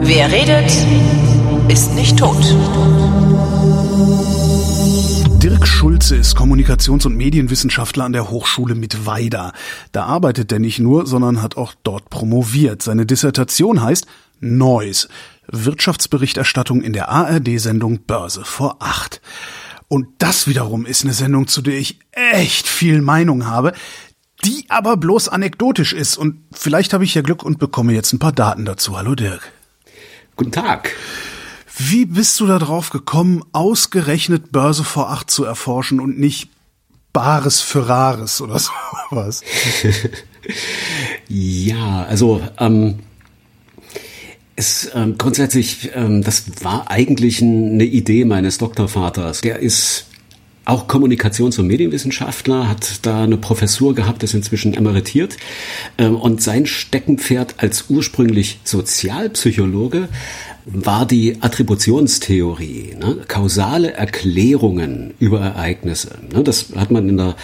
Wer 0.00 0.30
redet, 0.30 0.70
ist 1.68 1.94
nicht 1.94 2.16
tot. 2.16 2.36
Dirk 5.42 5.66
Schulze 5.66 6.14
ist 6.16 6.36
Kommunikations- 6.36 7.06
und 7.06 7.16
Medienwissenschaftler 7.16 8.04
an 8.04 8.12
der 8.12 8.30
Hochschule 8.30 8.76
Mittweida. 8.76 9.52
Da 9.90 10.04
arbeitet 10.04 10.52
er 10.52 10.60
nicht 10.60 10.78
nur, 10.78 11.06
sondern 11.06 11.42
hat 11.42 11.56
auch 11.56 11.74
dort 11.82 12.10
promoviert. 12.10 12.82
Seine 12.82 13.04
Dissertation 13.04 13.82
heißt 13.82 14.06
Noise. 14.40 15.08
Wirtschaftsberichterstattung 15.50 16.82
in 16.82 16.92
der 16.92 17.08
ARD-Sendung 17.08 18.00
Börse 18.06 18.44
vor 18.44 18.76
acht. 18.78 19.20
Und 19.88 20.08
das 20.18 20.46
wiederum 20.46 20.84
ist 20.84 21.04
eine 21.04 21.14
Sendung, 21.14 21.48
zu 21.48 21.62
der 21.62 21.78
ich 21.78 21.98
echt 22.12 22.68
viel 22.68 23.00
Meinung 23.00 23.46
habe, 23.46 23.72
die 24.44 24.66
aber 24.68 24.96
bloß 24.96 25.28
anekdotisch 25.28 25.94
ist. 25.94 26.18
Und 26.18 26.42
vielleicht 26.52 26.92
habe 26.92 27.04
ich 27.04 27.14
ja 27.14 27.22
Glück 27.22 27.42
und 27.42 27.58
bekomme 27.58 27.94
jetzt 27.94 28.12
ein 28.12 28.18
paar 28.18 28.32
Daten 28.32 28.66
dazu. 28.66 28.96
Hallo 28.98 29.14
Dirk. 29.14 29.50
Guten 30.36 30.52
Tag. 30.52 30.92
Wie 31.78 32.04
bist 32.04 32.38
du 32.38 32.46
da 32.46 32.58
drauf 32.58 32.90
gekommen, 32.90 33.42
ausgerechnet 33.52 34.52
Börse 34.52 34.84
vor 34.84 35.10
acht 35.10 35.30
zu 35.30 35.44
erforschen 35.44 36.00
und 36.00 36.18
nicht 36.18 36.50
Bares 37.12 37.60
für 37.60 37.88
Rares 37.88 38.40
oder 38.40 38.58
sowas? 39.10 39.42
ja, 41.28 42.04
also 42.04 42.42
ähm, 42.58 42.98
es 44.58 44.90
ähm, 44.94 45.16
grundsätzlich, 45.16 45.90
ähm, 45.94 46.22
das 46.22 46.44
war 46.62 46.90
eigentlich 46.90 47.40
eine 47.40 47.84
Idee 47.84 48.24
meines 48.24 48.58
Doktorvaters. 48.58 49.40
Der 49.40 49.60
ist 49.60 50.06
auch 50.64 50.86
Kommunikations- 50.86 51.58
und 51.58 51.66
Medienwissenschaftler, 51.66 52.68
hat 52.68 53.06
da 53.06 53.22
eine 53.22 53.38
Professur 53.38 53.94
gehabt, 53.94 54.22
ist 54.22 54.34
inzwischen 54.34 54.74
emeritiert. 54.74 55.36
Ähm, 55.96 56.16
und 56.16 56.42
sein 56.42 56.66
Steckenpferd 56.66 57.54
als 57.58 57.86
ursprünglich 57.88 58.58
Sozialpsychologe 58.64 60.08
war 60.70 61.06
die 61.06 61.38
Attributionstheorie, 61.40 62.96
ne? 62.98 63.18
kausale 63.26 63.92
Erklärungen 63.94 65.14
über 65.18 65.40
Ereignisse. 65.40 66.10
Ne? 66.32 66.42
Das 66.42 66.66
hat 66.76 66.90
man 66.90 67.08
in 67.08 67.16
der 67.16 67.36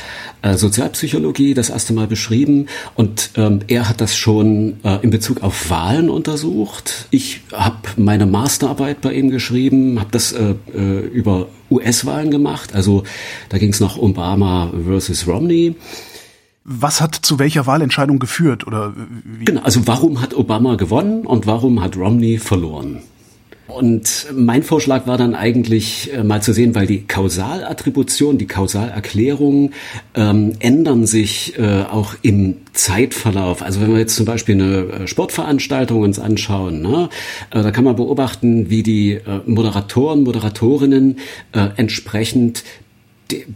äh, 0.42 0.54
Sozialpsychologie 0.54 1.54
das 1.54 1.70
erste 1.70 1.94
Mal 1.94 2.06
beschrieben 2.06 2.66
und 2.94 3.30
ähm, 3.36 3.60
er 3.66 3.88
hat 3.88 4.00
das 4.00 4.14
schon 4.14 4.76
äh, 4.84 4.98
in 5.02 5.10
Bezug 5.10 5.42
auf 5.42 5.70
Wahlen 5.70 6.10
untersucht. 6.10 7.06
Ich 7.10 7.40
habe 7.52 7.78
meine 7.96 8.26
Masterarbeit 8.26 9.00
bei 9.00 9.14
ihm 9.14 9.30
geschrieben, 9.30 10.00
habe 10.00 10.10
das 10.10 10.32
äh, 10.32 10.54
äh 10.74 11.00
über 11.14 11.48
US-Wahlen 11.70 12.30
gemacht. 12.30 12.74
Also 12.74 13.04
da 13.48 13.58
ging 13.58 13.70
es 13.70 13.80
noch 13.80 13.96
Obama 13.96 14.70
versus 14.86 15.26
Romney. 15.26 15.76
Was 16.64 17.00
hat 17.00 17.14
zu 17.14 17.38
welcher 17.38 17.66
Wahlentscheidung 17.66 18.18
geführt 18.18 18.66
oder 18.66 18.94
wie? 19.24 19.44
Genau, 19.44 19.62
also 19.62 19.86
warum 19.86 20.20
hat 20.20 20.34
Obama 20.34 20.76
gewonnen 20.76 21.26
und 21.26 21.46
warum 21.46 21.82
hat 21.82 21.96
Romney 21.96 22.38
verloren? 22.38 23.02
Und 23.66 24.26
mein 24.34 24.62
Vorschlag 24.62 25.06
war 25.06 25.16
dann 25.16 25.34
eigentlich 25.34 26.12
äh, 26.12 26.22
mal 26.22 26.42
zu 26.42 26.52
sehen, 26.52 26.74
weil 26.74 26.86
die 26.86 27.06
Kausalattribution, 27.06 28.36
die 28.36 28.46
Kausalerklärungen 28.46 29.72
ähm, 30.14 30.52
ändern 30.58 31.06
sich 31.06 31.58
äh, 31.58 31.82
auch 31.82 32.14
im 32.20 32.56
Zeitverlauf. 32.74 33.62
Also 33.62 33.80
wenn 33.80 33.90
wir 33.90 34.00
jetzt 34.00 34.16
zum 34.16 34.26
Beispiel 34.26 34.56
eine 34.56 35.04
äh, 35.04 35.06
Sportveranstaltung 35.06 36.02
uns 36.02 36.18
anschauen, 36.18 36.82
ne, 36.82 37.08
äh, 37.52 37.62
da 37.62 37.70
kann 37.70 37.84
man 37.84 37.96
beobachten, 37.96 38.68
wie 38.68 38.82
die 38.82 39.12
äh, 39.12 39.40
Moderatoren, 39.46 40.24
Moderatorinnen 40.24 41.18
äh, 41.52 41.68
entsprechend 41.76 42.64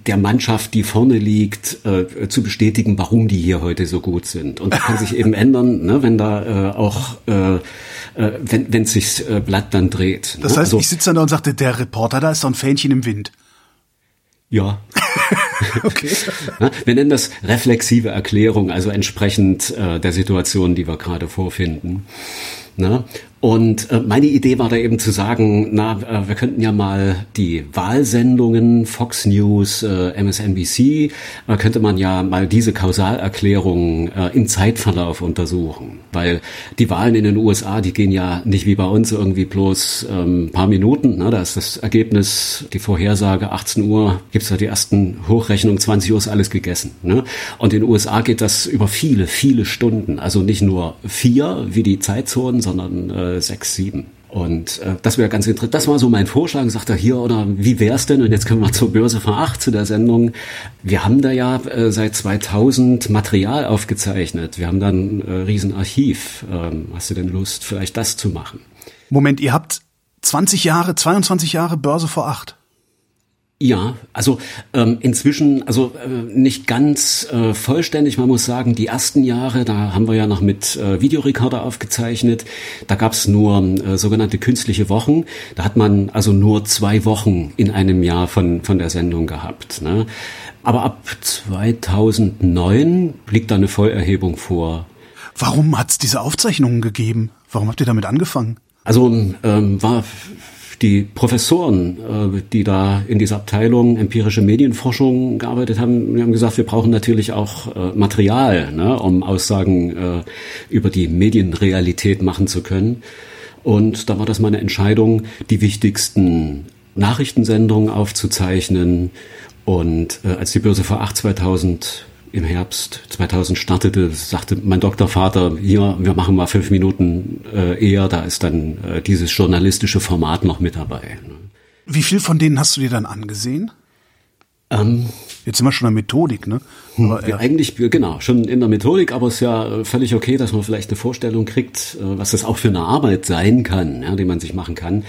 der 0.07 0.17
Mannschaft, 0.17 0.75
die 0.75 0.83
vorne 0.83 1.19
liegt, 1.19 1.85
äh, 1.85 2.29
zu 2.29 2.43
bestätigen, 2.43 2.99
warum 2.99 3.29
die 3.29 3.37
hier 3.37 3.61
heute 3.61 3.87
so 3.87 4.01
gut 4.01 4.27
sind. 4.27 4.61
Und 4.61 4.73
das 4.73 4.81
kann 4.81 4.99
sich 4.99 5.17
eben 5.17 5.35
ändern, 5.35 5.85
ne, 5.85 6.03
wenn 6.03 6.17
da 6.17 6.71
äh, 6.71 6.75
auch, 6.75 7.17
äh, 7.27 7.59
äh, 8.19 8.33
wenn, 8.43 8.73
wenn 8.73 8.85
sich 8.85 9.29
äh, 9.31 9.41
Blatt 9.41 9.73
dann 9.73 9.91
dreht. 9.91 10.35
Ne? 10.37 10.43
Das 10.43 10.53
heißt, 10.53 10.59
also, 10.59 10.81
ich 10.81 10.89
sitze 10.89 11.15
da 11.15 11.23
und 11.23 11.29
sagte, 11.29 11.55
der 11.55 11.79
Reporter, 11.79 12.21
da 12.21 12.33
ist 12.33 12.41
so 12.41 12.49
ein 12.49 12.55
Fähnchen 12.55 12.91
im 12.91 13.05
Wind. 13.05 13.31
Ja. 14.51 14.81
okay. 15.85 16.11
Wir 16.85 16.95
nennen 16.95 17.11
das 17.11 17.31
reflexive 17.45 18.09
Erklärung, 18.09 18.71
also 18.71 18.91
entsprechend 18.91 19.71
äh, 19.77 20.01
der 20.01 20.13
Situation, 20.13 20.75
die 20.75 20.89
wir 20.89 20.97
gerade 20.97 21.29
vorfinden. 21.29 22.07
Ne? 22.77 23.05
Und 23.41 23.91
äh, 23.93 24.01
meine 24.01 24.27
Idee 24.27 24.59
war 24.59 24.69
da 24.69 24.77
eben 24.77 24.99
zu 24.99 25.13
sagen, 25.13 25.69
na, 25.73 25.93
äh, 26.01 26.27
wir 26.27 26.35
könnten 26.35 26.61
ja 26.61 26.73
mal 26.73 27.25
die 27.37 27.65
Wahlsendungen, 27.73 28.85
Fox 28.85 29.27
News, 29.27 29.85
äh, 29.85 30.11
MSNBC, 30.21 31.13
äh, 31.47 31.57
könnte 31.57 31.79
man 31.79 31.99
ja 31.99 32.25
mal 32.25 32.49
diese 32.49 32.73
Kausalerklärung 32.73 34.09
äh, 34.09 34.31
im 34.35 34.49
Zeitverlauf 34.49 35.23
untersuchen. 35.23 36.01
Weil 36.13 36.41
die 36.81 36.91
Wahlen 36.91 37.15
in 37.15 37.23
den 37.23 37.37
USA, 37.37 37.81
die 37.81 37.93
gehen 37.93 38.11
ja 38.11 38.43
nicht 38.45 38.67
wie 38.67 38.75
bei 38.75 38.87
uns 38.87 39.13
irgendwie 39.13 39.45
bloß 39.45 40.09
ähm, 40.11 40.51
paar 40.53 40.67
Minuten. 40.67 41.19
Ne? 41.19 41.31
Da 41.31 41.41
ist 41.41 41.57
das 41.57 41.77
Ergebnis, 41.77 42.65
die 42.73 42.81
Vorhersage 42.81 43.53
18 43.53 43.85
Uhr, 43.85 44.21
gibt's 44.33 44.49
da 44.49 44.57
die 44.57 44.67
ersten 44.67 45.19
Hochrechnungen, 45.29 45.79
20 45.79 46.11
Uhr 46.11 46.19
ist 46.19 46.27
alles 46.29 46.51
gegessen. 46.51 46.91
Ne? 47.03 47.23
Und 47.59 47.73
in 47.73 47.83
den 47.83 47.89
USA 47.89 48.21
geht 48.21 48.41
das 48.41 48.67
über 48.67 48.89
viele, 48.89 49.29
viele 49.29 49.65
Stunden. 49.65 50.19
Also 50.19 50.43
nicht 50.43 50.63
nur 50.63 50.97
vier 51.07 51.67
wie 51.71 51.85
die 51.85 52.01
Zeitzonen, 52.01 52.61
sondern 52.61 53.11
äh, 53.37 53.41
sechs, 53.41 53.75
sieben. 53.75 54.07
Und 54.29 54.81
äh, 54.81 54.97
das 55.01 55.17
wäre 55.17 55.29
ganz 55.29 55.47
interessant. 55.47 55.75
Das 55.75 55.89
war 55.89 55.99
so 55.99 56.11
mein 56.11 56.27
Vorschlag. 56.27 56.69
Sagt 56.69 56.91
er 56.91 56.97
hier 56.97 57.17
oder 57.17 57.47
wie 57.49 57.81
wär's 57.81 58.07
denn? 58.07 58.21
Und 58.21 58.31
jetzt 58.31 58.47
können 58.47 58.61
wir 58.61 58.73
zur 58.73 58.93
Börse 58.93 59.21
8 59.25 59.61
zu 59.61 59.71
der 59.71 59.87
Sendung. 59.87 60.33
Wir 60.83 61.05
haben 61.05 61.23
da 61.23 61.31
ja 61.31 61.57
äh, 61.57 61.91
seit 61.91 62.15
2000 62.15 63.09
Material 63.09 63.65
aufgezeichnet. 63.65 64.59
Wir 64.59 64.67
haben 64.67 64.81
da 64.81 64.89
ein 64.89 65.27
äh, 65.27 65.33
Riesenarchiv. 65.33 66.45
Ähm, 66.53 66.89
hast 66.95 67.09
du 67.11 67.15
denn 67.15 67.29
Lust, 67.29 67.65
vielleicht 67.65 67.97
das 67.97 68.17
zu 68.17 68.29
machen? 68.29 68.61
Moment, 69.09 69.41
ihr 69.41 69.55
habt 69.55 69.81
20 70.21 70.65
Jahre, 70.65 70.95
22 70.95 71.55
Jahre 71.55 71.79
Börse 71.79 72.09
vor 72.09 72.29
8. 72.29 72.58
Ja, 73.61 73.97
also 74.13 74.39
ähm, 74.73 74.99
inzwischen, 75.01 75.67
also 75.67 75.93
äh, 76.05 76.09
nicht 76.09 76.69
ganz 76.69 77.27
äh, 77.33 77.55
vollständig. 77.55 78.17
Man 78.17 78.29
muss 78.29 78.45
sagen, 78.45 78.77
die 78.77 78.87
ersten 78.87 79.25
Jahre, 79.25 79.65
da 79.65 79.93
haben 79.93 80.07
wir 80.07 80.15
ja 80.15 80.29
noch 80.29 80.41
mit 80.41 80.77
äh, 80.77 81.01
Videorekorder 81.01 81.65
aufgezeichnet. 81.65 82.45
Da 82.87 82.95
gab's 82.95 83.27
nur 83.27 83.61
äh, 83.61 83.99
sogenannte 83.99 84.39
künstliche 84.39 84.89
Wochen. 84.89 85.25
Da 85.57 85.65
hat 85.65 85.77
man 85.77 86.09
also 86.11 86.33
nur 86.33 86.67
zwei 86.67 87.05
Wochen 87.05 87.53
in 87.57 87.73
einem 87.73 88.05
Jahr 88.05 88.29
von 88.29 88.63
von 88.63 88.79
der 88.79 88.91
Sendung 88.91 89.27
gehabt. 89.27 89.83
Ne? 89.83 90.07
Aber 90.63 90.85
ab 90.85 91.03
2009 91.21 93.15
liegt 93.29 93.51
da 93.51 93.57
eine 93.57 93.67
Vollerhebung 93.67 94.37
vor. 94.37 94.87
Warum 95.37 95.77
hat's 95.77 95.99
diese 95.99 96.21
Aufzeichnungen 96.21 96.81
gegeben? 96.81 97.31
Warum 97.51 97.67
habt 97.67 97.81
ihr 97.81 97.87
damit 97.87 98.07
angefangen? 98.07 98.59
Also 98.85 99.09
ähm, 99.43 99.83
war 99.83 100.05
die 100.83 101.03
Professoren, 101.03 101.99
äh, 101.99 102.43
die 102.53 102.65
da 102.65 103.03
in 103.09 103.19
dieser 103.19 103.37
Abteilung 103.37 103.97
empirische 103.97 104.43
Medienforschung 104.43 105.39
gearbeitet 105.39 105.79
haben, 105.79 106.15
die 106.15 106.23
haben 106.23 106.33
gesagt, 106.33 106.57
wir 106.57 106.67
brauchen 106.67 106.91
natürlich 106.91 107.33
auch 107.33 107.75
äh, 107.75 107.97
Material, 107.97 108.73
ne, 108.73 108.99
um 108.99 109.23
Aussagen 109.23 109.97
äh, 109.97 110.23
über 110.71 110.91
die 110.91 111.09
Medienrealität 111.09 112.23
machen 112.23 112.47
zu 112.47 112.63
können. 112.63 113.03
Und 113.65 114.09
da 114.09 114.19
war 114.19 114.27
das 114.27 114.39
meine 114.39 114.59
Entscheidung, 114.61 115.23
die 115.51 115.61
wichtigsten 115.61 116.67
Nachrichtensendungen 116.95 117.91
aufzuzeichnen. 117.91 119.11
Und 119.65 120.21
als 120.25 120.53
die 120.53 120.61
Börse 120.61 120.85
vor 120.85 121.03
8 121.03 121.15
2000 121.19 122.07
im 122.33 122.45
Herbst 122.45 123.01
2000 123.11 123.59
startete, 123.59 124.11
sagte 124.11 124.57
mein 124.63 124.81
Doktorvater, 124.81 125.57
hier, 125.61 125.97
wir 125.99 126.15
machen 126.15 126.37
mal 126.37 126.47
fünf 126.47 126.71
Minuten 126.71 127.45
äh, 127.55 127.85
eher, 127.85 128.09
da 128.09 128.23
ist 128.23 128.43
dann 128.43 128.79
äh, 128.85 129.03
dieses 129.03 129.37
journalistische 129.37 130.01
Format 130.01 130.45
noch 130.45 130.61
mit 130.61 130.77
dabei. 130.77 131.19
Ne? 131.27 131.35
Wie 131.87 132.03
viel 132.03 132.21
von 132.21 132.39
denen 132.39 132.59
hast 132.59 132.77
du 132.77 132.81
dir 132.81 132.91
dann 132.91 133.07
angesehen? 133.07 133.71
Ähm, 134.71 135.07
Jetzt 135.49 135.57
sind 135.57 135.67
wir 135.67 135.73
schon 135.73 135.89
in 135.89 135.95
der 135.95 136.03
Methodik, 136.03 136.47
ne? 136.47 136.61
Hm, 136.97 137.11
aber, 137.11 137.27
ja, 137.27 137.39
eigentlich, 137.39 137.75
genau, 137.77 138.21
schon 138.21 138.45
in 138.45 138.61
der 138.61 138.69
Methodik, 138.69 139.13
aber 139.13 139.29
es 139.29 139.37
ist 139.37 139.41
ja 139.41 139.83
völlig 139.83 140.15
okay, 140.15 140.37
dass 140.37 140.53
man 140.53 140.63
vielleicht 140.63 140.91
eine 140.91 140.99
Vorstellung 140.99 141.47
kriegt, 141.47 141.97
äh, 141.99 142.19
was 142.19 142.33
das 142.33 142.45
auch 142.45 142.59
für 142.59 142.69
eine 142.69 142.81
Arbeit 142.81 143.25
sein 143.25 143.63
kann, 143.63 144.03
ja, 144.03 144.15
die 144.15 144.27
man 144.27 144.41
sich 144.41 144.53
machen 144.53 144.75
kann. 144.75 145.05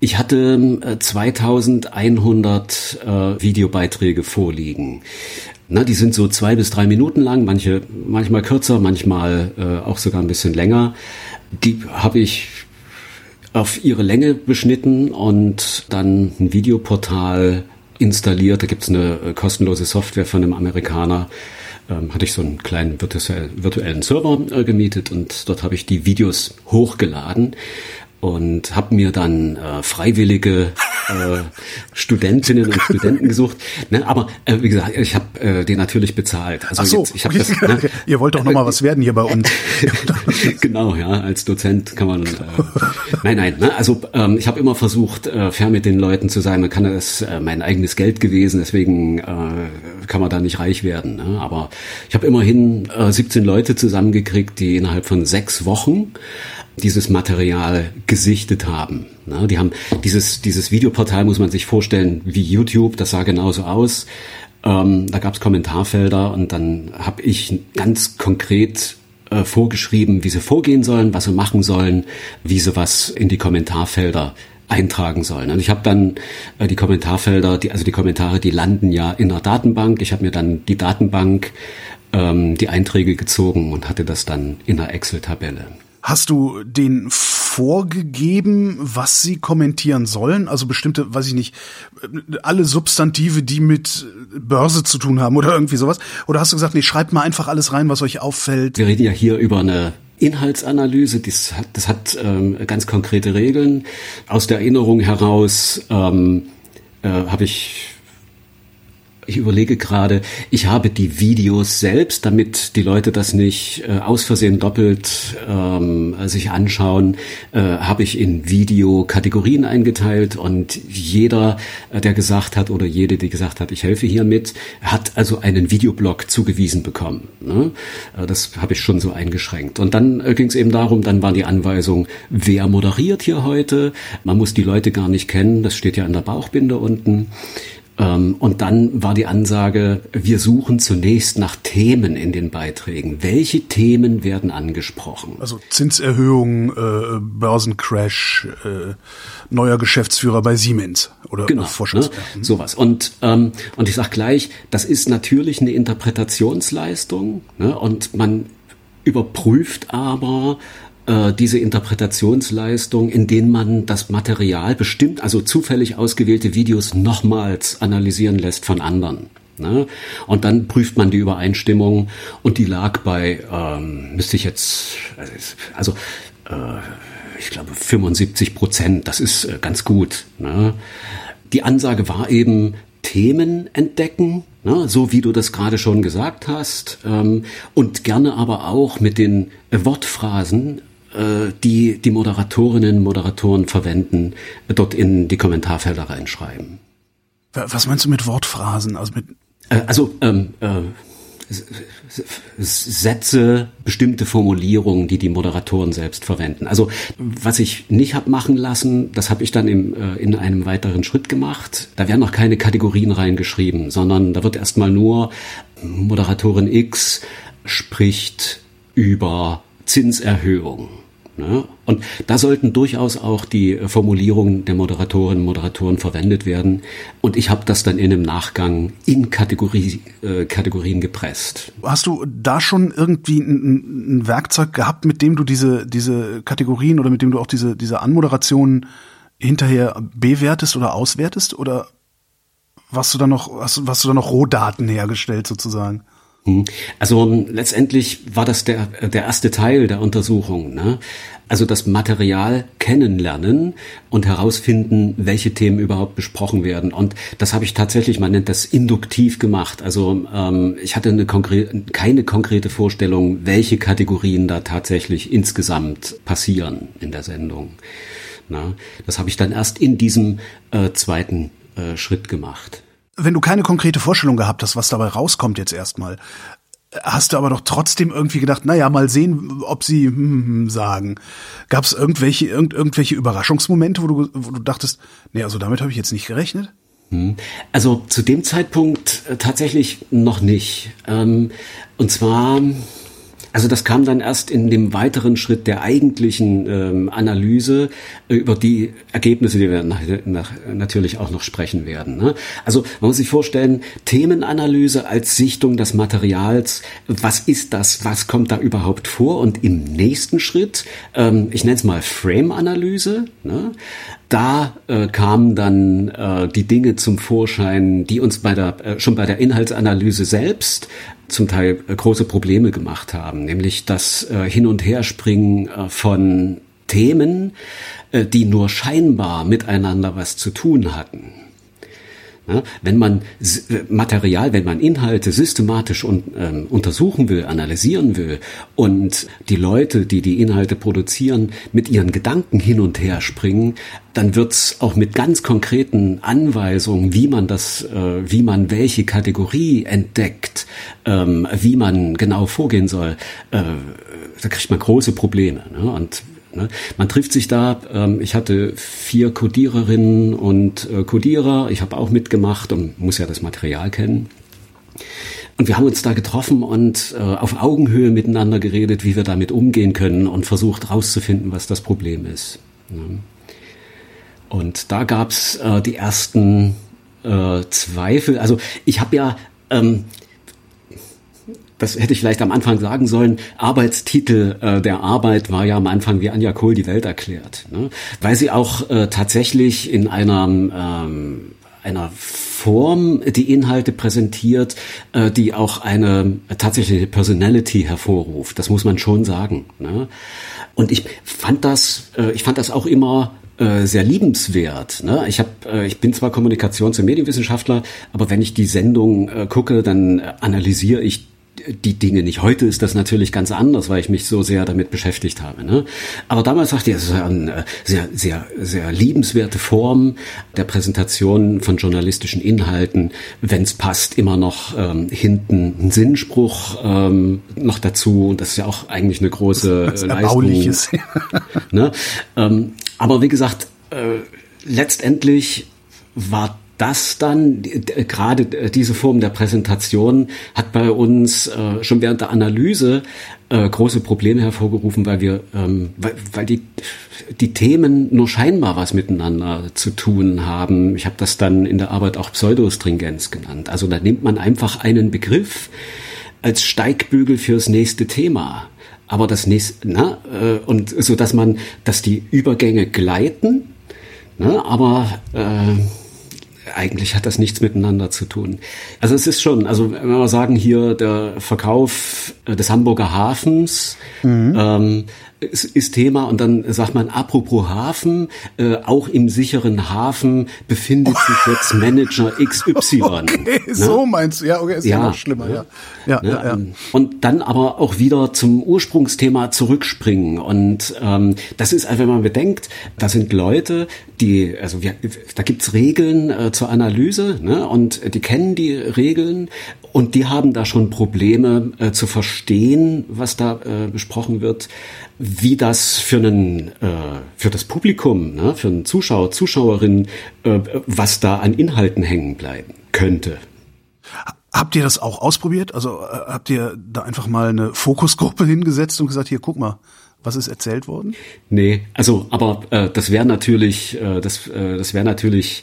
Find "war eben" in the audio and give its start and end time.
182.08-182.74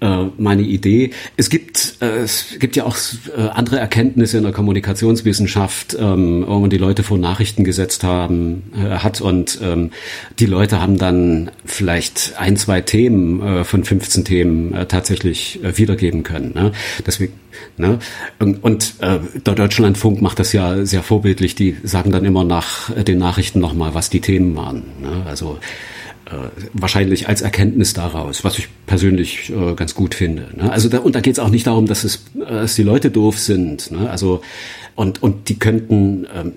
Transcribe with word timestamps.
äh, 0.00 0.26
meine 0.36 0.62
Idee. 0.62 1.10
Es 1.36 1.50
gibt, 1.50 1.96
äh, 2.00 2.18
es 2.18 2.56
gibt 2.60 2.76
ja 2.76 2.84
auch 2.84 2.96
äh, 3.36 3.48
andere 3.48 3.78
Erkenntnisse 3.78 4.38
in 4.38 4.44
der 4.44 4.52
Kommunikationswissenschaft, 4.52 5.96
ähm, 5.98 6.44
wo 6.46 6.60
man 6.60 6.70
die 6.70 6.78
Leute 6.78 7.02
vor 7.02 7.18
Nachrichten 7.18 7.64
gesetzt 7.64 8.04
haben, 8.04 8.70
äh, 8.76 8.98
hat 8.98 9.20
und 9.20 9.58
ähm, 9.60 9.90
die 10.38 10.46
Leute 10.46 10.80
haben 10.80 10.98
dann 10.98 11.50
vielleicht 11.64 12.34
ein, 12.38 12.56
zwei 12.56 12.80
Themen 12.80 13.42
äh, 13.42 13.64
von 13.64 13.82
15 13.82 14.24
Themen 14.24 14.86
tatsächlich 14.88 15.58
wiedergeben 15.62 16.22
können. 16.22 16.52
Ne? 16.54 16.72
Deswegen, 17.04 17.32
ne? 17.76 17.98
Und, 18.38 18.62
und 18.62 18.94
der 19.00 19.54
Deutschlandfunk 19.54 20.22
macht 20.22 20.38
das 20.38 20.52
ja 20.52 20.84
sehr 20.84 21.02
vorbildlich. 21.02 21.54
Die 21.54 21.76
sagen 21.82 22.12
dann 22.12 22.24
immer 22.24 22.44
nach 22.44 22.90
den 22.90 23.18
Nachrichten 23.18 23.60
nochmal, 23.60 23.94
was 23.94 24.10
die 24.10 24.20
Themen 24.20 24.54
waren. 24.56 24.82
Ne? 25.00 25.22
Also 25.26 25.58
wahrscheinlich 26.72 27.28
als 27.28 27.42
Erkenntnis 27.42 27.94
daraus, 27.94 28.44
was 28.44 28.58
ich 28.58 28.68
persönlich 28.86 29.50
äh, 29.50 29.74
ganz 29.74 29.94
gut 29.94 30.14
finde. 30.14 30.48
Ne? 30.56 30.70
Also 30.70 30.88
da, 30.88 30.98
und 30.98 31.14
da 31.14 31.20
geht 31.20 31.34
es 31.34 31.38
auch 31.38 31.50
nicht 31.50 31.66
darum, 31.66 31.86
dass 31.86 32.04
es 32.04 32.24
äh, 32.36 32.46
dass 32.46 32.74
die 32.74 32.82
Leute 32.82 33.10
doof 33.10 33.38
sind. 33.38 33.90
Ne? 33.90 34.10
Also 34.10 34.42
und 34.94 35.22
und 35.22 35.48
die 35.48 35.58
könnten 35.58 36.26
ähm, 36.34 36.52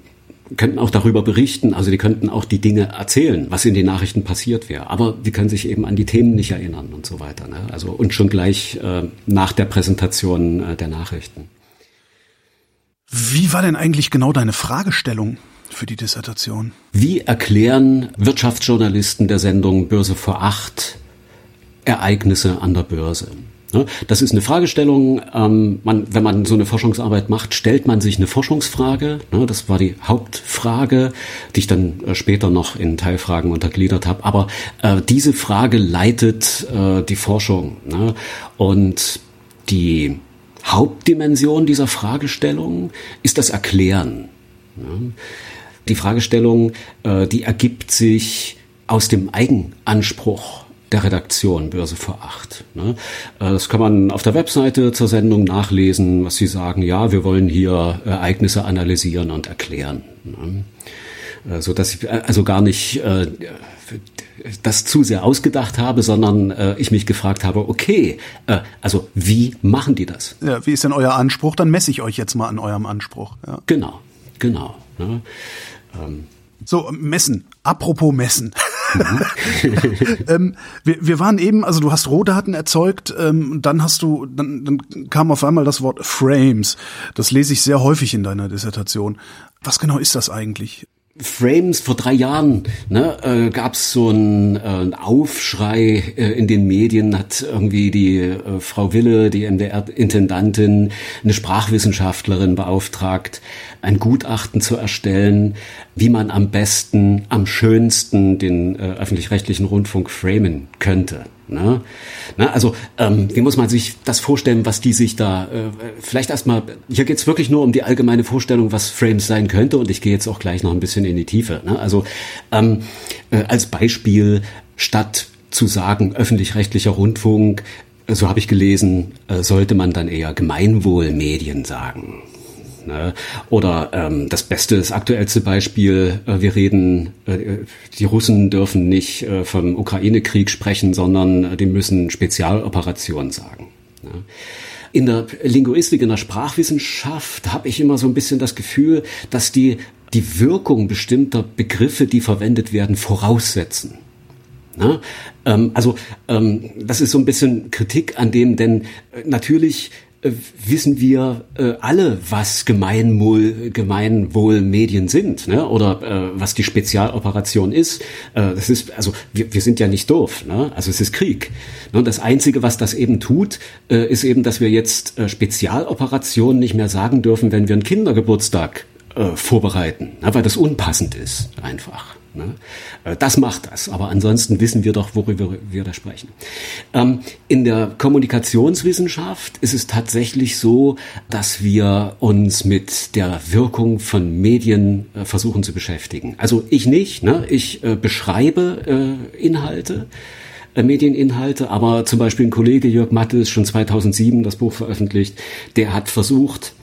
könnten 0.58 0.80
auch 0.80 0.90
darüber 0.90 1.22
berichten, 1.22 1.74
also 1.74 1.92
die 1.92 1.98
könnten 1.98 2.30
auch 2.30 2.46
die 2.46 2.60
Dinge 2.60 2.90
erzählen, 2.90 3.48
was 3.50 3.64
in 3.66 3.74
den 3.74 3.86
Nachrichten 3.86 4.24
passiert 4.24 4.70
wäre. 4.70 4.90
Aber 4.90 5.14
die 5.14 5.32
können 5.32 5.50
sich 5.50 5.68
eben 5.68 5.86
an 5.86 5.96
die 5.96 6.06
Themen 6.06 6.36
nicht 6.36 6.52
erinnern 6.52 6.90
und 6.92 7.06
so 7.06 7.20
weiter. 7.20 7.48
Ne? 7.48 7.58
Also 7.72 7.92
und 7.92 8.14
schon 8.14 8.30
gleich 8.30 8.78
äh, 8.84 9.04
nach 9.28 9.54
der 9.54 9.66
Präsentation 9.66 10.62
äh, 10.62 10.76
der 10.76 10.90
Nachrichten. 10.90 11.48
Wie 13.10 13.52
war 13.54 13.62
denn 13.62 13.76
eigentlich 13.76 14.10
genau 14.10 14.32
deine 14.32 14.54
Fragestellung? 14.54 15.38
Für 15.74 15.86
die 15.86 15.96
Dissertation. 15.96 16.72
Wie 16.92 17.22
erklären 17.22 18.10
Wirtschaftsjournalisten 18.18 19.28
der 19.28 19.40
Sendung 19.40 19.88
Börse 19.88 20.16
vor 20.16 20.42
acht 20.42 20.98
Ereignisse 21.86 22.62
an 22.62 22.74
der 22.74 22.84
Börse? 22.84 23.28
Ne, 23.74 23.86
das 24.08 24.22
ist 24.22 24.32
eine 24.32 24.42
Fragestellung. 24.42 25.22
Ähm, 25.34 25.80
wenn 25.84 26.24
man 26.24 26.46
so 26.46 26.56
eine 26.56 26.66
Forschungsarbeit 26.66 27.30
macht, 27.30 27.54
stellt 27.54 27.88
man 27.88 28.02
sich 28.02 28.18
eine 28.18 28.28
Forschungsfrage. 28.28 29.20
Ne, 29.32 29.46
das 29.46 29.70
war 29.70 29.78
die 29.78 29.96
Hauptfrage, 30.04 31.14
die 31.56 31.62
ich 31.62 31.68
dann 31.68 32.04
äh, 32.06 32.16
später 32.16 32.50
noch 32.50 32.76
in 32.76 32.98
Teilfragen 32.98 33.52
untergliedert 33.52 34.06
habe. 34.08 34.26
Aber 34.26 34.48
äh, 34.82 35.02
diese 35.08 35.34
Frage 35.34 35.78
leitet 35.78 36.68
äh, 36.74 37.02
die 37.04 37.16
Forschung. 37.16 37.78
Ne, 37.86 38.14
und 38.58 39.22
die 39.70 40.20
Hauptdimension 40.66 41.66
dieser 41.66 41.88
Fragestellung 41.88 42.92
ist 43.24 43.38
das 43.38 43.50
Erklären. 43.50 44.30
Die 45.88 45.96
Fragestellung, 45.96 46.74
äh, 47.04 47.28
die 47.28 47.44
ergibt 47.44 47.92
sich 47.92 48.58
aus 48.88 49.08
dem 49.08 49.30
Eigenanspruch 49.34 50.66
der 50.92 51.04
Redaktion 51.04 51.70
Börse 51.70 51.96
vor 51.96 52.20
acht. 52.22 52.64
Ne? 52.74 52.96
Äh, 53.40 53.52
das 53.52 53.70
kann 53.70 53.80
man 53.80 54.12
auf 54.12 54.24
der 54.24 54.34
Webseite 54.34 54.92
zur 54.92 55.08
Sendung 55.08 55.44
nachlesen, 55.44 56.26
was 56.26 56.36
sie 56.36 56.48
sagen, 56.48 56.82
ja, 56.82 57.12
wir 57.12 57.24
wollen 57.24 57.48
hier 57.48 58.02
Ereignisse 58.06 58.66
analysieren 58.66 59.32
und 59.32 59.48
erklären. 59.48 60.04
Ne? 60.24 60.64
äh, 61.50 61.62
so 61.62 61.74
dass 61.74 61.94
ich 61.94 62.04
äh, 62.04 62.22
also 62.26 62.44
gar 62.44 62.62
nicht 62.62 62.98
äh, 62.98 63.28
das 64.64 64.86
zu 64.86 65.04
sehr 65.04 65.24
ausgedacht 65.24 65.78
habe, 65.78 66.02
sondern 66.04 66.52
äh, 66.52 66.76
ich 66.78 66.92
mich 66.92 67.06
gefragt 67.06 67.44
habe, 67.44 67.70
okay, 67.70 68.18
äh, 68.48 68.60
also 68.82 69.08
wie 69.14 69.56
machen 69.62 69.96
die 69.96 70.06
das? 70.06 70.36
Ja, 70.42 70.66
wie 70.66 70.72
ist 70.72 70.84
denn 70.84 70.94
euer 70.94 71.14
Anspruch? 71.14 71.56
Dann 71.56 71.70
messe 71.70 71.92
ich 71.92 72.02
euch 72.02 72.18
jetzt 72.18 72.36
mal 72.36 72.48
an 72.48 72.60
eurem 72.60 72.86
Anspruch. 72.86 73.36
Ja. 73.46 73.60
Genau, 73.66 74.00
genau. 74.40 74.76
Ne? 75.08 75.22
Ähm. 76.02 76.28
So, 76.66 76.92
messen. 76.92 77.46
Apropos 77.64 78.14
messen. 78.14 78.54
Mhm. 78.94 79.22
ähm, 80.28 80.56
wir, 80.84 80.98
wir 81.00 81.20
waren 81.20 81.38
eben, 81.38 81.66
also 81.66 81.80
du 81.80 81.92
hast 81.92 82.08
Rohdaten 82.08 82.54
erzeugt, 82.54 83.14
ähm, 83.18 83.62
dann 83.62 83.82
hast 83.82 84.02
du, 84.02 84.26
dann, 84.26 84.66
dann 84.66 85.10
kam 85.10 85.32
auf 85.32 85.44
einmal 85.44 85.66
das 85.66 85.82
Wort 85.82 86.06
Frames. 86.06 86.78
Das 87.16 87.32
lese 87.32 87.54
ich 87.54 87.62
sehr 87.62 87.82
häufig 87.82 88.14
in 88.14 88.24
deiner 88.24 88.48
Dissertation. 88.48 89.18
Was 89.64 89.80
genau 89.80 89.98
ist 89.98 90.16
das 90.16 90.30
eigentlich? 90.30 90.88
Frames 91.22 91.80
vor 91.80 91.96
drei 91.96 92.14
Jahren 92.14 92.64
ne, 92.90 93.18
äh, 93.24 93.50
gab 93.50 93.74
es 93.74 93.92
so 93.92 94.10
einen 94.10 94.56
äh, 94.56 94.96
Aufschrei 94.96 96.04
äh, 96.18 96.32
in 96.32 96.48
den 96.48 96.68
Medien, 96.68 97.18
hat 97.18 97.42
irgendwie 97.42 97.92
die 97.92 98.20
äh, 98.20 98.60
Frau 98.60 98.94
Wille, 98.94 99.30
die 99.30 99.50
MDR-Intendantin, 99.50 100.92
eine 101.24 101.34
Sprachwissenschaftlerin 101.34 102.56
beauftragt, 102.56 103.42
ein 103.82 104.00
Gutachten 104.00 104.62
zu 104.62 104.76
erstellen, 104.76 105.56
wie 105.96 106.10
man 106.10 106.32
am 106.32 106.50
besten, 106.50 107.26
am 107.30 107.46
schönsten 107.46 108.40
den 108.40 108.78
äh, 108.78 108.94
öffentlich-rechtlichen 108.94 109.66
Rundfunk 109.66 110.10
framen 110.10 110.68
könnte. 110.80 111.26
Ne? 111.52 111.82
Ne? 112.38 112.52
Also 112.52 112.76
ähm, 112.98 113.28
wie 113.34 113.42
muss 113.42 113.58
man 113.58 113.70
sich 113.70 113.96
das 114.04 114.20
vorstellen, 114.20 114.66
was 114.66 114.82
die 114.82 114.94
sich 114.94 115.16
da 115.16 115.46
äh, 115.46 115.70
vielleicht 116.00 116.30
erstmal, 116.30 116.64
hier 116.90 117.06
geht's 117.06 117.28
wirklich 117.28 117.50
nur 117.50 117.62
um 117.62 117.72
die 117.72 117.84
allgemeine 117.84 118.24
Vorstellung, 118.24 118.72
was 118.72 118.90
Frames 118.90 119.28
sein 119.28 119.48
könnte 119.48 119.78
und 119.78 119.90
ich 119.90 120.02
gehe 120.02 120.14
jetzt 120.14 120.28
auch 120.28 120.40
gleich 120.40 120.64
noch 120.64 120.72
ein 120.72 120.80
bisschen 120.80 121.06
in 121.06 121.16
die 121.16 121.26
Tiefe. 121.26 121.62
Ne? 121.66 121.78
Also 121.78 122.06
ähm, 122.52 122.84
äh, 123.32 123.44
als 123.48 123.66
Beispiel, 123.66 124.42
statt 124.76 125.28
zu 125.52 125.68
sagen, 125.68 126.16
öffentlich-rechtlicher 126.16 126.92
Rundfunk, 126.92 127.64
so 128.08 128.28
habe 128.28 128.40
ich 128.40 128.48
gelesen, 128.48 129.12
äh, 129.28 129.44
sollte 129.44 129.76
man 129.76 129.92
dann 129.92 130.08
eher 130.08 130.34
Gemeinwohlmedien 130.34 131.66
sagen. 131.66 132.24
Ne? 132.86 133.14
Oder 133.50 133.90
ähm, 133.94 134.30
das 134.30 134.44
beste, 134.44 134.78
das 134.78 134.92
aktuellste 134.92 135.42
Beispiel, 135.42 136.20
äh, 136.26 136.42
wir 136.42 136.56
reden, 136.56 137.12
äh, 137.26 137.58
die 137.98 138.06
Russen 138.06 138.50
dürfen 138.50 138.90
nicht 138.90 139.24
äh, 139.24 139.44
vom 139.44 139.76
Ukraine-Krieg 139.78 140.50
sprechen, 140.50 140.94
sondern 140.94 141.44
äh, 141.44 141.58
die 141.58 141.66
müssen 141.66 142.10
Spezialoperation 142.10 143.32
sagen. 143.32 143.68
Ne? 144.04 144.24
In 144.94 145.06
der 145.06 145.28
Linguistik, 145.44 146.02
in 146.02 146.10
der 146.10 146.18
Sprachwissenschaft 146.18 147.54
habe 147.54 147.70
ich 147.70 147.80
immer 147.80 147.98
so 147.98 148.08
ein 148.08 148.14
bisschen 148.14 148.40
das 148.40 148.56
Gefühl, 148.56 149.04
dass 149.30 149.52
die 149.52 149.78
die 150.14 150.40
Wirkung 150.40 150.88
bestimmter 150.88 151.44
Begriffe, 151.44 152.06
die 152.06 152.22
verwendet 152.22 152.74
werden, 152.74 152.96
voraussetzen. 152.96 153.98
Ne? 154.76 155.02
Ähm, 155.46 155.72
also 155.74 155.96
ähm, 156.28 156.72
das 156.78 157.02
ist 157.02 157.12
so 157.12 157.18
ein 157.18 157.26
bisschen 157.26 157.72
Kritik 157.72 158.20
an 158.20 158.32
dem, 158.32 158.56
denn 158.56 158.84
äh, 159.12 159.24
natürlich 159.26 159.92
wissen 160.24 161.00
wir 161.00 161.46
äh, 161.58 161.74
alle, 161.82 162.20
was 162.30 162.66
Gemeinwohl, 162.66 163.72
Gemeinwohlmedien 163.72 165.08
sind, 165.08 165.48
ne? 165.48 165.68
oder 165.68 166.02
äh, 166.04 166.40
was 166.40 166.54
die 166.54 166.64
Spezialoperation 166.64 167.72
ist. 167.72 168.02
Äh, 168.36 168.54
das 168.54 168.70
ist 168.70 168.92
also 168.96 169.14
wir, 169.34 169.52
wir 169.54 169.62
sind 169.62 169.80
ja 169.80 169.88
nicht 169.88 170.10
doof, 170.10 170.46
ne? 170.46 170.72
also 170.76 170.92
es 170.92 171.02
ist 171.02 171.12
Krieg. 171.12 171.52
Ne? 171.92 172.04
Das 172.04 172.20
Einzige, 172.20 172.62
was 172.62 172.78
das 172.78 172.94
eben 172.94 173.20
tut, 173.20 173.60
äh, 173.90 174.08
ist 174.08 174.24
eben, 174.24 174.44
dass 174.44 174.62
wir 174.62 174.70
jetzt 174.70 175.18
äh, 175.18 175.28
Spezialoperationen 175.28 176.60
nicht 176.60 176.76
mehr 176.76 176.90
sagen 176.90 177.24
dürfen, 177.24 177.52
wenn 177.52 177.68
wir 177.68 177.74
einen 177.74 177.84
Kindergeburtstag 177.84 178.86
äh, 179.16 179.36
vorbereiten, 179.36 180.12
ne? 180.22 180.34
weil 180.34 180.44
das 180.44 180.56
unpassend 180.56 181.16
ist 181.16 181.50
einfach. 181.64 182.21
Ne? 182.34 182.56
Äh, 183.04 183.16
das 183.18 183.38
macht 183.38 183.72
das, 183.72 183.90
aber 183.90 184.10
ansonsten 184.10 184.60
wissen 184.62 184.84
wir 184.84 184.94
doch, 184.94 185.16
worüber 185.16 185.56
wir 185.70 185.84
da 185.84 185.94
sprechen. 185.94 186.30
Ähm, 186.94 187.20
in 187.48 187.66
der 187.66 187.94
Kommunikationswissenschaft 187.98 189.58
ist 189.60 189.74
es 189.74 189.88
tatsächlich 189.88 190.58
so, 190.58 190.96
dass 191.30 191.64
wir 191.64 192.16
uns 192.20 192.64
mit 192.64 193.16
der 193.16 193.42
Wirkung 193.50 194.00
von 194.00 194.40
Medien 194.40 195.08
äh, 195.14 195.26
versuchen 195.26 195.64
zu 195.64 195.74
beschäftigen. 195.74 196.36
Also 196.38 196.64
ich 196.70 196.86
nicht, 196.86 197.24
ne? 197.24 197.46
ich 197.50 197.84
äh, 197.84 197.96
beschreibe 197.96 198.62
Inhalte. 199.38 200.08
Medieninhalte, 200.76 201.70
aber 201.70 202.06
zum 202.06 202.20
Beispiel 202.20 202.48
ein 202.48 202.50
Kollege 202.50 202.88
Jörg 202.88 203.12
Mattes, 203.12 203.50
schon 203.50 203.66
2007 203.66 204.42
das 204.44 204.56
Buch 204.56 204.72
veröffentlicht, 204.72 205.38
der 205.76 205.94
hat 205.94 206.10
versucht, 206.10 206.74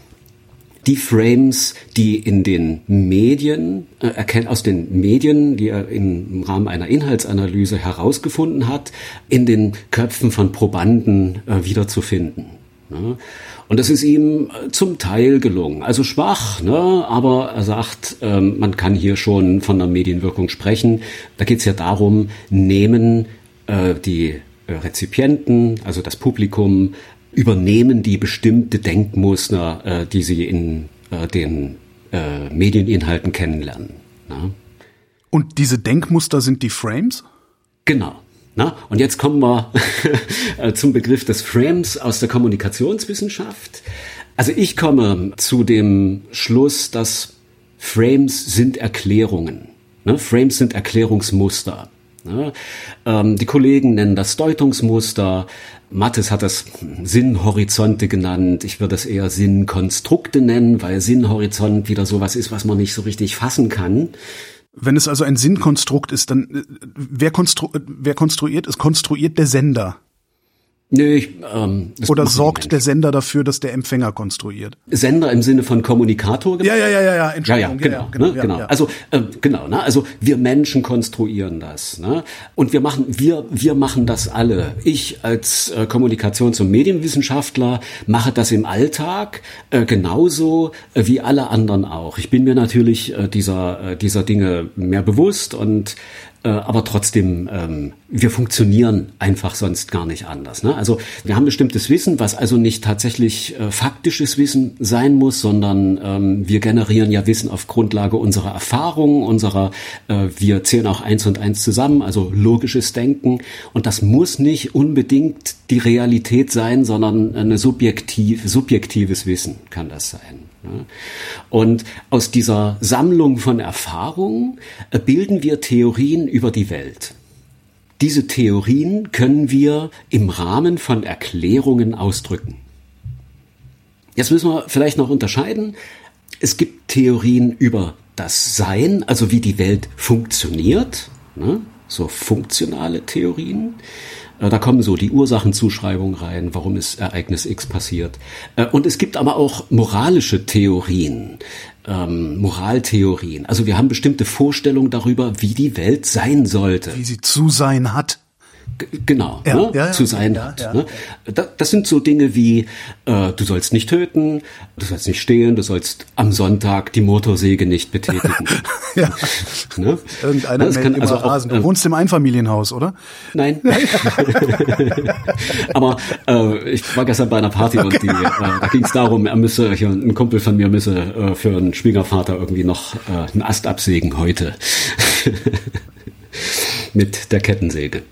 die 0.88 0.96
Frames, 0.96 1.74
die 1.98 2.16
in 2.16 2.42
den 2.42 2.80
Medien, 2.86 3.86
äh, 4.00 4.46
aus 4.46 4.62
den 4.62 5.00
Medien, 5.00 5.58
die 5.58 5.68
er 5.68 5.88
im 5.88 6.42
Rahmen 6.42 6.66
einer 6.66 6.88
Inhaltsanalyse 6.88 7.76
herausgefunden 7.76 8.68
hat, 8.68 8.90
in 9.28 9.44
den 9.44 9.74
Köpfen 9.90 10.30
von 10.30 10.50
Probanden 10.50 11.42
äh, 11.46 11.64
wiederzufinden. 11.64 12.46
Ne? 12.88 13.18
Und 13.68 13.78
das 13.78 13.90
ist 13.90 14.02
ihm 14.02 14.46
äh, 14.46 14.70
zum 14.70 14.96
Teil 14.96 15.40
gelungen. 15.40 15.82
Also 15.82 16.04
schwach, 16.04 16.62
ne? 16.62 17.04
aber 17.06 17.50
er 17.54 17.64
sagt, 17.64 18.16
ähm, 18.22 18.58
man 18.58 18.76
kann 18.78 18.94
hier 18.94 19.16
schon 19.16 19.60
von 19.60 19.76
einer 19.76 19.90
Medienwirkung 19.90 20.48
sprechen. 20.48 21.02
Da 21.36 21.44
geht 21.44 21.58
es 21.58 21.66
ja 21.66 21.74
darum, 21.74 22.30
nehmen 22.48 23.26
äh, 23.66 23.94
die 23.94 24.36
äh, 24.66 24.72
Rezipienten, 24.72 25.80
also 25.84 26.00
das 26.00 26.16
Publikum, 26.16 26.94
übernehmen 27.32 28.02
die 28.02 28.18
bestimmte 28.18 28.78
Denkmuster, 28.78 29.82
äh, 29.84 30.06
die 30.06 30.22
sie 30.22 30.44
in 30.44 30.88
äh, 31.10 31.26
den 31.26 31.76
äh, 32.12 32.48
Medieninhalten 32.50 33.32
kennenlernen. 33.32 33.90
Na? 34.28 34.50
Und 35.30 35.58
diese 35.58 35.78
Denkmuster 35.78 36.40
sind 36.40 36.62
die 36.62 36.70
Frames? 36.70 37.24
Genau. 37.84 38.16
Na, 38.54 38.76
und 38.88 38.98
jetzt 38.98 39.18
kommen 39.18 39.38
wir 39.38 39.70
äh, 40.58 40.72
zum 40.72 40.92
Begriff 40.92 41.24
des 41.24 41.42
Frames 41.42 41.96
aus 41.96 42.18
der 42.18 42.28
Kommunikationswissenschaft. 42.28 43.82
Also 44.36 44.52
ich 44.54 44.76
komme 44.76 45.32
zu 45.36 45.62
dem 45.62 46.22
Schluss, 46.32 46.90
dass 46.90 47.34
Frames 47.78 48.46
sind 48.46 48.76
Erklärungen. 48.76 49.68
Ne? 50.04 50.18
Frames 50.18 50.58
sind 50.58 50.74
Erklärungsmuster. 50.74 51.88
Ne? 52.24 52.52
Ähm, 53.06 53.36
die 53.36 53.46
Kollegen 53.46 53.94
nennen 53.94 54.16
das 54.16 54.36
Deutungsmuster. 54.36 55.46
Mattes 55.90 56.30
hat 56.30 56.42
das 56.42 56.66
Sinnhorizonte 57.02 58.08
genannt. 58.08 58.64
Ich 58.64 58.80
würde 58.80 58.94
es 58.94 59.06
eher 59.06 59.30
Sinnkonstrukte 59.30 60.40
nennen, 60.40 60.82
weil 60.82 61.00
Sinnhorizont 61.00 61.88
wieder 61.88 62.06
sowas 62.06 62.36
ist, 62.36 62.50
was 62.52 62.64
man 62.64 62.76
nicht 62.76 62.92
so 62.92 63.02
richtig 63.02 63.36
fassen 63.36 63.68
kann. 63.68 64.10
Wenn 64.74 64.96
es 64.96 65.08
also 65.08 65.24
ein 65.24 65.36
Sinnkonstrukt 65.36 66.12
ist, 66.12 66.30
dann 66.30 66.48
äh, 66.50 66.62
wer, 66.94 67.30
konstru 67.30 67.70
wer 67.72 68.14
konstruiert 68.14 68.66
es? 68.66 68.78
Konstruiert 68.78 69.38
der 69.38 69.46
Sender. 69.46 69.96
Nö, 70.90 71.16
ich, 71.16 71.28
ähm, 71.54 71.92
Oder 72.08 72.24
sorgt 72.26 72.72
der 72.72 72.80
Sender 72.80 73.10
dafür, 73.10 73.44
dass 73.44 73.60
der 73.60 73.74
Empfänger 73.74 74.10
konstruiert? 74.12 74.78
Sender 74.86 75.30
im 75.30 75.42
Sinne 75.42 75.62
von 75.62 75.82
Kommunikator? 75.82 76.56
Genau? 76.56 76.70
Ja, 76.70 76.76
ja, 76.78 76.88
ja, 76.88 77.02
ja, 77.02 77.14
ja, 77.14 77.30
Entschuldigung. 77.32 77.78
Ja, 77.78 77.86
ja, 77.90 77.90
genau, 77.90 77.98
ja, 77.98 78.08
genau, 78.10 78.26
ne, 78.26 78.40
genau. 78.40 78.58
Ja. 78.60 78.66
Also 78.66 78.88
äh, 79.10 79.20
genau, 79.42 79.68
ne? 79.68 79.82
also 79.82 80.06
wir 80.22 80.38
Menschen 80.38 80.82
konstruieren 80.82 81.60
das, 81.60 81.98
ne? 81.98 82.24
Und 82.54 82.72
wir 82.72 82.80
machen, 82.80 83.04
wir, 83.06 83.44
wir 83.50 83.74
machen 83.74 84.06
das 84.06 84.28
alle. 84.28 84.76
Ich 84.82 85.18
als 85.22 85.70
äh, 85.70 85.82
Kommunikations- 85.82 86.58
und 86.62 86.70
Medienwissenschaftler 86.70 87.80
mache 88.06 88.32
das 88.32 88.50
im 88.50 88.64
Alltag 88.64 89.42
äh, 89.68 89.84
genauso 89.84 90.72
äh, 90.94 91.04
wie 91.04 91.20
alle 91.20 91.50
anderen 91.50 91.84
auch. 91.84 92.16
Ich 92.16 92.30
bin 92.30 92.44
mir 92.44 92.54
natürlich 92.54 93.12
äh, 93.14 93.28
dieser 93.28 93.90
äh, 93.90 93.96
dieser 93.96 94.22
Dinge 94.22 94.70
mehr 94.74 95.02
bewusst 95.02 95.52
und 95.52 95.96
aber 96.50 96.84
trotzdem, 96.84 97.48
ähm, 97.52 97.92
wir 98.08 98.30
funktionieren 98.30 99.12
einfach 99.18 99.54
sonst 99.54 99.90
gar 99.90 100.06
nicht 100.06 100.26
anders. 100.26 100.62
Ne? 100.62 100.74
Also 100.74 100.98
wir 101.24 101.36
haben 101.36 101.44
bestimmtes 101.44 101.90
Wissen, 101.90 102.20
was 102.20 102.34
also 102.34 102.56
nicht 102.56 102.84
tatsächlich 102.84 103.58
äh, 103.58 103.70
faktisches 103.70 104.38
Wissen 104.38 104.76
sein 104.78 105.14
muss, 105.14 105.40
sondern 105.40 106.00
ähm, 106.02 106.48
wir 106.48 106.60
generieren 106.60 107.10
ja 107.10 107.26
Wissen 107.26 107.50
auf 107.50 107.66
Grundlage 107.66 108.16
unserer 108.16 108.52
Erfahrungen, 108.52 109.22
unserer, 109.22 109.70
äh, 110.08 110.28
wir 110.36 110.64
zählen 110.64 110.86
auch 110.86 111.00
eins 111.00 111.26
und 111.26 111.38
eins 111.38 111.62
zusammen, 111.62 112.02
also 112.02 112.32
logisches 112.34 112.92
Denken. 112.92 113.40
Und 113.72 113.86
das 113.86 114.02
muss 114.02 114.38
nicht 114.38 114.74
unbedingt 114.74 115.56
die 115.70 115.78
Realität 115.78 116.50
sein, 116.50 116.84
sondern 116.84 117.34
eine 117.34 117.58
subjektiv, 117.58 118.48
subjektives 118.48 119.26
Wissen 119.26 119.56
kann 119.70 119.88
das 119.88 120.10
sein. 120.10 120.47
Und 121.50 121.84
aus 122.10 122.30
dieser 122.30 122.76
Sammlung 122.80 123.38
von 123.38 123.60
Erfahrungen 123.60 124.60
äh, 124.90 124.98
bilden 124.98 125.42
wir 125.42 125.60
Theorien 125.60 126.28
über 126.28 126.50
die 126.50 126.70
Welt. 126.70 127.14
Diese 128.00 128.26
Theorien 128.26 129.10
können 129.10 129.50
wir 129.50 129.90
im 130.10 130.30
Rahmen 130.30 130.78
von 130.78 131.02
Erklärungen 131.02 131.94
ausdrücken. 131.94 132.56
Jetzt 134.14 134.30
müssen 134.30 134.50
wir 134.50 134.64
vielleicht 134.68 134.98
noch 134.98 135.10
unterscheiden. 135.10 135.76
Es 136.40 136.56
gibt 136.56 136.88
Theorien 136.88 137.52
über 137.58 137.94
das 138.16 138.56
Sein, 138.56 139.04
also 139.04 139.30
wie 139.30 139.40
die 139.40 139.58
Welt 139.58 139.88
funktioniert, 139.96 141.10
ne? 141.36 141.60
so 141.86 142.08
funktionale 142.08 143.06
Theorien. 143.06 143.74
Äh, 144.40 144.48
da 144.48 144.58
kommen 144.58 144.82
so 144.82 144.96
die 144.96 145.10
Ursachenzuschreibungen 145.10 146.14
rein, 146.14 146.54
warum 146.54 146.76
ist 146.76 147.00
Ereignis 147.00 147.46
X 147.46 147.66
passiert. 147.66 148.18
Äh, 148.56 148.66
und 148.66 148.86
es 148.86 148.98
gibt 148.98 149.16
aber 149.16 149.36
auch 149.36 149.70
moralische 149.70 150.46
Theorien. 150.46 151.38
ähm, 151.88 152.36
Moraltheorien. 152.38 153.46
Also 153.46 153.66
wir 153.66 153.78
haben 153.78 153.88
bestimmte 153.88 154.24
Vorstellungen 154.24 154.90
darüber, 154.90 155.40
wie 155.40 155.54
die 155.54 155.76
Welt 155.76 156.06
sein 156.06 156.46
sollte. 156.46 156.94
Wie 156.96 157.04
sie 157.04 157.20
zu 157.20 157.48
sein 157.48 157.94
hat. 157.94 158.18
Genau, 159.06 159.42
ja, 159.44 159.56
ne, 159.56 159.70
ja, 159.74 159.92
zu 159.92 160.06
sein 160.06 160.34
ja, 160.34 160.44
hat. 160.44 160.72
Ne? 160.72 160.86
Das, 161.56 161.70
sind 161.70 161.88
so 161.88 161.98
Dinge 161.98 162.36
wie, 162.36 162.66
äh, 163.06 163.32
du 163.32 163.44
sollst 163.44 163.72
nicht 163.72 163.88
töten, 163.88 164.42
du 164.76 164.86
sollst 164.86 165.08
nicht 165.08 165.20
stehlen, 165.20 165.56
du 165.56 165.62
sollst 165.62 166.06
am 166.14 166.30
Sonntag 166.30 166.92
die 166.92 167.00
Motorsäge 167.00 167.66
nicht 167.66 167.90
betätigen. 167.90 168.34
ja. 168.94 169.10
Ne? 169.76 169.98
Irgendeiner 170.22 170.66
das 170.66 170.80
kann 170.80 171.00
also 171.00 171.16
auch, 171.16 171.44
Du 171.44 171.56
äh, 171.56 171.62
wohnst 171.64 171.84
im 171.86 171.94
Einfamilienhaus, 171.94 172.72
oder? 172.72 172.94
Nein. 173.34 173.60
Aber 175.74 175.96
äh, 176.28 176.70
ich 176.70 176.96
war 176.96 177.04
gestern 177.04 177.28
bei 177.28 177.38
einer 177.38 177.50
Party 177.50 177.78
und 177.78 178.00
die, 178.00 178.06
äh, 178.06 178.60
da 178.60 178.68
ging 178.70 178.84
es 178.84 178.92
darum, 178.92 179.26
er 179.26 179.36
müsse, 179.36 179.74
hier 179.74 179.88
ein 179.88 180.14
Kumpel 180.14 180.38
von 180.38 180.56
mir 180.56 180.68
müsse 180.68 180.96
äh, 180.96 181.34
für 181.34 181.56
einen 181.56 181.74
Schwiegervater 181.74 182.34
irgendwie 182.34 182.64
noch 182.64 182.94
äh, 182.94 183.32
einen 183.32 183.42
Ast 183.42 183.66
absägen 183.66 184.18
heute. 184.18 184.54
Mit 186.94 187.32
der 187.32 187.40
Kettensäge. 187.40 188.02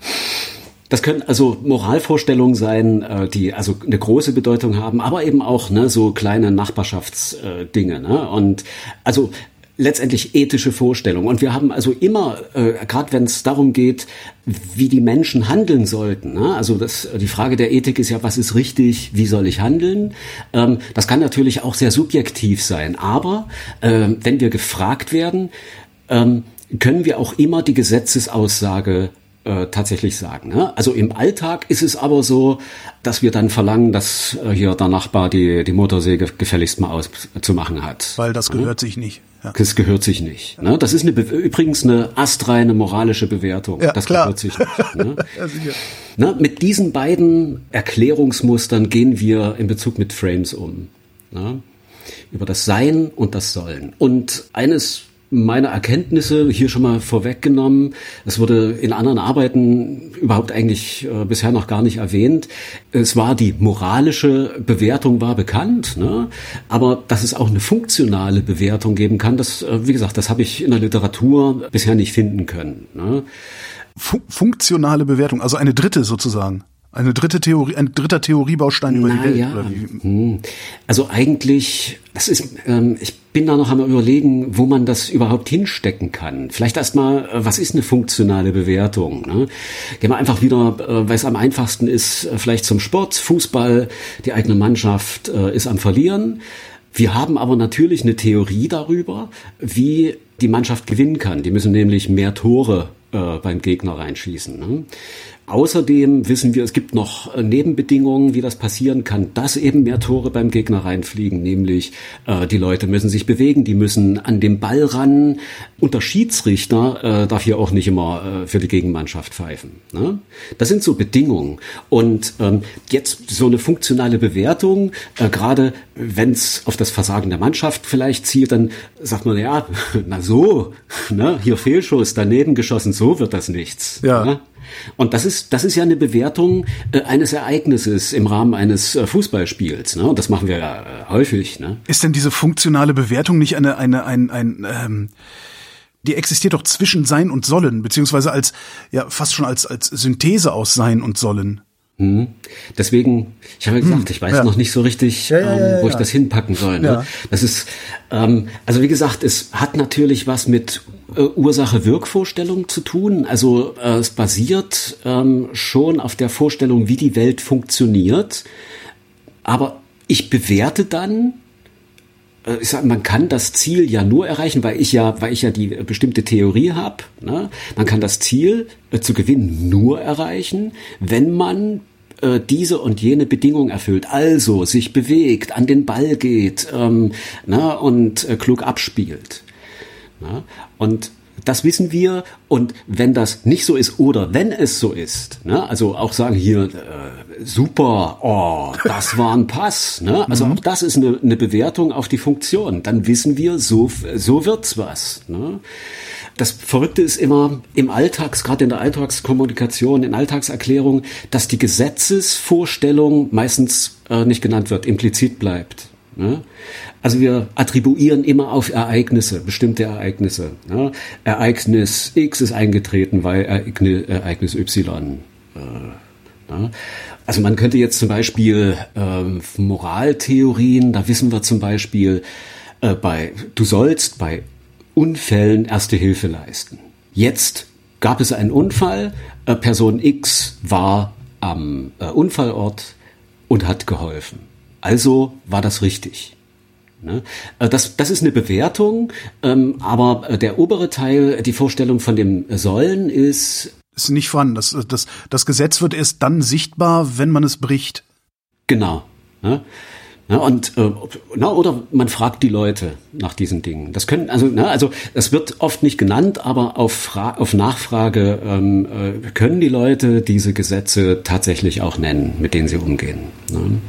Das 0.89 1.03
können 1.03 1.21
also 1.21 1.57
Moralvorstellungen 1.63 2.55
sein, 2.55 3.01
äh, 3.01 3.27
die 3.27 3.53
also 3.53 3.75
eine 3.85 3.97
große 3.97 4.31
Bedeutung 4.31 4.77
haben, 4.77 5.01
aber 5.01 5.23
eben 5.23 5.41
auch 5.41 5.69
ne, 5.69 5.89
so 5.89 6.11
kleine 6.11 6.51
Nachbarschaftsdinge. 6.51 7.99
Ne? 7.99 8.29
Und 8.29 8.63
also 9.03 9.31
letztendlich 9.77 10.33
ethische 10.33 10.71
Vorstellungen. 10.71 11.27
Und 11.27 11.41
wir 11.41 11.53
haben 11.53 11.71
also 11.71 11.91
immer, 11.91 12.37
äh, 12.53 12.73
gerade 12.87 13.13
wenn 13.13 13.25
es 13.25 13.43
darum 13.43 13.73
geht, 13.73 14.07
wie 14.45 14.89
die 14.89 15.01
Menschen 15.01 15.49
handeln 15.49 15.85
sollten. 15.85 16.33
Ne? 16.33 16.55
Also 16.55 16.75
das, 16.75 17.07
die 17.19 17.27
Frage 17.27 17.55
der 17.55 17.71
Ethik 17.71 17.99
ist 17.99 18.09
ja, 18.09 18.23
was 18.23 18.37
ist 18.37 18.55
richtig, 18.55 19.11
wie 19.13 19.27
soll 19.27 19.45
ich 19.45 19.59
handeln? 19.59 20.15
Ähm, 20.53 20.79
das 20.95 21.07
kann 21.07 21.19
natürlich 21.19 21.63
auch 21.63 21.75
sehr 21.75 21.91
subjektiv 21.91 22.63
sein. 22.63 22.97
Aber 22.97 23.47
äh, 23.81 24.07
wenn 24.21 24.39
wir 24.39 24.49
gefragt 24.49 25.13
werden, 25.13 25.49
ähm, 26.09 26.43
können 26.79 27.05
wir 27.05 27.19
auch 27.19 27.37
immer 27.37 27.63
die 27.63 27.73
Gesetzesaussage 27.73 29.09
äh, 29.47 29.67
tatsächlich 29.67 30.17
sagen. 30.17 30.49
Ne? 30.49 30.75
Also 30.77 30.91
im 30.91 31.13
Alltag 31.13 31.65
ist 31.69 31.81
es 31.81 31.95
aber 31.95 32.21
so, 32.21 32.59
dass 33.01 33.21
wir 33.21 33.31
dann 33.31 33.49
verlangen, 33.49 33.93
dass 33.93 34.37
äh, 34.43 34.51
hier 34.51 34.75
der 34.75 34.89
Nachbar 34.89 35.29
die, 35.29 35.63
die 35.63 35.71
Motorsäge 35.71 36.25
gefälligst 36.37 36.81
mal 36.81 36.91
auszumachen 36.91 37.85
hat. 37.85 38.13
Weil 38.17 38.33
das 38.33 38.49
gehört 38.49 38.81
ja? 38.81 38.87
sich 38.87 38.97
nicht. 38.97 39.21
Ja. 39.43 39.53
Das 39.55 39.75
gehört 39.75 40.03
sich 40.03 40.19
nicht. 40.19 40.61
Ne? 40.61 40.77
Das 40.77 40.91
ist 40.93 41.03
eine, 41.03 41.11
übrigens 41.11 41.83
eine 41.83 42.09
astreine 42.15 42.73
moralische 42.73 43.27
Bewertung. 43.27 43.81
Ja, 43.81 43.93
das 43.93 44.05
klar. 44.05 44.25
gehört 44.25 44.39
sich 44.39 44.57
nicht. 44.57 44.69
Ne? 44.95 45.15
ja. 45.37 45.73
Ne? 46.17 46.35
Mit 46.39 46.61
diesen 46.61 46.91
beiden 46.91 47.65
Erklärungsmustern 47.71 48.89
gehen 48.89 49.19
wir 49.19 49.55
in 49.57 49.67
Bezug 49.67 49.97
mit 49.97 50.11
Frames 50.11 50.53
um. 50.53 50.89
Ne? 51.31 51.61
Über 52.31 52.45
das 52.45 52.65
Sein 52.65 53.11
und 53.15 53.35
das 53.35 53.53
Sollen. 53.53 53.93
Und 53.97 54.45
eines 54.53 55.03
meine 55.29 55.67
Erkenntnisse 55.67 56.49
hier 56.49 56.69
schon 56.69 56.81
mal 56.81 56.99
vorweggenommen. 56.99 57.95
Es 58.25 58.39
wurde 58.39 58.71
in 58.71 58.93
anderen 58.93 59.17
Arbeiten 59.17 60.11
überhaupt 60.21 60.51
eigentlich 60.51 61.05
äh, 61.05 61.25
bisher 61.25 61.51
noch 61.51 61.67
gar 61.67 61.81
nicht 61.81 61.97
erwähnt. 61.97 62.47
Es 62.91 63.15
war 63.15 63.35
die 63.35 63.53
moralische 63.57 64.55
Bewertung 64.65 65.19
war 65.19 65.35
bekannt, 65.35 65.97
ne? 65.97 66.27
aber 66.69 67.03
dass 67.07 67.23
es 67.23 67.33
auch 67.33 67.49
eine 67.49 67.59
funktionale 67.59 68.41
Bewertung 68.41 68.95
geben 68.95 69.17
kann, 69.17 69.37
das, 69.37 69.61
äh, 69.63 69.87
wie 69.87 69.93
gesagt, 69.93 70.17
das 70.17 70.29
habe 70.29 70.41
ich 70.41 70.63
in 70.63 70.71
der 70.71 70.79
Literatur 70.79 71.67
bisher 71.71 71.95
nicht 71.95 72.13
finden 72.13 72.45
können. 72.45 72.87
Ne? 72.93 73.23
funktionale 74.29 75.05
Bewertung, 75.05 75.41
also 75.41 75.57
eine 75.57 75.73
dritte 75.73 76.03
sozusagen. 76.03 76.63
Eine 76.97 77.13
dritte 77.13 77.39
Theorie, 77.39 77.75
ein 77.75 77.91
dritter 77.93 78.21
Theoriebaustein 78.21 78.95
über 78.95 79.11
die 79.11 79.23
Welt. 79.23 79.37
Ja. 79.37 79.65
Hm. 80.01 80.39
Also 80.87 81.09
eigentlich, 81.11 81.99
das 82.15 82.27
ist, 82.27 82.55
ähm, 82.65 82.97
ich 82.99 83.19
bin 83.33 83.45
da 83.45 83.55
noch 83.55 83.69
einmal 83.69 83.87
überlegen, 83.87 84.57
wo 84.57 84.65
man 84.65 84.87
das 84.87 85.07
überhaupt 85.07 85.47
hinstecken 85.47 86.11
kann. 86.11 86.49
Vielleicht 86.49 86.75
erstmal, 86.75 87.25
äh, 87.25 87.45
was 87.45 87.59
ist 87.59 87.75
eine 87.75 87.83
funktionale 87.83 88.51
Bewertung? 88.51 89.21
Ne? 89.27 89.47
Gehen 89.99 90.09
wir 90.09 90.17
einfach 90.17 90.41
wieder, 90.41 90.75
äh, 90.79 91.07
weil 91.07 91.15
es 91.15 91.23
am 91.23 91.35
einfachsten 91.35 91.87
ist, 91.87 92.25
äh, 92.25 92.39
vielleicht 92.39 92.65
zum 92.65 92.79
Sport, 92.79 93.13
Fußball, 93.13 93.89
die 94.25 94.33
eigene 94.33 94.55
Mannschaft 94.55 95.29
äh, 95.29 95.55
ist 95.55 95.67
am 95.67 95.77
Verlieren. 95.77 96.41
Wir 96.93 97.13
haben 97.13 97.37
aber 97.37 97.55
natürlich 97.55 98.01
eine 98.01 98.15
Theorie 98.15 98.69
darüber, 98.69 99.29
wie 99.59 100.15
die 100.41 100.47
Mannschaft 100.47 100.87
gewinnen 100.87 101.19
kann. 101.19 101.43
Die 101.43 101.51
müssen 101.51 101.73
nämlich 101.73 102.09
mehr 102.09 102.33
Tore 102.33 102.89
äh, 103.11 103.37
beim 103.37 103.61
Gegner 103.61 103.99
reinschießen. 103.99 104.59
Ne? 104.59 104.85
Außerdem 105.47 106.27
wissen 106.27 106.55
wir, 106.55 106.63
es 106.65 106.73
gibt 106.73 106.93
noch 106.93 107.33
äh, 107.33 107.41
Nebenbedingungen, 107.41 108.33
wie 108.33 108.41
das 108.41 108.57
passieren 108.57 109.05
kann, 109.05 109.33
dass 109.33 109.55
eben 109.55 109.83
mehr 109.83 109.97
Tore 109.97 110.29
beim 110.29 110.51
Gegner 110.51 110.83
reinfliegen, 110.83 111.41
nämlich 111.41 111.93
äh, 112.25 112.45
die 112.47 112.57
Leute 112.57 112.85
müssen 112.85 113.09
sich 113.09 113.25
bewegen, 113.25 113.63
die 113.63 113.73
müssen 113.73 114.19
an 114.19 114.41
den 114.41 114.59
Ball 114.59 114.83
ran. 114.83 115.39
Und 115.79 115.93
der 115.93 116.01
Schiedsrichter 116.01 117.23
äh, 117.23 117.27
darf 117.27 117.43
hier 117.43 117.59
auch 117.59 117.71
nicht 117.71 117.87
immer 117.87 118.43
äh, 118.43 118.47
für 118.47 118.59
die 118.59 118.67
Gegenmannschaft 118.67 119.33
pfeifen. 119.33 119.77
Ne? 119.93 120.19
Das 120.57 120.67
sind 120.67 120.83
so 120.83 120.95
Bedingungen. 120.95 121.59
Und 121.87 122.33
ähm, 122.41 122.63
jetzt 122.89 123.29
so 123.29 123.47
eine 123.47 123.57
funktionale 123.57 124.19
Bewertung, 124.19 124.91
äh, 125.17 125.29
gerade 125.29 125.71
wenn 125.95 126.31
es 126.31 126.63
auf 126.65 126.75
das 126.75 126.89
Versagen 126.91 127.29
der 127.29 127.39
Mannschaft 127.39 127.85
vielleicht 127.85 128.27
zielt, 128.27 128.51
dann 128.51 128.71
sagt 129.01 129.25
man, 129.25 129.37
ja, 129.37 129.65
na 130.07 130.19
so, 130.19 130.73
ne, 131.09 131.39
hier 131.41 131.55
Fehlschuss, 131.55 132.13
daneben 132.13 132.53
geschossen, 132.53 132.91
so 132.91 133.19
wird 133.19 133.33
das 133.33 133.47
nichts. 133.47 134.01
Ja. 134.03 134.25
Ne? 134.25 134.39
Und 134.95 135.13
das 135.13 135.25
ist, 135.25 135.53
das 135.53 135.63
ist 135.63 135.75
ja 135.75 135.83
eine 135.83 135.95
Bewertung 135.95 136.65
äh, 136.91 137.01
eines 137.01 137.33
Ereignisses 137.33 138.13
im 138.13 138.27
Rahmen 138.27 138.53
eines 138.53 138.95
äh, 138.95 139.07
Fußballspiels. 139.07 139.95
Ne? 139.95 140.03
Und 140.07 140.19
das 140.19 140.29
machen 140.29 140.47
wir 140.47 140.57
ja 140.57 140.81
äh, 140.81 141.05
häufig. 141.09 141.59
Ne? 141.59 141.77
Ist 141.87 142.03
denn 142.03 142.13
diese 142.13 142.31
funktionale 142.31 142.93
Bewertung 142.93 143.37
nicht 143.37 143.55
eine, 143.55 143.77
eine, 143.77 144.05
ein, 144.05 144.29
ein, 144.29 144.67
ähm, 144.69 145.09
die 146.03 146.15
existiert 146.15 146.53
doch 146.53 146.63
zwischen 146.63 147.05
Sein 147.05 147.29
und 147.29 147.45
Sollen, 147.45 147.81
beziehungsweise 147.81 148.31
als, 148.31 148.53
ja, 148.91 149.09
fast 149.09 149.33
schon 149.33 149.45
als, 149.45 149.65
als 149.65 149.87
Synthese 149.87 150.53
aus 150.53 150.73
Sein 150.73 151.01
und 151.01 151.17
Sollen. 151.17 151.61
Hm. 151.99 152.27
Deswegen, 152.77 153.33
ich 153.59 153.67
habe 153.67 153.77
ja 153.77 153.83
gesagt, 153.83 154.07
hm, 154.07 154.15
ich 154.15 154.21
weiß 154.21 154.33
ja. 154.33 154.43
noch 154.43 154.55
nicht 154.55 154.71
so 154.71 154.81
richtig, 154.81 155.29
ja, 155.29 155.39
ähm, 155.39 155.81
wo 155.81 155.89
ich 155.89 155.95
das 155.95 156.11
hinpacken 156.11 156.53
soll. 156.53 156.79
Ne? 156.79 157.03
Das 157.31 157.41
ist, 157.41 157.67
ähm, 158.11 158.49
also 158.67 158.83
wie 158.83 158.87
gesagt, 158.87 159.23
es 159.23 159.49
hat 159.53 159.75
natürlich 159.75 160.27
was 160.27 160.47
mit 160.47 160.83
äh, 161.15 161.21
Ursache-Wirkvorstellung 161.21 162.67
zu 162.69 162.81
tun. 162.81 163.25
Also 163.25 163.73
äh, 163.83 163.97
es 163.97 164.11
basiert 164.11 164.97
ähm, 165.05 165.49
schon 165.53 165.99
auf 165.99 166.15
der 166.15 166.29
Vorstellung, 166.29 166.87
wie 166.87 166.97
die 166.97 167.15
Welt 167.15 167.41
funktioniert. 167.41 168.43
Aber 169.41 169.81
ich 170.05 170.29
bewerte 170.29 170.85
dann, 170.85 171.33
äh, 172.45 172.57
ich 172.61 172.69
sag, 172.69 172.85
man 172.85 173.03
kann 173.03 173.27
das 173.27 173.53
Ziel 173.53 173.89
ja 173.89 174.03
nur 174.03 174.27
erreichen, 174.27 174.63
weil 174.63 174.79
ich 174.79 174.91
ja, 174.91 175.19
weil 175.21 175.33
ich 175.33 175.41
ja 175.41 175.51
die 175.51 175.67
bestimmte 175.67 176.23
Theorie 176.23 176.73
habe. 176.73 177.03
Ne? 177.21 177.49
Man 177.75 177.85
kann 177.85 178.01
das 178.01 178.19
Ziel 178.19 178.67
äh, 178.91 178.99
zu 178.99 179.13
gewinnen 179.13 179.69
nur 179.69 179.99
erreichen, 179.99 180.73
wenn 180.99 181.33
man 181.33 181.81
äh, 182.21 182.39
diese 182.39 182.79
und 182.79 183.01
jene 183.01 183.25
Bedingung 183.25 183.69
erfüllt, 183.69 184.07
also 184.11 184.65
sich 184.65 184.93
bewegt, 184.93 185.55
an 185.55 185.67
den 185.67 185.85
Ball 185.85 186.15
geht 186.15 186.67
ähm, 186.73 187.11
na, 187.45 187.73
und 187.73 188.27
äh, 188.27 188.35
klug 188.37 188.63
abspielt. 188.63 189.43
Na? 190.19 190.43
Und 190.77 191.11
das 191.45 191.63
wissen 191.63 191.91
wir. 191.91 192.23
Und 192.47 192.73
wenn 192.87 193.13
das 193.13 193.45
nicht 193.45 193.65
so 193.65 193.75
ist 193.75 193.99
oder 193.99 194.33
wenn 194.33 194.51
es 194.51 194.79
so 194.79 194.91
ist, 194.91 195.45
ne, 195.45 195.69
also 195.69 195.95
auch 195.95 196.13
sagen 196.13 196.35
hier, 196.35 196.63
äh, 196.63 197.43
super, 197.43 198.19
oh, 198.21 198.73
das 198.83 199.17
war 199.17 199.35
ein 199.35 199.47
Pass. 199.47 200.01
Ne? 200.01 200.29
Also 200.29 200.45
mhm. 200.45 200.53
auch 200.53 200.59
das 200.59 200.81
ist 200.81 200.97
eine, 200.97 201.19
eine 201.21 201.37
Bewertung 201.37 201.91
auf 201.91 202.07
die 202.07 202.17
Funktion. 202.17 202.83
Dann 202.83 203.07
wissen 203.07 203.37
wir, 203.37 203.59
so, 203.59 203.89
so 204.15 204.45
wird's 204.45 204.77
was. 204.77 205.21
Ne? 205.27 205.59
Das 206.37 206.51
Verrückte 206.51 207.01
ist 207.01 207.17
immer 207.17 207.61
im 207.73 207.89
Alltags, 207.89 208.43
gerade 208.43 208.63
in 208.63 208.69
der 208.69 208.79
Alltagskommunikation, 208.79 210.03
in 210.03 210.13
Alltagserklärung, 210.13 211.01
dass 211.31 211.47
die 211.47 211.57
Gesetzesvorstellung 211.57 213.29
meistens 213.31 213.97
äh, 214.09 214.23
nicht 214.23 214.41
genannt 214.41 214.69
wird, 214.69 214.85
implizit 214.85 215.39
bleibt. 215.39 215.89
Ne? 216.15 216.43
Also 217.01 217.19
wir 217.19 217.47
attribuieren 217.55 218.23
immer 218.23 218.51
auf 218.51 218.73
Ereignisse, 218.73 219.39
bestimmte 219.41 219.83
Ereignisse. 219.83 220.51
Ne? 220.67 220.91
Ereignis 221.23 222.11
X 222.15 222.41
ist 222.41 222.51
eingetreten, 222.51 223.23
weil 223.23 223.43
Ereignis 223.43 224.55
Y. 224.55 225.19
Äh, 225.55 225.59
ne? 226.51 226.71
Also 227.25 227.41
man 227.41 227.55
könnte 227.55 227.77
jetzt 227.77 227.99
zum 227.99 228.09
Beispiel 228.09 228.77
äh, 228.95 229.23
Moraltheorien, 229.61 230.93
da 230.93 231.07
wissen 231.07 231.31
wir 231.31 231.41
zum 231.41 231.59
Beispiel, 231.59 232.23
äh, 232.81 232.95
bei 232.95 233.33
du 233.55 233.63
sollst 233.63 234.17
bei 234.17 234.43
Unfällen 234.97 235.65
erste 235.65 235.95
Hilfe 235.95 236.25
leisten. 236.25 236.79
Jetzt 237.13 237.67
gab 237.99 238.19
es 238.19 238.31
einen 238.31 238.49
Unfall, 238.49 239.13
äh, 239.45 239.55
Person 239.55 239.99
X 239.99 240.57
war 240.63 241.13
am 241.39 241.91
äh, 241.99 242.05
Unfallort 242.05 242.95
und 243.47 243.67
hat 243.67 243.85
geholfen. 243.85 244.39
Also 244.81 245.33
war 245.45 245.61
das 245.61 245.83
richtig. 245.83 246.35
Ne? 247.03 247.21
Äh, 247.59 247.69
das, 247.69 247.95
das 247.95 248.09
ist 248.09 248.23
eine 248.23 248.31
Bewertung, 248.31 249.13
ähm, 249.43 249.75
aber 249.81 250.35
der 250.39 250.57
obere 250.57 250.89
Teil, 250.89 251.43
die 251.43 251.53
Vorstellung 251.53 251.99
von 251.99 252.15
dem 252.15 252.45
Sollen 252.49 253.11
ist. 253.11 253.75
Ist 253.95 254.09
nicht 254.09 254.29
vorhanden. 254.29 254.55
Das, 254.55 254.75
das, 254.87 255.05
das 255.29 255.45
Gesetz 255.45 255.79
wird 255.79 255.93
erst 255.93 256.23
dann 256.23 256.41
sichtbar, 256.41 257.19
wenn 257.19 257.29
man 257.29 257.43
es 257.43 257.57
bricht. 257.57 258.03
Genau. 258.65 259.03
Ne? 260.29 260.35
Ja, 260.35 260.41
und 260.41 260.77
äh, 260.77 260.91
na, 261.35 261.51
oder 261.51 261.83
man 261.91 262.09
fragt 262.09 262.43
die 262.43 262.49
Leute 262.49 262.93
nach 263.13 263.33
diesen 263.33 263.61
Dingen. 263.61 263.93
Das 263.93 264.07
können 264.07 264.29
also 264.29 264.49
na, 264.51 264.67
also 264.67 264.91
das 265.13 265.31
wird 265.31 265.55
oft 265.59 265.83
nicht 265.83 265.97
genannt, 265.97 266.45
aber 266.45 266.77
auf, 266.77 266.91
Fra 266.91 267.35
auf 267.35 267.53
Nachfrage 267.53 268.39
ähm, 268.45 268.85
äh, 268.85 269.31
können 269.31 269.61
die 269.61 269.69
Leute 269.69 270.21
diese 270.21 270.53
Gesetze 270.53 271.21
tatsächlich 271.23 271.81
auch 271.81 271.97
nennen, 271.97 272.35
mit 272.39 272.53
denen 272.53 272.67
sie 272.67 272.77
umgehen. 272.77 273.19
Ne? 273.51 273.79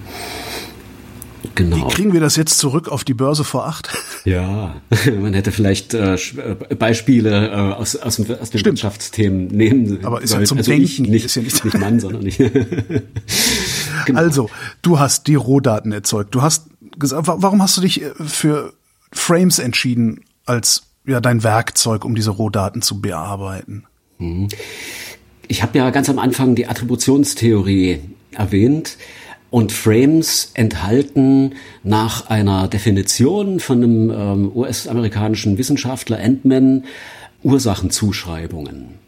Genau. 1.58 1.76
Wie 1.76 1.92
kriegen 1.92 2.12
wir 2.12 2.20
das 2.20 2.36
jetzt 2.36 2.58
zurück 2.58 2.86
auf 2.86 3.02
die 3.02 3.14
Börse 3.14 3.42
vor 3.42 3.66
acht? 3.66 3.88
Ja, 4.24 4.74
man 5.20 5.32
hätte 5.32 5.52
vielleicht 5.52 5.94
äh, 5.94 6.14
äh 6.14 6.74
Beispiele 6.74 7.48
äh, 7.48 7.54
aus, 7.54 7.96
aus, 7.96 8.20
aus 8.20 8.26
den 8.26 8.46
Stimmt. 8.46 8.64
Wirtschaftsthemen 8.66 9.46
nehmen 9.46 10.04
Aber 10.04 10.20
ist 10.20 10.34
ja 10.34 10.44
zum 10.44 10.58
also 10.58 10.70
Denken. 10.70 10.84
Ich, 10.84 10.98
nicht, 10.98 11.24
ist 11.24 11.36
ja 11.36 11.42
nicht, 11.42 11.64
nicht 11.64 11.78
Mann, 11.78 11.98
sondern 11.98 12.24
nicht. 12.24 12.38
genau. 14.06 14.18
Also, 14.18 14.50
du 14.82 14.98
hast 14.98 15.28
die 15.28 15.36
Rohdaten 15.36 15.92
erzeugt. 15.92 16.34
Du 16.34 16.42
hast 16.42 16.66
gesagt, 16.98 17.26
warum 17.26 17.62
hast 17.62 17.76
du 17.78 17.80
dich 17.80 18.02
äh, 18.02 18.10
für 18.18 18.74
Frames 19.12 19.60
entschieden 19.60 20.24
als 20.44 20.82
ja 21.06 21.20
dein 21.20 21.42
Werkzeug, 21.42 22.04
um 22.04 22.14
diese 22.14 22.30
Rohdaten 22.30 22.82
zu 22.82 23.00
bearbeiten? 23.00 23.84
Mhm. 24.18 24.48
Ich 25.46 25.62
habe 25.62 25.78
ja 25.78 25.88
ganz 25.88 26.10
am 26.10 26.18
Anfang 26.18 26.54
die 26.54 26.66
Attributionstheorie 26.66 28.00
erwähnt. 28.32 28.98
Und 29.50 29.72
Frames 29.72 30.50
enthalten 30.54 31.54
nach 31.82 32.28
einer 32.28 32.68
Definition 32.68 33.60
von 33.60 33.82
einem 33.82 34.10
ähm, 34.10 34.52
US-amerikanischen 34.54 35.56
Wissenschaftler 35.56 36.18
Entman 36.20 36.84
Ursachenzuschreibungen. 37.42 38.98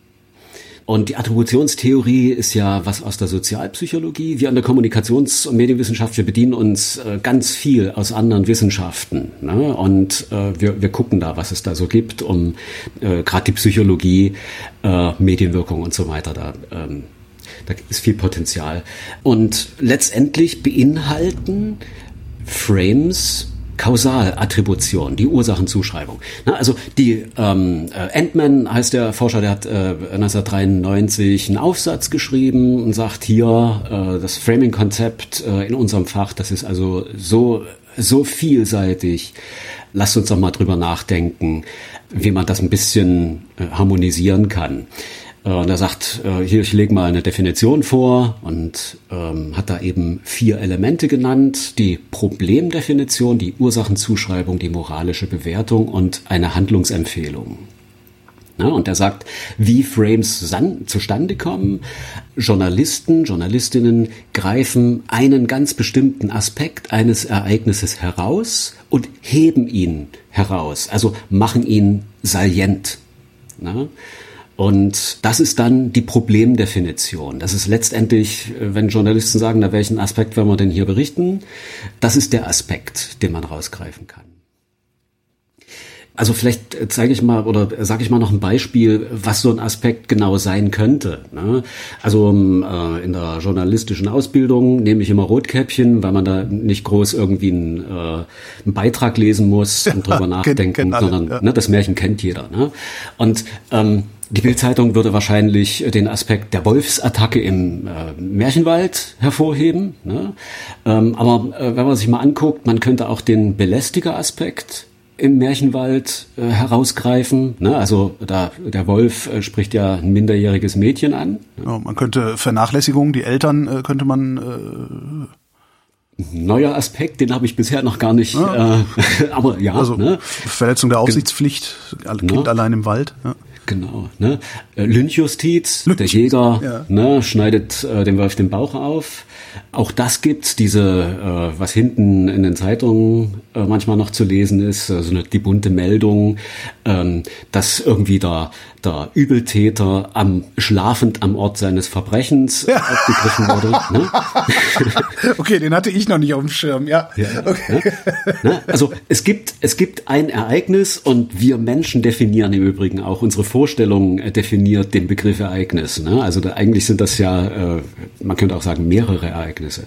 Und 0.87 1.09
die 1.09 1.15
Attributionstheorie 1.15 2.31
ist 2.31 2.53
ja 2.55 2.85
was 2.85 3.03
aus 3.03 3.17
der 3.17 3.29
Sozialpsychologie. 3.29 4.41
Wir 4.41 4.49
an 4.49 4.57
der 4.57 4.65
Kommunikations- 4.65 5.47
und 5.47 5.57
Medienwissenschaft, 5.57 6.17
wir 6.17 6.27
bedienen 6.27 6.53
uns 6.53 6.97
äh, 6.97 7.21
ganz 7.23 7.55
viel 7.55 7.93
aus 7.93 8.11
anderen 8.11 8.49
Wissenschaften. 8.49 9.31
Ne? 9.41 9.77
Und 9.77 10.27
äh, 10.33 10.61
wir, 10.61 10.83
wir 10.83 10.89
gucken 10.89 11.21
da, 11.21 11.37
was 11.37 11.53
es 11.53 11.63
da 11.63 11.77
so 11.77 11.87
gibt, 11.87 12.23
um 12.23 12.55
äh, 13.01 13.23
gerade 13.23 13.45
die 13.45 13.53
Psychologie, 13.53 14.33
äh, 14.83 15.13
Medienwirkung 15.21 15.83
und 15.83 15.95
so 15.95 16.09
weiter 16.09 16.35
da 16.35 16.55
ähm, 16.73 17.05
da 17.71 17.83
ist 17.89 18.01
viel 18.01 18.15
Potenzial. 18.15 18.83
Und 19.23 19.69
letztendlich 19.79 20.63
beinhalten 20.63 21.79
Frames 22.45 23.49
Kausalattribution, 23.77 25.17
die 25.17 25.27
Ursachenzuschreibung. 25.27 26.21
Na, 26.45 26.53
also 26.57 26.75
die 26.99 27.25
ähm, 27.39 27.87
äh, 27.95 28.13
Entman 28.13 28.71
heißt 28.71 28.93
der 28.93 29.15
Forscher, 29.15 29.41
der 29.41 29.49
hat 29.49 29.65
äh, 29.65 29.95
1993 30.13 31.49
einen 31.49 31.57
Aufsatz 31.57 32.11
geschrieben 32.11 32.83
und 32.83 32.93
sagt 32.93 33.25
hier 33.25 33.83
äh, 33.87 34.21
das 34.21 34.37
Framing-Konzept 34.37 35.45
äh, 35.47 35.67
in 35.67 35.75
unserem 35.75 36.05
Fach, 36.05 36.35
das 36.35 36.51
ist 36.51 36.63
also 36.65 37.07
so 37.17 37.65
so 37.97 38.23
vielseitig. 38.23 39.33
Lasst 39.93 40.17
uns 40.17 40.29
doch 40.29 40.39
mal 40.39 40.51
drüber 40.51 40.77
nachdenken, 40.77 41.65
wie 42.11 42.31
man 42.31 42.47
das 42.47 42.61
ein 42.61 42.71
bisschen 42.71 43.47
äh, 43.57 43.69
harmonisieren 43.71 44.49
kann. 44.49 44.87
Äh, 45.45 45.51
und 45.51 45.69
er 45.69 45.77
sagt, 45.77 46.21
äh, 46.25 46.45
hier, 46.45 46.61
ich 46.61 46.73
lege 46.73 46.93
mal 46.95 47.09
eine 47.09 47.23
Definition 47.23 47.83
vor 47.83 48.37
und 48.43 48.99
ähm, 49.11 49.57
hat 49.57 49.71
da 49.71 49.81
eben 49.81 50.21
vier 50.25 50.59
Elemente 50.59 51.09
genannt. 51.09 51.79
Die 51.79 51.99
Problemdefinition, 52.11 53.39
die 53.39 53.55
Ursachenzuschreibung, 53.59 54.59
die 54.59 54.69
moralische 54.69 55.27
Bewertung 55.27 55.89
und 55.89 56.23
eine 56.29 56.55
Handlungsempfehlung. 56.55 57.59
Ja, 58.59 58.67
und 58.67 58.89
er 58.89 58.95
sagt, 58.95 59.25
wie 59.57 59.83
Frames 59.83 60.53
zustande 60.85 61.37
kommen. 61.37 61.81
Journalisten, 62.37 63.25
Journalistinnen 63.25 64.09
greifen 64.35 65.03
einen 65.09 65.47
ganz 65.47 65.73
bestimmten 65.73 66.31
Aspekt 66.31 66.93
eines 66.93 67.25
Ereignisses 67.25 68.03
heraus 68.03 68.75
und 68.91 69.09
heben 69.23 69.67
ihn 69.67 70.09
heraus, 70.29 70.91
also 70.91 71.17
machen 71.31 71.65
ihn 71.65 72.03
salient. 72.23 72.99
Ja? 73.63 73.89
Und 74.61 75.25
das 75.25 75.41
ist 75.41 75.59
dann 75.59 75.91
die 75.91 76.03
Problemdefinition. 76.03 77.39
Das 77.39 77.55
ist 77.55 77.67
letztendlich, 77.67 78.51
äh, 78.61 78.75
wenn 78.75 78.91
Journalisten 78.91 79.39
sagen, 79.39 79.61
na 79.61 79.73
welchen 79.73 79.99
Aspekt 79.99 80.37
wollen 80.37 80.49
wir 80.49 80.59
denn 80.59 80.71
hier 80.71 80.85
berichten, 80.85 81.41
das 82.01 82.15
ist 82.15 82.35
der 82.35 82.47
Aspekt, 82.47 83.23
den 83.23 83.33
man 83.33 83.45
rausgreifen 83.45 84.07
kann. 84.07 84.25
Also 86.15 86.35
vielleicht 86.35 86.75
äh, 86.75 86.89
zeige 86.89 87.11
ich 87.11 87.23
mal 87.23 87.45
oder 87.45 87.69
sage 87.87 88.03
ich 88.03 88.11
mal 88.11 88.19
noch 88.19 88.33
ein 88.33 88.41
Beispiel, 88.41 89.07
was 89.11 89.41
so 89.41 89.51
ein 89.51 89.61
Aspekt 89.61 90.11
genau 90.11 90.37
sein 90.37 90.71
könnte. 90.71 91.25
Ne? 91.33 91.63
Also 92.03 92.29
äh, 92.29 93.03
in 93.03 93.15
der 93.15 93.39
journalistischen 93.41 94.09
Ausbildung 94.09 94.83
nehme 94.83 95.03
ich 95.03 95.09
immer 95.09 95.23
Rotkäppchen, 95.23 96.03
weil 96.03 96.13
man 96.13 96.27
da 96.27 96.45
nicht 96.45 96.85
groß 96.85 97.15
irgendwie 97.15 97.51
einen, 97.51 97.79
äh, 97.79 98.25
einen 98.67 98.75
Beitrag 98.75 99.17
lesen 99.17 99.49
muss 99.49 99.87
und 99.87 100.07
drüber 100.07 100.27
nachdenken, 100.27 100.93
sondern 100.93 101.29
ja. 101.29 101.41
ne, 101.41 101.55
das 101.55 101.71
Märchen 101.71 101.95
kennt 101.95 102.23
jeder. 102.23 102.51
Ne? 102.51 102.71
Und 103.17 103.47
ähm, 103.71 104.03
die 104.31 104.41
Bildzeitung 104.41 104.95
würde 104.95 105.13
wahrscheinlich 105.13 105.85
den 105.93 106.07
Aspekt 106.07 106.55
der 106.55 106.65
Wolfsattacke 106.65 107.41
im 107.41 107.87
äh, 107.87 108.13
Märchenwald 108.21 109.17
hervorheben. 109.19 109.95
Ne? 110.05 110.35
Ähm, 110.85 111.17
aber 111.17 111.59
äh, 111.59 111.77
wenn 111.77 111.87
man 111.87 111.97
sich 111.97 112.09
mal 112.09 112.21
anguckt, 112.21 112.67
man 112.67 112.81
könnte 112.81 113.09
auch 113.09 113.21
den 113.21 113.57
Belästiger-Aspekt 113.57 114.87
im 115.17 115.37
Märchenwald 115.39 116.27
äh, 116.37 116.47
herausgreifen. 116.47 117.57
Ne? 117.59 117.77
Also 117.77 118.17
da 118.25 118.53
der 118.65 118.87
Wolf 118.87 119.27
äh, 119.27 119.43
spricht 119.43 119.75
ja 119.75 119.95
ein 119.95 120.13
minderjähriges 120.13 120.77
Mädchen 120.77 121.13
an. 121.13 121.41
Ja, 121.65 121.79
man 121.79 121.97
könnte 121.97 122.37
Vernachlässigung, 122.37 123.13
die 123.13 123.25
Eltern 123.25 123.67
äh, 123.67 123.83
könnte 123.83 124.05
man 124.05 124.37
äh 124.39 125.37
neuer 126.33 126.75
Aspekt, 126.75 127.21
den 127.21 127.33
habe 127.33 127.47
ich 127.47 127.57
bisher 127.57 127.83
noch 127.83 127.99
gar 127.99 128.13
nicht. 128.13 128.35
Ja. 128.35 128.81
Äh, 128.81 128.85
aber 129.31 129.59
ja, 129.59 129.75
also 129.75 129.97
ne? 129.97 130.19
Verletzung 130.21 130.91
der 130.91 131.01
Aufsichtspflicht, 131.01 131.77
Kind 132.19 132.31
ja. 132.31 132.43
allein 132.43 132.73
im 132.73 132.85
Wald. 132.85 133.15
Ja. 133.25 133.35
Genau. 133.71 134.11
Ne? 134.19 134.41
Äh, 134.75 134.85
Lynchjustiz, 134.85 135.85
der 135.85 136.07
Jäger 136.07 136.61
ja. 136.61 136.85
ne, 136.89 137.23
schneidet 137.23 137.85
äh, 137.85 138.03
dem 138.03 138.19
Wolf 138.19 138.35
den 138.35 138.51
Bauch 138.51 138.75
auf. 138.75 139.25
Auch 139.71 139.93
das 139.93 140.23
gibt's, 140.23 140.57
diese, 140.57 141.53
äh, 141.55 141.61
was 141.61 141.73
hinten 141.73 142.27
in 142.27 142.43
den 142.43 142.57
Zeitungen 142.57 143.43
äh, 143.55 143.63
manchmal 143.63 143.97
noch 143.97 144.11
zu 144.11 144.25
lesen 144.25 144.59
ist, 144.59 144.91
also 144.91 145.13
eine, 145.13 145.23
die 145.23 145.39
bunte 145.39 145.71
Meldung, 145.71 146.39
ähm, 146.85 147.23
dass 147.53 147.79
irgendwie 147.79 148.19
da 148.19 148.51
der 148.85 149.11
Übeltäter 149.15 150.11
am 150.15 150.45
schlafend 150.59 151.23
am 151.23 151.37
Ort 151.37 151.59
seines 151.59 151.89
Verbrechens 151.89 152.67
ja. 152.67 152.77
aufgegriffen 152.77 153.49
wurde. 153.49 153.81
Ne? 153.91 154.09
okay, 155.39 155.59
den 155.59 155.75
hatte 155.75 155.91
ich 155.91 156.09
noch 156.09 156.19
nicht 156.19 156.33
auf 156.35 156.41
dem 156.41 156.49
Schirm, 156.49 156.87
ja. 156.87 157.11
ja 157.17 157.27
okay. 157.45 157.83
ne? 158.43 158.63
Also 158.67 158.93
es 159.09 159.25
gibt, 159.25 159.55
es 159.61 159.77
gibt 159.77 160.09
ein 160.09 160.29
Ereignis 160.29 160.99
und 160.99 161.41
wir 161.41 161.59
Menschen 161.59 162.03
definieren 162.03 162.53
im 162.53 162.63
Übrigen 162.63 163.01
auch, 163.01 163.23
unsere 163.23 163.43
Vorstellung 163.43 164.19
äh, 164.19 164.31
definiert 164.31 164.95
den 164.95 165.07
Begriff 165.07 165.41
Ereignis. 165.41 166.01
Ne? 166.01 166.23
Also 166.23 166.41
da, 166.41 166.51
eigentlich 166.51 166.87
sind 166.87 167.01
das 167.01 167.19
ja, 167.19 167.77
äh, 167.77 167.83
man 168.23 168.37
könnte 168.37 168.57
auch 168.57 168.63
sagen, 168.63 168.87
mehrere 168.87 169.27
Ereignisse. 169.27 169.85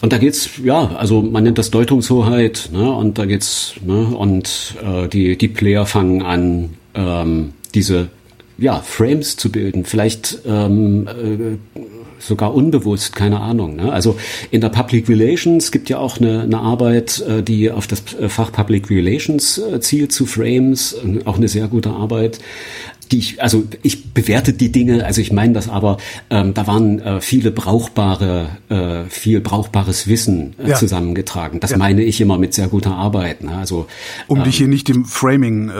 Und 0.00 0.12
da 0.12 0.18
geht's, 0.18 0.50
ja, 0.62 0.96
also 0.96 1.22
man 1.22 1.44
nennt 1.44 1.58
das 1.58 1.70
Deutungshoheit, 1.70 2.70
ne? 2.72 2.90
und 2.92 3.18
da 3.18 3.26
geht's, 3.26 3.74
ne? 3.84 4.06
und 4.06 4.74
äh, 4.82 5.08
die, 5.08 5.36
die 5.38 5.48
Player 5.48 5.86
fangen 5.86 6.22
an, 6.22 6.70
ähm, 6.94 7.52
diese 7.74 8.08
ja, 8.58 8.80
Frames 8.80 9.36
zu 9.36 9.50
bilden, 9.50 9.84
vielleicht 9.84 10.38
ähm, 10.46 11.06
äh, 11.08 11.80
sogar 12.18 12.54
unbewusst, 12.54 13.14
keine 13.14 13.40
Ahnung. 13.40 13.76
Ne? 13.76 13.92
Also 13.92 14.16
in 14.50 14.60
der 14.60 14.70
Public 14.70 15.08
Relations 15.08 15.70
gibt 15.70 15.88
ja 15.88 15.98
auch 15.98 16.18
eine, 16.18 16.42
eine 16.42 16.58
Arbeit, 16.58 17.20
äh, 17.20 17.42
die 17.42 17.70
auf 17.70 17.86
das 17.86 18.02
Fach 18.28 18.52
Public 18.52 18.90
Relations 18.90 19.58
äh, 19.58 19.80
zielt 19.80 20.12
zu 20.12 20.26
Frames, 20.26 20.94
äh, 20.94 21.20
auch 21.24 21.36
eine 21.36 21.48
sehr 21.48 21.68
gute 21.68 21.90
Arbeit 21.90 22.40
die 23.12 23.18
ich, 23.18 23.42
also 23.42 23.64
ich 23.82 24.12
bewerte 24.12 24.52
die 24.52 24.72
Dinge, 24.72 25.04
also 25.04 25.20
ich 25.20 25.32
meine 25.32 25.52
das 25.52 25.68
aber, 25.68 25.98
ähm, 26.30 26.54
da 26.54 26.66
waren 26.66 26.98
äh, 27.00 27.20
viele 27.20 27.50
brauchbare, 27.50 28.48
äh, 28.68 29.04
viel 29.08 29.40
brauchbares 29.40 30.06
Wissen 30.06 30.54
äh, 30.58 30.70
ja. 30.70 30.74
zusammengetragen. 30.76 31.60
Das 31.60 31.70
ja. 31.70 31.78
meine 31.78 32.02
ich 32.02 32.20
immer 32.20 32.38
mit 32.38 32.54
sehr 32.54 32.68
guter 32.68 32.94
Arbeit. 32.94 33.42
Ne? 33.42 33.56
Also 33.56 33.86
um 34.26 34.38
ähm, 34.38 34.44
dich 34.44 34.56
hier 34.56 34.68
nicht 34.68 34.88
dem 34.88 35.04
Framing, 35.04 35.68
äh, 35.68 35.72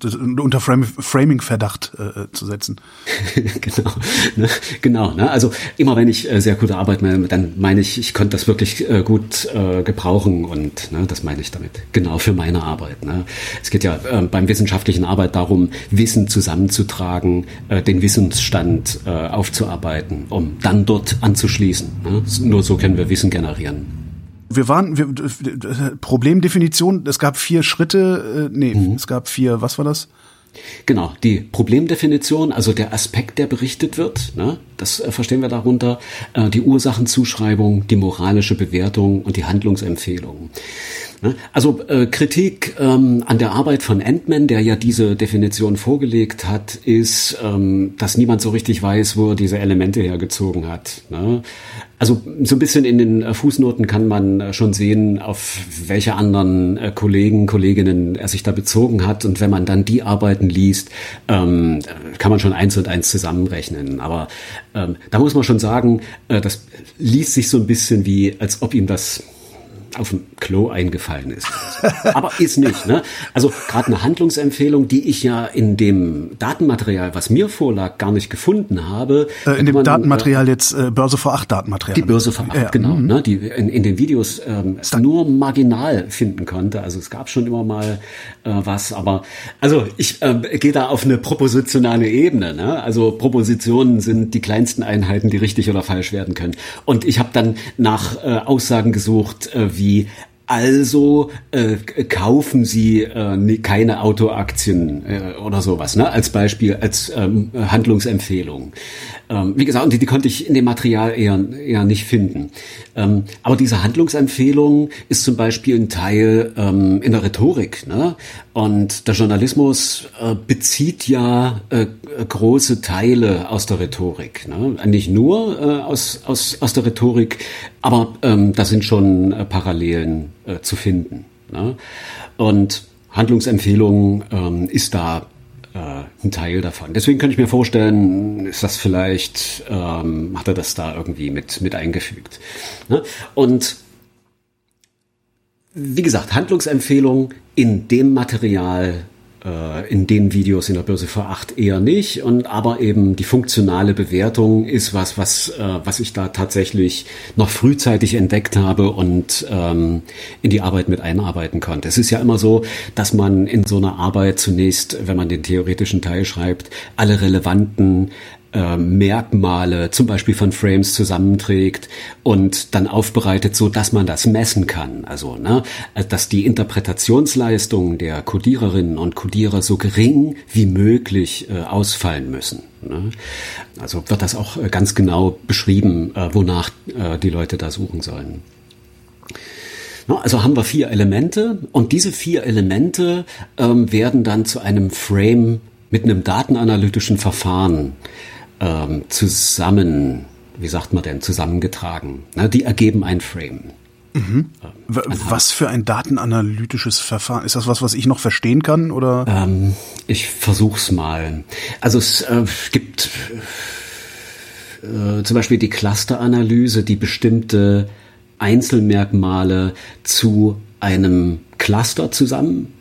das, 0.00 0.14
unter 0.14 0.60
Frame, 0.60 0.84
Framing-Verdacht 0.84 1.92
äh, 1.98 2.32
zu 2.32 2.46
setzen. 2.46 2.76
genau, 3.60 3.90
ne? 4.36 4.48
genau. 4.82 5.10
Ne? 5.12 5.30
Also 5.30 5.52
immer 5.76 5.96
wenn 5.96 6.08
ich 6.08 6.30
äh, 6.30 6.40
sehr 6.40 6.54
gute 6.54 6.76
Arbeit 6.76 7.02
meine, 7.02 7.28
dann 7.28 7.54
meine 7.56 7.80
ich, 7.80 7.98
ich 7.98 8.14
konnte 8.14 8.36
das 8.36 8.48
wirklich 8.48 8.88
äh, 8.88 9.02
gut 9.02 9.48
äh, 9.54 9.82
gebrauchen 9.82 10.44
und 10.44 10.92
ne, 10.92 11.04
das 11.06 11.22
meine 11.22 11.40
ich 11.40 11.50
damit. 11.50 11.70
Genau 11.92 12.18
für 12.18 12.32
meine 12.32 12.62
Arbeit. 12.62 13.04
Ne? 13.04 13.24
Es 13.62 13.70
geht 13.70 13.84
ja 13.84 13.96
äh, 14.10 14.22
beim 14.22 14.48
wissenschaftlichen 14.48 15.04
Arbeit 15.04 15.34
darum, 15.34 15.70
Wissen 15.90 16.28
zu 16.28 16.39
zusammenzutragen, 16.40 17.44
äh, 17.68 17.82
den 17.82 18.00
Wissensstand 18.00 19.00
äh, 19.04 19.10
aufzuarbeiten, 19.10 20.24
um 20.30 20.56
dann 20.62 20.86
dort 20.86 21.18
anzuschließen. 21.20 21.88
Ne? 22.02 22.22
Nur 22.48 22.62
so 22.62 22.76
können 22.78 22.96
wir 22.96 23.10
Wissen 23.10 23.28
generieren. 23.30 23.86
Wir 24.48 24.66
waren, 24.66 24.96
wir, 24.96 25.06
Problemdefinition, 26.00 27.04
es 27.06 27.18
gab 27.18 27.36
vier 27.36 27.62
Schritte, 27.62 28.48
äh, 28.50 28.56
nee, 28.56 28.74
mhm. 28.74 28.94
es 28.94 29.06
gab 29.06 29.28
vier, 29.28 29.60
was 29.60 29.76
war 29.78 29.84
das? 29.84 30.08
Genau, 30.86 31.12
die 31.22 31.40
Problemdefinition, 31.40 32.50
also 32.50 32.72
der 32.72 32.92
Aspekt, 32.92 33.38
der 33.38 33.46
berichtet 33.46 33.98
wird, 33.98 34.32
ne, 34.34 34.58
das 34.78 34.98
äh, 34.98 35.12
verstehen 35.12 35.42
wir 35.42 35.48
darunter, 35.48 36.00
äh, 36.32 36.48
die 36.48 36.62
Ursachenzuschreibung, 36.62 37.86
die 37.86 37.96
moralische 37.96 38.56
Bewertung 38.56 39.22
und 39.22 39.36
die 39.36 39.44
Handlungsempfehlung. 39.44 40.50
Ne? 41.22 41.34
Also 41.52 41.80
äh, 41.88 42.06
Kritik 42.06 42.76
ähm, 42.78 43.22
an 43.26 43.38
der 43.38 43.52
Arbeit 43.52 43.82
von 43.82 44.00
Entman, 44.00 44.46
der 44.46 44.60
ja 44.60 44.76
diese 44.76 45.16
Definition 45.16 45.76
vorgelegt 45.76 46.48
hat, 46.48 46.76
ist, 46.76 47.36
ähm, 47.42 47.94
dass 47.98 48.16
niemand 48.16 48.40
so 48.40 48.50
richtig 48.50 48.82
weiß, 48.82 49.16
wo 49.16 49.30
er 49.30 49.36
diese 49.36 49.58
Elemente 49.58 50.00
hergezogen 50.00 50.68
hat. 50.68 51.02
Ne? 51.10 51.42
Also 51.98 52.22
so 52.44 52.56
ein 52.56 52.58
bisschen 52.58 52.86
in 52.86 52.96
den 52.96 53.22
äh, 53.22 53.34
Fußnoten 53.34 53.86
kann 53.86 54.08
man 54.08 54.40
äh, 54.40 54.52
schon 54.54 54.72
sehen, 54.72 55.18
auf 55.18 55.58
welche 55.86 56.14
anderen 56.14 56.78
äh, 56.78 56.92
Kollegen, 56.94 57.46
Kolleginnen 57.46 58.14
er 58.14 58.28
sich 58.28 58.42
da 58.42 58.52
bezogen 58.52 59.06
hat. 59.06 59.26
Und 59.26 59.42
wenn 59.42 59.50
man 59.50 59.66
dann 59.66 59.84
die 59.84 60.02
Arbeiten 60.02 60.48
liest, 60.48 60.88
ähm, 61.28 61.80
kann 62.16 62.30
man 62.30 62.40
schon 62.40 62.54
eins 62.54 62.78
und 62.78 62.88
eins 62.88 63.10
zusammenrechnen. 63.10 64.00
Aber 64.00 64.28
ähm, 64.74 64.96
da 65.10 65.18
muss 65.18 65.34
man 65.34 65.44
schon 65.44 65.58
sagen, 65.58 66.00
äh, 66.28 66.40
das 66.40 66.64
liest 66.98 67.34
sich 67.34 67.50
so 67.50 67.58
ein 67.58 67.66
bisschen 67.66 68.06
wie, 68.06 68.36
als 68.38 68.62
ob 68.62 68.72
ihm 68.72 68.86
das 68.86 69.22
auf 69.98 70.10
dem 70.10 70.26
Klo 70.38 70.68
eingefallen 70.68 71.30
ist. 71.30 71.46
Aber 72.14 72.32
ist 72.38 72.58
nicht. 72.58 72.86
Ne? 72.86 73.02
Also 73.34 73.52
gerade 73.68 73.88
eine 73.88 74.02
Handlungsempfehlung, 74.02 74.88
die 74.88 75.08
ich 75.08 75.22
ja 75.22 75.46
in 75.46 75.76
dem 75.76 76.38
Datenmaterial, 76.38 77.14
was 77.14 77.30
mir 77.30 77.48
vorlag, 77.48 77.98
gar 77.98 78.12
nicht 78.12 78.30
gefunden 78.30 78.88
habe. 78.88 79.28
Äh, 79.46 79.58
in 79.60 79.66
dem 79.66 79.74
man, 79.74 79.84
Datenmaterial 79.84 80.46
äh, 80.46 80.50
jetzt 80.50 80.72
äh, 80.72 80.90
Börse 80.90 81.16
vor 81.16 81.34
acht 81.34 81.50
Datenmaterial. 81.50 81.94
Die 81.94 82.02
Börse 82.02 82.32
vor 82.32 82.46
acht, 82.48 82.56
ja, 82.56 82.68
genau. 82.70 82.94
Mhm. 82.94 83.06
Ne, 83.06 83.22
die 83.22 83.34
in, 83.34 83.68
in 83.68 83.82
den 83.82 83.98
Videos 83.98 84.40
ähm, 84.46 84.80
nur 84.98 85.28
marginal 85.28 86.06
finden 86.08 86.44
konnte. 86.44 86.82
Also 86.82 86.98
es 86.98 87.10
gab 87.10 87.28
schon 87.28 87.46
immer 87.46 87.64
mal 87.64 88.00
äh, 88.44 88.50
was, 88.64 88.92
aber 88.92 89.22
also 89.60 89.86
ich 89.96 90.22
äh, 90.22 90.34
gehe 90.58 90.72
da 90.72 90.88
auf 90.88 91.04
eine 91.04 91.18
propositionale 91.18 92.08
Ebene. 92.08 92.54
Ne? 92.54 92.82
Also 92.82 93.12
Propositionen 93.12 94.00
sind 94.00 94.34
die 94.34 94.40
kleinsten 94.40 94.82
Einheiten, 94.82 95.30
die 95.30 95.36
richtig 95.36 95.70
oder 95.70 95.82
falsch 95.82 96.12
werden 96.12 96.34
können. 96.34 96.56
Und 96.84 97.04
ich 97.04 97.18
habe 97.18 97.30
dann 97.32 97.56
nach 97.76 98.22
äh, 98.22 98.38
Aussagen 98.38 98.92
gesucht, 98.92 99.54
äh, 99.54 99.78
wie 99.80 100.06
also 100.50 101.30
äh, 101.52 101.76
kaufen 102.08 102.64
Sie 102.64 103.02
äh, 103.02 103.58
keine 103.58 104.02
Autoaktien 104.02 105.06
äh, 105.06 105.38
oder 105.38 105.62
sowas, 105.62 105.94
ne? 105.94 106.10
Als 106.10 106.30
Beispiel, 106.30 106.74
als 106.74 107.12
ähm, 107.14 107.52
Handlungsempfehlung. 107.54 108.72
Ähm, 109.28 109.52
wie 109.56 109.64
gesagt, 109.64 109.92
die, 109.92 109.98
die 110.00 110.06
konnte 110.06 110.26
ich 110.26 110.48
in 110.48 110.54
dem 110.54 110.64
Material 110.64 111.16
eher, 111.16 111.38
eher 111.52 111.84
nicht 111.84 112.04
finden. 112.04 112.50
Ähm, 112.96 113.24
aber 113.44 113.54
diese 113.54 113.84
Handlungsempfehlung 113.84 114.90
ist 115.08 115.22
zum 115.22 115.36
Beispiel 115.36 115.76
ein 115.76 115.88
Teil 115.88 116.52
ähm, 116.56 117.00
in 117.00 117.12
der 117.12 117.22
Rhetorik. 117.22 117.86
Ne? 117.86 118.16
Und 118.52 119.06
der 119.06 119.14
Journalismus 119.14 120.08
äh, 120.20 120.34
bezieht 120.34 121.06
ja 121.06 121.60
äh, 121.70 121.86
große 122.28 122.80
Teile 122.80 123.48
aus 123.50 123.66
der 123.66 123.78
Rhetorik. 123.78 124.48
Ne? 124.48 124.76
Nicht 124.84 125.10
nur 125.10 125.60
äh, 125.60 125.64
aus, 125.82 126.22
aus, 126.26 126.58
aus 126.60 126.72
der 126.72 126.86
Rhetorik, 126.86 127.38
aber 127.82 128.14
ähm, 128.22 128.52
da 128.52 128.64
sind 128.64 128.84
schon 128.84 129.30
äh, 129.30 129.44
Parallelen 129.44 130.30
äh, 130.50 130.60
zu 130.62 130.76
finden. 130.76 131.24
Ne? 131.52 131.76
Und 132.36 132.84
Handlungsempfehlung 133.10 134.24
ähm, 134.30 134.68
ist 134.68 134.94
da 134.94 135.26
äh, 135.74 135.78
ein 136.24 136.30
Teil 136.30 136.60
davon. 136.60 136.92
Deswegen 136.92 137.18
könnte 137.18 137.32
ich 137.32 137.38
mir 137.38 137.48
vorstellen, 137.48 138.46
ist 138.46 138.62
das 138.62 138.76
vielleicht, 138.76 139.64
ähm, 139.68 140.38
hat 140.38 140.48
er 140.48 140.54
das 140.54 140.74
da 140.74 140.94
irgendwie 140.94 141.30
mit, 141.30 141.60
mit 141.60 141.74
eingefügt. 141.74 142.40
Ne? 142.88 143.02
Und 143.34 143.76
wie 145.74 146.02
gesagt, 146.02 146.34
Handlungsempfehlung 146.34 147.32
in 147.54 147.86
dem 147.88 148.12
Material, 148.12 149.04
in 149.88 150.06
den 150.06 150.32
Videos 150.32 150.68
in 150.68 150.74
der 150.74 150.82
Börse 150.82 151.06
vor 151.06 151.30
8 151.30 151.56
eher 151.56 151.80
nicht. 151.80 152.22
Und 152.22 152.46
aber 152.46 152.80
eben 152.80 153.16
die 153.16 153.24
funktionale 153.24 153.94
Bewertung 153.94 154.66
ist 154.66 154.92
was, 154.92 155.16
was, 155.16 155.48
äh, 155.50 155.78
was 155.84 156.00
ich 156.00 156.12
da 156.12 156.28
tatsächlich 156.28 157.06
noch 157.36 157.48
frühzeitig 157.48 158.14
entdeckt 158.14 158.56
habe 158.56 158.90
und 158.90 159.46
ähm, 159.50 160.02
in 160.42 160.50
die 160.50 160.60
Arbeit 160.60 160.88
mit 160.88 161.00
einarbeiten 161.00 161.60
konnte. 161.60 161.88
Es 161.88 161.96
ist 161.96 162.10
ja 162.10 162.18
immer 162.18 162.38
so, 162.38 162.64
dass 162.94 163.14
man 163.14 163.46
in 163.46 163.64
so 163.64 163.78
einer 163.78 163.98
Arbeit 163.98 164.38
zunächst, 164.38 165.06
wenn 165.06 165.16
man 165.16 165.28
den 165.28 165.42
theoretischen 165.42 166.02
Teil 166.02 166.24
schreibt, 166.24 166.70
alle 166.96 167.20
relevanten 167.20 168.10
äh, 168.52 168.76
Merkmale, 168.76 169.90
zum 169.90 170.06
Beispiel 170.06 170.34
von 170.34 170.52
Frames 170.52 170.94
zusammenträgt 170.94 171.88
und 172.22 172.74
dann 172.74 172.86
aufbereitet, 172.86 173.56
so 173.56 173.68
dass 173.68 173.92
man 173.92 174.06
das 174.06 174.26
messen 174.26 174.66
kann. 174.66 175.04
Also, 175.04 175.36
ne, 175.36 175.62
dass 176.08 176.28
die 176.28 176.46
Interpretationsleistungen 176.46 177.98
der 177.98 178.22
Codiererinnen 178.22 178.98
und 178.98 179.14
Codierer 179.14 179.62
so 179.62 179.76
gering 179.76 180.36
wie 180.52 180.66
möglich 180.66 181.48
äh, 181.50 181.60
ausfallen 181.62 182.30
müssen. 182.30 182.62
Ne? 182.82 183.10
Also 183.80 184.02
wird 184.08 184.22
das 184.22 184.34
auch 184.34 184.56
äh, 184.56 184.68
ganz 184.68 184.94
genau 184.94 185.38
beschrieben, 185.46 186.14
äh, 186.14 186.34
wonach 186.34 186.70
äh, 186.88 187.18
die 187.18 187.30
Leute 187.30 187.56
da 187.56 187.70
suchen 187.70 188.00
sollen. 188.00 188.42
Also 190.08 190.42
haben 190.42 190.56
wir 190.56 190.64
vier 190.64 190.90
Elemente 190.90 191.58
und 191.70 191.92
diese 191.92 192.10
vier 192.10 192.42
Elemente 192.42 193.24
ähm, 193.58 193.92
werden 193.92 194.24
dann 194.24 194.44
zu 194.44 194.58
einem 194.58 194.90
Frame 194.90 195.60
mit 195.90 196.02
einem 196.02 196.24
datenanalytischen 196.24 197.16
Verfahren 197.16 197.92
ähm, 198.60 199.04
zusammen, 199.08 200.26
wie 200.58 200.68
sagt 200.68 200.92
man 200.92 201.02
denn, 201.02 201.20
zusammengetragen. 201.20 202.24
Ne, 202.36 202.48
die 202.48 202.64
ergeben 202.64 203.04
ein 203.04 203.20
Frame. 203.20 203.72
Mhm. 204.12 204.50
Ähm, 204.62 205.04
was 205.28 205.52
für 205.52 205.68
ein 205.68 205.84
datenanalytisches 205.84 206.98
Verfahren? 206.98 207.44
Ist 207.44 207.56
das 207.56 207.66
was, 207.66 207.80
was 207.82 207.94
ich 207.94 208.06
noch 208.06 208.18
verstehen 208.18 208.62
kann? 208.62 208.90
Oder? 208.90 209.24
Ähm, 209.28 209.74
ich 210.06 210.28
versuch's 210.28 210.90
mal. 210.90 211.44
Also 211.80 211.98
es 211.98 212.22
äh, 212.22 212.44
gibt 212.72 213.10
äh, 214.82 215.22
zum 215.22 215.34
Beispiel 215.34 215.58
die 215.58 215.70
Clusteranalyse, 215.70 216.82
die 216.82 216.96
bestimmte 216.96 217.88
Einzelmerkmale 218.38 219.74
zu 220.02 220.60
einem 220.80 221.40
Cluster 221.58 222.10
zusammen 222.10 222.72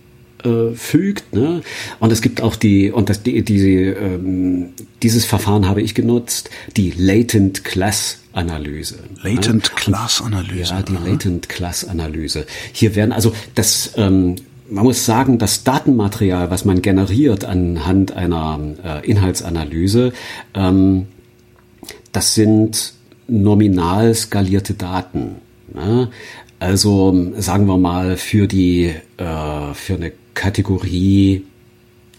äh, 0.44 0.74
fügt. 0.74 1.34
Ne? 1.34 1.62
Und 2.00 2.12
es 2.12 2.22
gibt 2.22 2.42
auch 2.42 2.56
die, 2.56 2.92
und 2.92 3.10
das, 3.10 3.24
die, 3.24 3.44
die, 3.44 3.86
ähm, 3.86 4.70
dieses 5.04 5.26
Verfahren 5.26 5.68
habe 5.68 5.82
ich 5.82 5.96
genutzt, 5.96 6.50
die 6.78 6.92
Latent 6.92 7.64
Class 7.64 8.20
Analyse. 8.34 9.00
Latent 9.22 9.64
ne? 9.64 9.76
Class 9.76 10.22
Analyse. 10.22 10.74
Ja, 10.74 10.82
die 10.82 10.96
Aha. 10.96 11.08
Latent 11.08 11.50
Class 11.50 11.86
Analyse. 11.86 12.46
Hier 12.72 12.96
werden 12.96 13.12
also 13.12 13.34
das, 13.56 13.94
ähm, 13.98 14.36
man 14.70 14.84
muss 14.84 15.06
sagen, 15.06 15.40
das 15.40 15.64
Datenmaterial, 15.64 16.52
was 16.52 16.64
man 16.64 16.82
generiert 16.82 17.44
anhand 17.44 18.12
einer 18.12 18.60
äh, 18.84 19.10
Inhaltsanalyse, 19.10 20.14
ähm, 20.54 21.08
das 22.12 22.36
sind 22.36 22.94
nominal 23.28 24.14
skalierte 24.14 24.74
Daten. 24.74 25.36
Ne? 25.74 26.10
Also 26.60 27.32
sagen 27.38 27.68
wir 27.68 27.78
mal 27.78 28.18
für 28.18 28.48
die 28.48 28.94
äh, 29.18 29.74
für 29.74 29.96
eine 29.96 30.12
Kategorie 30.34 31.46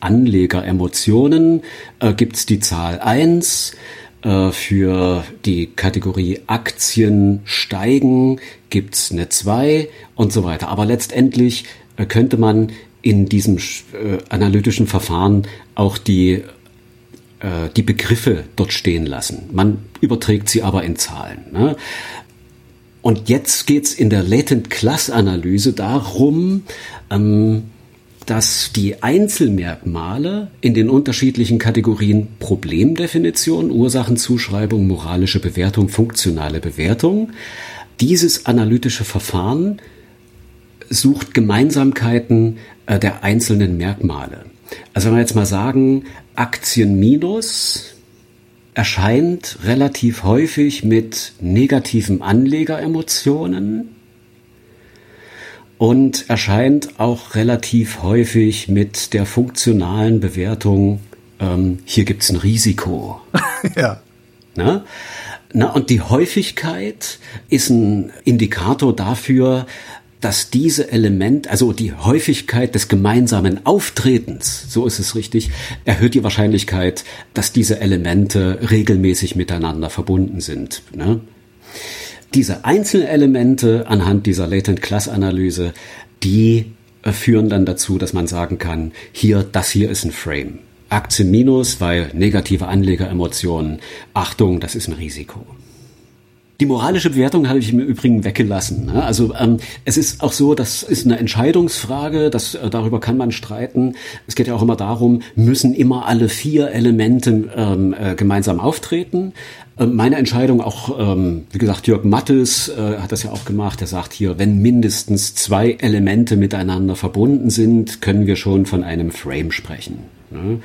Anlegeremotionen 0.00 1.62
äh, 2.00 2.14
gibt 2.14 2.36
es 2.36 2.46
die 2.46 2.60
Zahl 2.60 3.00
1. 3.00 3.76
Äh, 4.22 4.50
für 4.50 5.24
die 5.44 5.66
Kategorie 5.68 6.40
Aktien 6.46 7.40
steigen 7.44 8.40
gibt 8.68 8.94
es 8.94 9.12
eine 9.12 9.28
2 9.28 9.88
und 10.14 10.32
so 10.32 10.44
weiter. 10.44 10.68
Aber 10.68 10.84
letztendlich 10.84 11.64
äh, 11.96 12.04
könnte 12.06 12.36
man 12.36 12.72
in 13.02 13.26
diesem 13.26 13.56
äh, 13.56 14.18
analytischen 14.28 14.86
Verfahren 14.86 15.46
auch 15.74 15.98
die 15.98 16.42
die 17.74 17.82
Begriffe 17.82 18.44
dort 18.54 18.70
stehen 18.70 19.06
lassen. 19.06 19.48
Man 19.50 19.78
überträgt 20.02 20.50
sie 20.50 20.62
aber 20.62 20.84
in 20.84 20.96
Zahlen. 20.96 21.46
Ne? 21.52 21.74
Und 23.00 23.30
jetzt 23.30 23.66
geht's 23.66 23.94
in 23.94 24.10
der 24.10 24.22
Latent 24.22 24.68
Class 24.68 25.08
Analyse 25.08 25.72
darum, 25.72 26.64
ähm, 27.10 27.70
dass 28.30 28.70
die 28.72 29.02
Einzelmerkmale 29.02 30.52
in 30.60 30.72
den 30.72 30.88
unterschiedlichen 30.88 31.58
Kategorien 31.58 32.28
Problemdefinition, 32.38 33.72
Ursachenzuschreibung, 33.72 34.86
moralische 34.86 35.40
Bewertung, 35.40 35.88
funktionale 35.88 36.60
Bewertung, 36.60 37.32
dieses 37.98 38.46
analytische 38.46 39.02
Verfahren 39.02 39.82
sucht 40.88 41.34
Gemeinsamkeiten 41.34 42.58
äh, 42.86 43.00
der 43.00 43.24
einzelnen 43.24 43.76
Merkmale. 43.76 44.44
Also 44.94 45.08
wenn 45.08 45.16
wir 45.16 45.22
jetzt 45.22 45.34
mal 45.34 45.44
sagen, 45.44 46.04
Aktien 46.36 47.00
minus 47.00 47.96
erscheint 48.74 49.58
relativ 49.64 50.22
häufig 50.22 50.84
mit 50.84 51.32
negativen 51.40 52.22
Anlegeremotionen, 52.22 53.88
und 55.80 56.28
erscheint 56.28 57.00
auch 57.00 57.34
relativ 57.34 58.02
häufig 58.02 58.68
mit 58.68 59.14
der 59.14 59.24
funktionalen 59.24 60.20
Bewertung, 60.20 61.00
ähm, 61.40 61.78
hier 61.86 62.04
gibt's 62.04 62.28
ein 62.28 62.36
Risiko. 62.36 63.22
ja. 63.76 64.02
Na? 64.54 64.84
Na, 65.54 65.72
und 65.72 65.88
die 65.88 66.02
Häufigkeit 66.02 67.18
ist 67.48 67.70
ein 67.70 68.12
Indikator 68.24 68.94
dafür, 68.94 69.66
dass 70.20 70.50
diese 70.50 70.92
Element, 70.92 71.48
also 71.48 71.72
die 71.72 71.94
Häufigkeit 71.94 72.74
des 72.74 72.88
gemeinsamen 72.88 73.64
Auftretens, 73.64 74.66
so 74.68 74.84
ist 74.84 74.98
es 74.98 75.14
richtig, 75.14 75.50
erhöht 75.86 76.12
die 76.12 76.22
Wahrscheinlichkeit, 76.22 77.04
dass 77.32 77.52
diese 77.52 77.80
Elemente 77.80 78.58
regelmäßig 78.70 79.34
miteinander 79.34 79.88
verbunden 79.88 80.42
sind. 80.42 80.82
Ne? 80.94 81.20
Diese 82.34 82.64
Einzelelemente 82.64 83.88
anhand 83.88 84.26
dieser 84.26 84.46
Latent 84.46 84.82
Class 84.82 85.08
Analyse, 85.08 85.72
die 86.22 86.66
äh, 87.02 87.12
führen 87.12 87.48
dann 87.48 87.66
dazu, 87.66 87.98
dass 87.98 88.12
man 88.12 88.26
sagen 88.26 88.58
kann, 88.58 88.92
hier, 89.12 89.42
das 89.42 89.70
hier 89.70 89.90
ist 89.90 90.04
ein 90.04 90.12
Frame. 90.12 90.60
Aktien 90.90 91.30
minus, 91.30 91.80
weil 91.80 92.10
negative 92.14 92.66
Anlegeremotionen, 92.66 93.80
Achtung, 94.12 94.60
das 94.60 94.74
ist 94.74 94.88
ein 94.88 94.94
Risiko. 94.94 95.44
Die 96.60 96.66
moralische 96.66 97.08
Bewertung 97.08 97.48
habe 97.48 97.58
ich 97.58 97.72
im 97.72 97.80
Übrigen 97.80 98.22
weggelassen. 98.22 98.84
Ne? 98.86 99.02
Also 99.02 99.34
ähm, 99.34 99.56
es 99.86 99.96
ist 99.96 100.22
auch 100.22 100.32
so, 100.32 100.54
das 100.54 100.82
ist 100.82 101.06
eine 101.06 101.18
Entscheidungsfrage, 101.18 102.28
das, 102.28 102.54
äh, 102.54 102.68
darüber 102.68 103.00
kann 103.00 103.16
man 103.16 103.32
streiten. 103.32 103.94
Es 104.26 104.34
geht 104.34 104.46
ja 104.46 104.54
auch 104.54 104.60
immer 104.60 104.76
darum, 104.76 105.22
müssen 105.34 105.74
immer 105.74 106.06
alle 106.06 106.28
vier 106.28 106.70
Elemente 106.72 107.50
ähm, 107.56 107.94
äh, 107.98 108.14
gemeinsam 108.14 108.60
auftreten. 108.60 109.32
Ähm, 109.80 109.96
meine 109.96 110.16
Entscheidung 110.16 110.60
auch, 110.60 110.98
ähm, 111.00 111.46
wie 111.50 111.58
gesagt, 111.58 111.86
Jörg 111.86 112.04
Mattes 112.04 112.68
äh, 112.68 112.98
hat 112.98 113.10
das 113.10 113.22
ja 113.22 113.32
auch 113.32 113.44
gemacht. 113.44 113.80
Er 113.80 113.86
sagt 113.86 114.12
hier, 114.12 114.38
wenn 114.38 114.60
mindestens 114.60 115.34
zwei 115.34 115.72
Elemente 115.72 116.36
miteinander 116.36 116.94
verbunden 116.94 117.50
sind, 117.50 118.02
können 118.02 118.26
wir 118.26 118.36
schon 118.36 118.66
von 118.66 118.84
einem 118.84 119.10
Frame 119.10 119.50
sprechen. 119.50 120.19
Ne? 120.30 120.60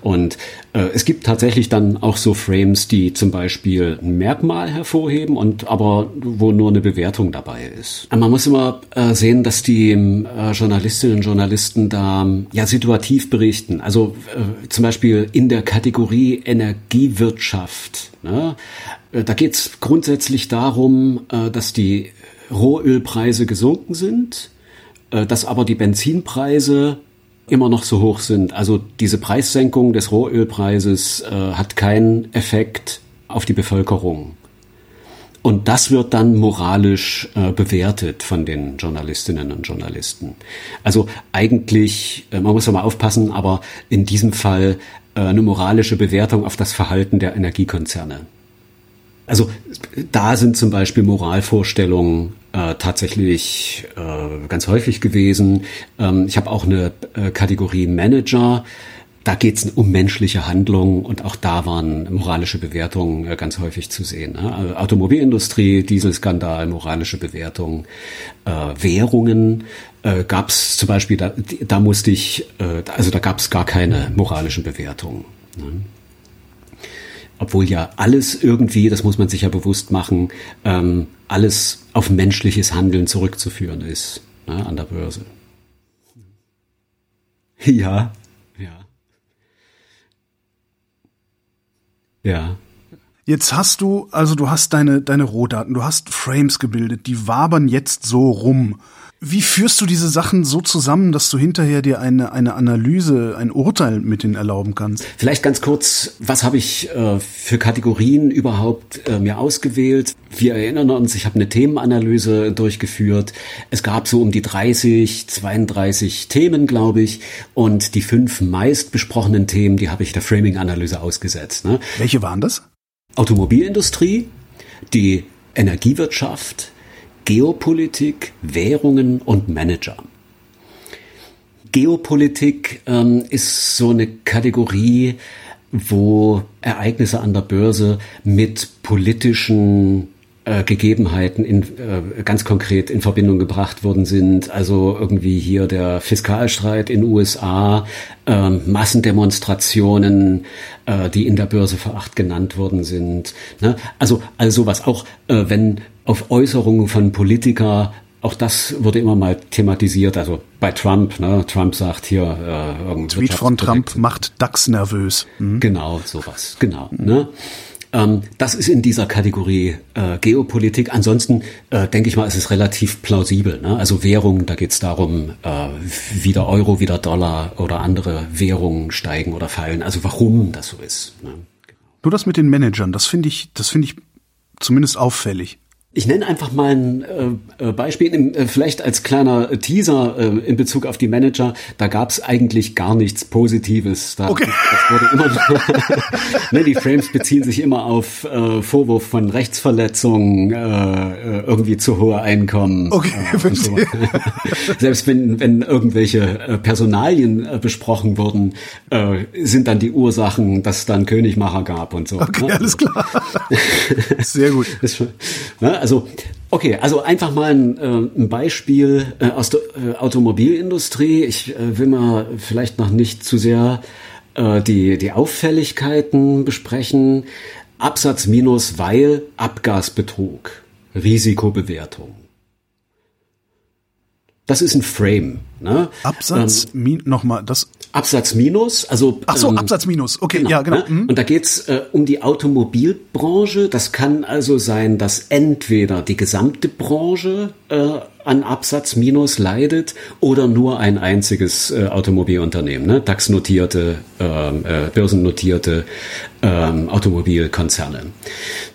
Und 0.00 0.38
äh, 0.72 0.88
es 0.94 1.04
gibt 1.04 1.24
tatsächlich 1.24 1.68
dann 1.68 1.96
auch 1.96 2.16
so 2.16 2.34
Frames, 2.34 2.88
die 2.88 3.12
zum 3.12 3.30
Beispiel 3.30 3.98
ein 4.00 4.16
Merkmal 4.16 4.70
hervorheben 4.70 5.36
und 5.36 5.68
aber 5.68 6.10
wo 6.14 6.52
nur 6.52 6.70
eine 6.70 6.80
Bewertung 6.80 7.32
dabei 7.32 7.70
ist. 7.78 8.08
Man 8.14 8.30
muss 8.30 8.46
immer 8.46 8.80
äh, 8.94 9.14
sehen, 9.14 9.42
dass 9.42 9.62
die 9.62 9.90
äh, 9.90 10.52
Journalistinnen 10.52 11.16
und 11.16 11.22
Journalisten 11.22 11.88
da 11.88 12.26
ja 12.52 12.66
situativ 12.66 13.30
berichten. 13.30 13.80
Also 13.80 14.14
äh, 14.34 14.68
zum 14.68 14.82
Beispiel 14.82 15.28
in 15.32 15.48
der 15.48 15.62
Kategorie 15.62 16.42
Energiewirtschaft. 16.44 18.12
Ne? 18.22 18.56
Äh, 19.12 19.24
da 19.24 19.34
geht 19.34 19.54
es 19.54 19.80
grundsätzlich 19.80 20.48
darum, 20.48 21.26
äh, 21.32 21.50
dass 21.50 21.72
die 21.72 22.10
Rohölpreise 22.50 23.44
gesunken 23.44 23.92
sind, 23.92 24.50
dass 25.10 25.44
aber 25.44 25.66
die 25.66 25.74
Benzinpreise 25.74 26.98
immer 27.50 27.68
noch 27.68 27.82
so 27.82 28.00
hoch 28.00 28.20
sind. 28.20 28.52
Also 28.52 28.80
diese 29.00 29.18
Preissenkung 29.18 29.92
des 29.92 30.12
Rohölpreises 30.12 31.20
äh, 31.22 31.52
hat 31.52 31.76
keinen 31.76 32.32
Effekt 32.34 33.00
auf 33.28 33.44
die 33.44 33.52
Bevölkerung. 33.52 34.36
Und 35.42 35.68
das 35.68 35.90
wird 35.90 36.14
dann 36.14 36.36
moralisch 36.36 37.28
äh, 37.34 37.52
bewertet 37.52 38.22
von 38.22 38.44
den 38.44 38.76
Journalistinnen 38.76 39.52
und 39.52 39.62
Journalisten. 39.62 40.34
Also 40.82 41.08
eigentlich, 41.32 42.26
äh, 42.32 42.40
man 42.40 42.52
muss 42.52 42.66
ja 42.66 42.72
mal 42.72 42.82
aufpassen, 42.82 43.32
aber 43.32 43.60
in 43.88 44.04
diesem 44.04 44.32
Fall 44.32 44.78
äh, 45.14 45.20
eine 45.20 45.42
moralische 45.42 45.96
Bewertung 45.96 46.44
auf 46.44 46.56
das 46.56 46.72
Verhalten 46.72 47.18
der 47.18 47.36
Energiekonzerne. 47.36 48.26
Also 49.28 49.50
da 50.10 50.36
sind 50.36 50.56
zum 50.56 50.70
Beispiel 50.70 51.02
Moralvorstellungen 51.02 52.32
äh, 52.52 52.74
tatsächlich 52.76 53.86
äh, 53.96 54.48
ganz 54.48 54.66
häufig 54.68 55.00
gewesen. 55.00 55.64
Ähm, 55.98 56.26
ich 56.26 56.36
habe 56.36 56.50
auch 56.50 56.64
eine 56.64 56.92
äh, 57.14 57.30
Kategorie 57.30 57.86
Manager. 57.86 58.64
Da 59.24 59.34
geht 59.34 59.58
es 59.58 59.64
um 59.66 59.90
menschliche 59.90 60.48
Handlungen 60.48 61.04
und 61.04 61.24
auch 61.24 61.36
da 61.36 61.66
waren 61.66 62.12
moralische 62.12 62.58
Bewertungen 62.58 63.30
äh, 63.30 63.36
ganz 63.36 63.58
häufig 63.58 63.90
zu 63.90 64.02
sehen. 64.02 64.32
Ne? 64.32 64.54
Also 64.54 64.74
Automobilindustrie, 64.76 65.82
Dieselskandal, 65.82 66.66
moralische 66.66 67.18
Bewertungen, 67.18 67.84
äh, 68.46 68.50
Währungen 68.80 69.64
äh, 70.02 70.24
gab 70.24 70.48
es 70.48 70.78
zum 70.78 70.86
Beispiel, 70.86 71.18
da, 71.18 71.34
da 71.66 71.80
musste 71.80 72.10
ich, 72.10 72.46
also 72.96 73.10
da 73.10 73.18
gab 73.18 73.40
es 73.40 73.50
gar 73.50 73.66
keine 73.66 74.10
moralischen 74.16 74.64
Bewertungen. 74.64 75.26
Ne? 75.58 75.82
Obwohl 77.38 77.64
ja 77.64 77.90
alles 77.96 78.42
irgendwie, 78.42 78.88
das 78.88 79.04
muss 79.04 79.18
man 79.18 79.28
sich 79.28 79.42
ja 79.42 79.48
bewusst 79.48 79.90
machen, 79.90 80.30
ähm, 80.64 81.06
alles 81.28 81.86
auf 81.92 82.10
menschliches 82.10 82.74
Handeln 82.74 83.06
zurückzuführen 83.06 83.80
ist 83.80 84.22
ne, 84.46 84.66
an 84.66 84.76
der 84.76 84.84
Börse. 84.84 85.20
Ja, 87.64 88.12
ja. 88.56 88.84
Ja. 92.22 92.56
Jetzt 93.24 93.52
hast 93.52 93.80
du, 93.80 94.08
also 94.12 94.36
du 94.36 94.48
hast 94.48 94.72
deine, 94.72 95.02
deine 95.02 95.24
Rohdaten, 95.24 95.74
du 95.74 95.82
hast 95.82 96.08
Frames 96.10 96.60
gebildet, 96.60 97.08
die 97.08 97.26
wabern 97.26 97.66
jetzt 97.66 98.06
so 98.06 98.30
rum. 98.30 98.80
Wie 99.20 99.42
führst 99.42 99.80
du 99.80 99.86
diese 99.86 100.08
Sachen 100.08 100.44
so 100.44 100.60
zusammen, 100.60 101.10
dass 101.10 101.28
du 101.28 101.38
hinterher 101.38 101.82
dir 101.82 102.00
eine, 102.00 102.30
eine 102.30 102.54
Analyse, 102.54 103.34
ein 103.36 103.50
Urteil 103.50 103.98
mit 103.98 104.22
denen 104.22 104.36
erlauben 104.36 104.76
kannst? 104.76 105.04
Vielleicht 105.16 105.42
ganz 105.42 105.60
kurz, 105.60 106.14
was 106.20 106.44
habe 106.44 106.56
ich 106.56 106.88
äh, 106.90 107.18
für 107.18 107.58
Kategorien 107.58 108.30
überhaupt 108.30 109.08
äh, 109.08 109.18
mir 109.18 109.38
ausgewählt? 109.38 110.14
Wir 110.36 110.54
erinnern 110.54 110.90
uns, 110.90 111.16
ich 111.16 111.26
habe 111.26 111.34
eine 111.34 111.48
Themenanalyse 111.48 112.52
durchgeführt. 112.52 113.32
Es 113.70 113.82
gab 113.82 114.06
so 114.06 114.22
um 114.22 114.30
die 114.30 114.42
30, 114.42 115.26
32 115.26 116.28
Themen, 116.28 116.68
glaube 116.68 117.02
ich. 117.02 117.20
Und 117.54 117.96
die 117.96 118.02
fünf 118.02 118.40
meist 118.40 118.92
besprochenen 118.92 119.48
Themen, 119.48 119.78
die 119.78 119.90
habe 119.90 120.04
ich 120.04 120.12
der 120.12 120.22
Framing-Analyse 120.22 121.00
ausgesetzt. 121.00 121.64
Ne? 121.64 121.80
Welche 121.96 122.22
waren 122.22 122.40
das? 122.40 122.62
Automobilindustrie, 123.16 124.28
die 124.94 125.24
Energiewirtschaft, 125.56 126.70
Geopolitik, 127.28 128.32
Währungen 128.40 129.20
und 129.20 129.50
Manager. 129.50 129.98
Geopolitik 131.72 132.80
ähm, 132.86 133.22
ist 133.28 133.76
so 133.76 133.90
eine 133.90 134.06
Kategorie, 134.06 135.16
wo 135.70 136.40
Ereignisse 136.62 137.20
an 137.20 137.34
der 137.34 137.42
Börse 137.42 137.98
mit 138.24 138.70
politischen 138.82 140.08
äh, 140.48 140.64
Gegebenheiten 140.64 141.44
in, 141.44 141.62
äh, 141.62 142.22
ganz 142.24 142.44
konkret 142.44 142.88
in 142.88 143.02
Verbindung 143.02 143.38
gebracht 143.38 143.84
worden 143.84 144.06
sind. 144.06 144.50
Also 144.50 144.96
irgendwie 144.98 145.38
hier 145.38 145.66
der 145.66 146.00
Fiskalstreit 146.00 146.88
in 146.88 147.04
USA, 147.04 147.86
äh, 148.26 148.48
Massendemonstrationen, 148.48 150.46
äh, 150.86 151.10
die 151.10 151.26
in 151.26 151.36
der 151.36 151.46
Börse 151.46 151.76
vor 151.76 151.96
acht 151.96 152.16
genannt 152.16 152.56
worden 152.56 152.82
sind. 152.82 153.34
Ne? 153.60 153.76
Also 153.98 154.22
also 154.38 154.64
was 154.64 154.86
auch, 154.86 155.04
äh, 155.26 155.44
wenn 155.48 155.82
auf 156.06 156.30
Äußerungen 156.30 156.88
von 156.88 157.12
Politiker 157.12 157.92
auch 158.20 158.34
das 158.34 158.74
wurde 158.80 158.98
immer 158.98 159.14
mal 159.14 159.36
thematisiert, 159.36 160.16
also 160.16 160.40
bei 160.58 160.72
Trump, 160.72 161.20
ne? 161.20 161.44
Trump 161.46 161.76
sagt 161.76 162.04
hier 162.04 162.74
äh, 162.88 163.06
Tweet 163.06 163.32
von 163.32 163.56
Trump 163.56 163.94
macht 163.94 164.32
DAX 164.38 164.66
nervös. 164.66 165.26
Mhm. 165.38 165.60
Genau, 165.60 166.00
sowas, 166.04 166.56
genau. 166.58 166.88
Mhm. 166.90 167.04
Ne? 167.04 167.28
Ähm, 167.92 168.22
das 168.36 168.54
ist 168.54 168.68
in 168.68 168.82
dieser 168.82 169.06
Kategorie 169.06 169.76
äh, 169.94 170.18
Geopolitik. 170.18 170.92
Ansonsten 170.92 171.42
äh, 171.70 171.88
denke 171.88 172.08
ich 172.08 172.16
mal, 172.16 172.26
es 172.26 172.34
ist 172.34 172.50
relativ 172.50 173.02
plausibel. 173.02 173.60
Ne? 173.60 173.76
Also 173.76 174.02
Währung, 174.02 174.46
da 174.46 174.54
geht 174.54 174.72
es 174.72 174.78
darum, 174.78 175.30
äh, 175.42 175.68
wie 176.14 176.32
der 176.32 176.46
Euro, 176.46 176.80
wie 176.80 176.86
der 176.86 176.98
Dollar 176.98 177.52
oder 177.58 177.80
andere 177.80 178.26
Währungen 178.32 178.90
steigen 178.90 179.32
oder 179.32 179.48
fallen. 179.48 179.82
Also 179.82 180.04
warum 180.04 180.52
das 180.52 180.68
so 180.68 180.76
ist. 180.78 181.14
Ne? 181.22 181.34
Nur 182.02 182.10
das 182.10 182.26
mit 182.26 182.36
den 182.36 182.48
Managern, 182.48 182.92
das 182.92 183.06
finde 183.06 183.28
ich, 183.28 183.50
das 183.54 183.70
finde 183.70 183.86
ich 183.86 183.96
zumindest 184.60 184.96
auffällig. 184.96 185.58
Ich 185.94 186.06
nenne 186.06 186.26
einfach 186.26 186.52
mal 186.52 186.72
ein 186.72 187.02
äh, 187.02 187.68
äh 187.70 187.72
Beispiel, 187.72 188.12
äh, 188.14 188.46
vielleicht 188.46 188.82
als 188.82 189.02
kleiner 189.02 189.58
Teaser 189.58 190.16
äh, 190.18 190.46
in 190.46 190.56
Bezug 190.56 190.84
auf 190.84 190.98
die 190.98 191.08
Manager. 191.08 191.54
Da 191.78 191.86
gab 191.88 192.10
es 192.10 192.22
eigentlich 192.22 192.76
gar 192.76 192.94
nichts 192.94 193.24
Positives. 193.24 194.14
Da, 194.16 194.28
okay. 194.28 194.44
Das 194.46 195.00
wurde 195.00 195.10
immer, 195.14 196.02
ne, 196.52 196.64
die 196.64 196.74
Frames 196.74 197.10
beziehen 197.10 197.42
sich 197.42 197.62
immer 197.62 197.86
auf 197.86 198.26
Vorwurf 198.60 199.06
von 199.06 199.30
Rechtsverletzungen, 199.30 200.50
irgendwie 200.50 201.78
zu 201.78 201.98
hohe 201.98 202.20
Einkommen. 202.20 202.92
Okay, 202.92 203.12
so. 203.52 203.76
Selbst 204.78 205.06
wenn, 205.06 205.40
wenn 205.40 205.62
irgendwelche 205.62 206.58
Personalien 206.62 207.48
besprochen 207.60 208.18
wurden, 208.18 208.54
sind 209.42 209.68
dann 209.68 209.78
die 209.78 209.92
Ursachen, 209.92 210.62
dass 210.62 210.78
es 210.78 210.86
dann 210.86 211.06
Königmacher 211.06 211.62
gab 211.62 211.94
und 211.94 212.08
so. 212.08 212.20
Okay, 212.20 212.46
ne? 212.46 212.54
alles 212.54 212.76
klar. 212.76 213.06
Sehr 214.18 214.50
gut. 214.50 214.66
Das, 214.82 215.00
ne? 215.60 215.77
Also 215.78 216.08
okay, 216.50 216.76
also 216.80 217.02
einfach 217.02 217.32
mal 217.32 217.50
ein, 217.50 217.78
äh, 217.78 218.20
ein 218.20 218.28
Beispiel 218.28 219.12
äh, 219.18 219.30
aus 219.30 219.50
der 219.50 219.60
äh, 219.60 219.96
Automobilindustrie. 219.96 221.24
Ich 221.24 221.54
äh, 221.54 221.78
will 221.78 221.88
mal 221.88 222.26
vielleicht 222.38 222.78
noch 222.78 222.90
nicht 222.90 223.24
zu 223.24 223.38
sehr 223.38 223.82
äh, 224.34 224.62
die, 224.62 224.98
die 224.98 225.12
Auffälligkeiten 225.12 226.44
besprechen. 226.44 227.24
Absatz 227.78 228.26
minus, 228.26 228.78
weil 228.78 229.22
Abgasbetrug, 229.36 230.50
Risikobewertung. 230.94 232.14
Das 234.48 234.62
ist 234.62 234.74
ein 234.74 234.80
Frame. 234.82 235.40
Ne? 235.60 235.88
Absatz, 236.02 236.68
ähm, 236.74 237.02
nochmal, 237.04 237.42
das. 237.44 237.70
Absatz 237.92 238.34
minus, 238.34 238.86
also. 238.86 239.20
Ach 239.26 239.36
so, 239.36 239.48
ähm, 239.48 239.58
Absatz 239.58 239.84
minus, 239.84 240.22
okay, 240.22 240.38
genau, 240.38 240.50
ja, 240.50 240.62
genau. 240.62 240.78
Ne? 240.78 240.84
Mhm. 240.88 241.08
Und 241.08 241.18
da 241.18 241.22
geht's 241.22 241.68
äh, 241.68 241.82
um 241.92 242.06
die 242.06 242.22
Automobilbranche. 242.22 243.68
Das 243.68 243.92
kann 243.92 244.24
also 244.24 244.56
sein, 244.56 244.96
dass 244.96 245.26
entweder 245.28 246.00
die 246.00 246.16
gesamte 246.16 246.68
Branche 246.68 247.52
äh, 247.68 247.98
an 248.24 248.42
Absatz 248.42 248.96
minus 248.96 249.38
leidet 249.38 249.94
oder 250.20 250.48
nur 250.48 250.80
ein 250.80 250.96
einziges 250.96 251.70
äh, 251.70 251.86
Automobilunternehmen, 251.86 252.86
ne? 252.86 253.00
DAX-notierte, 253.02 253.98
ähm, 254.18 254.64
äh, 254.64 254.88
börsennotierte 254.94 255.84
ähm, 256.40 256.88
Automobilkonzerne. 256.88 258.06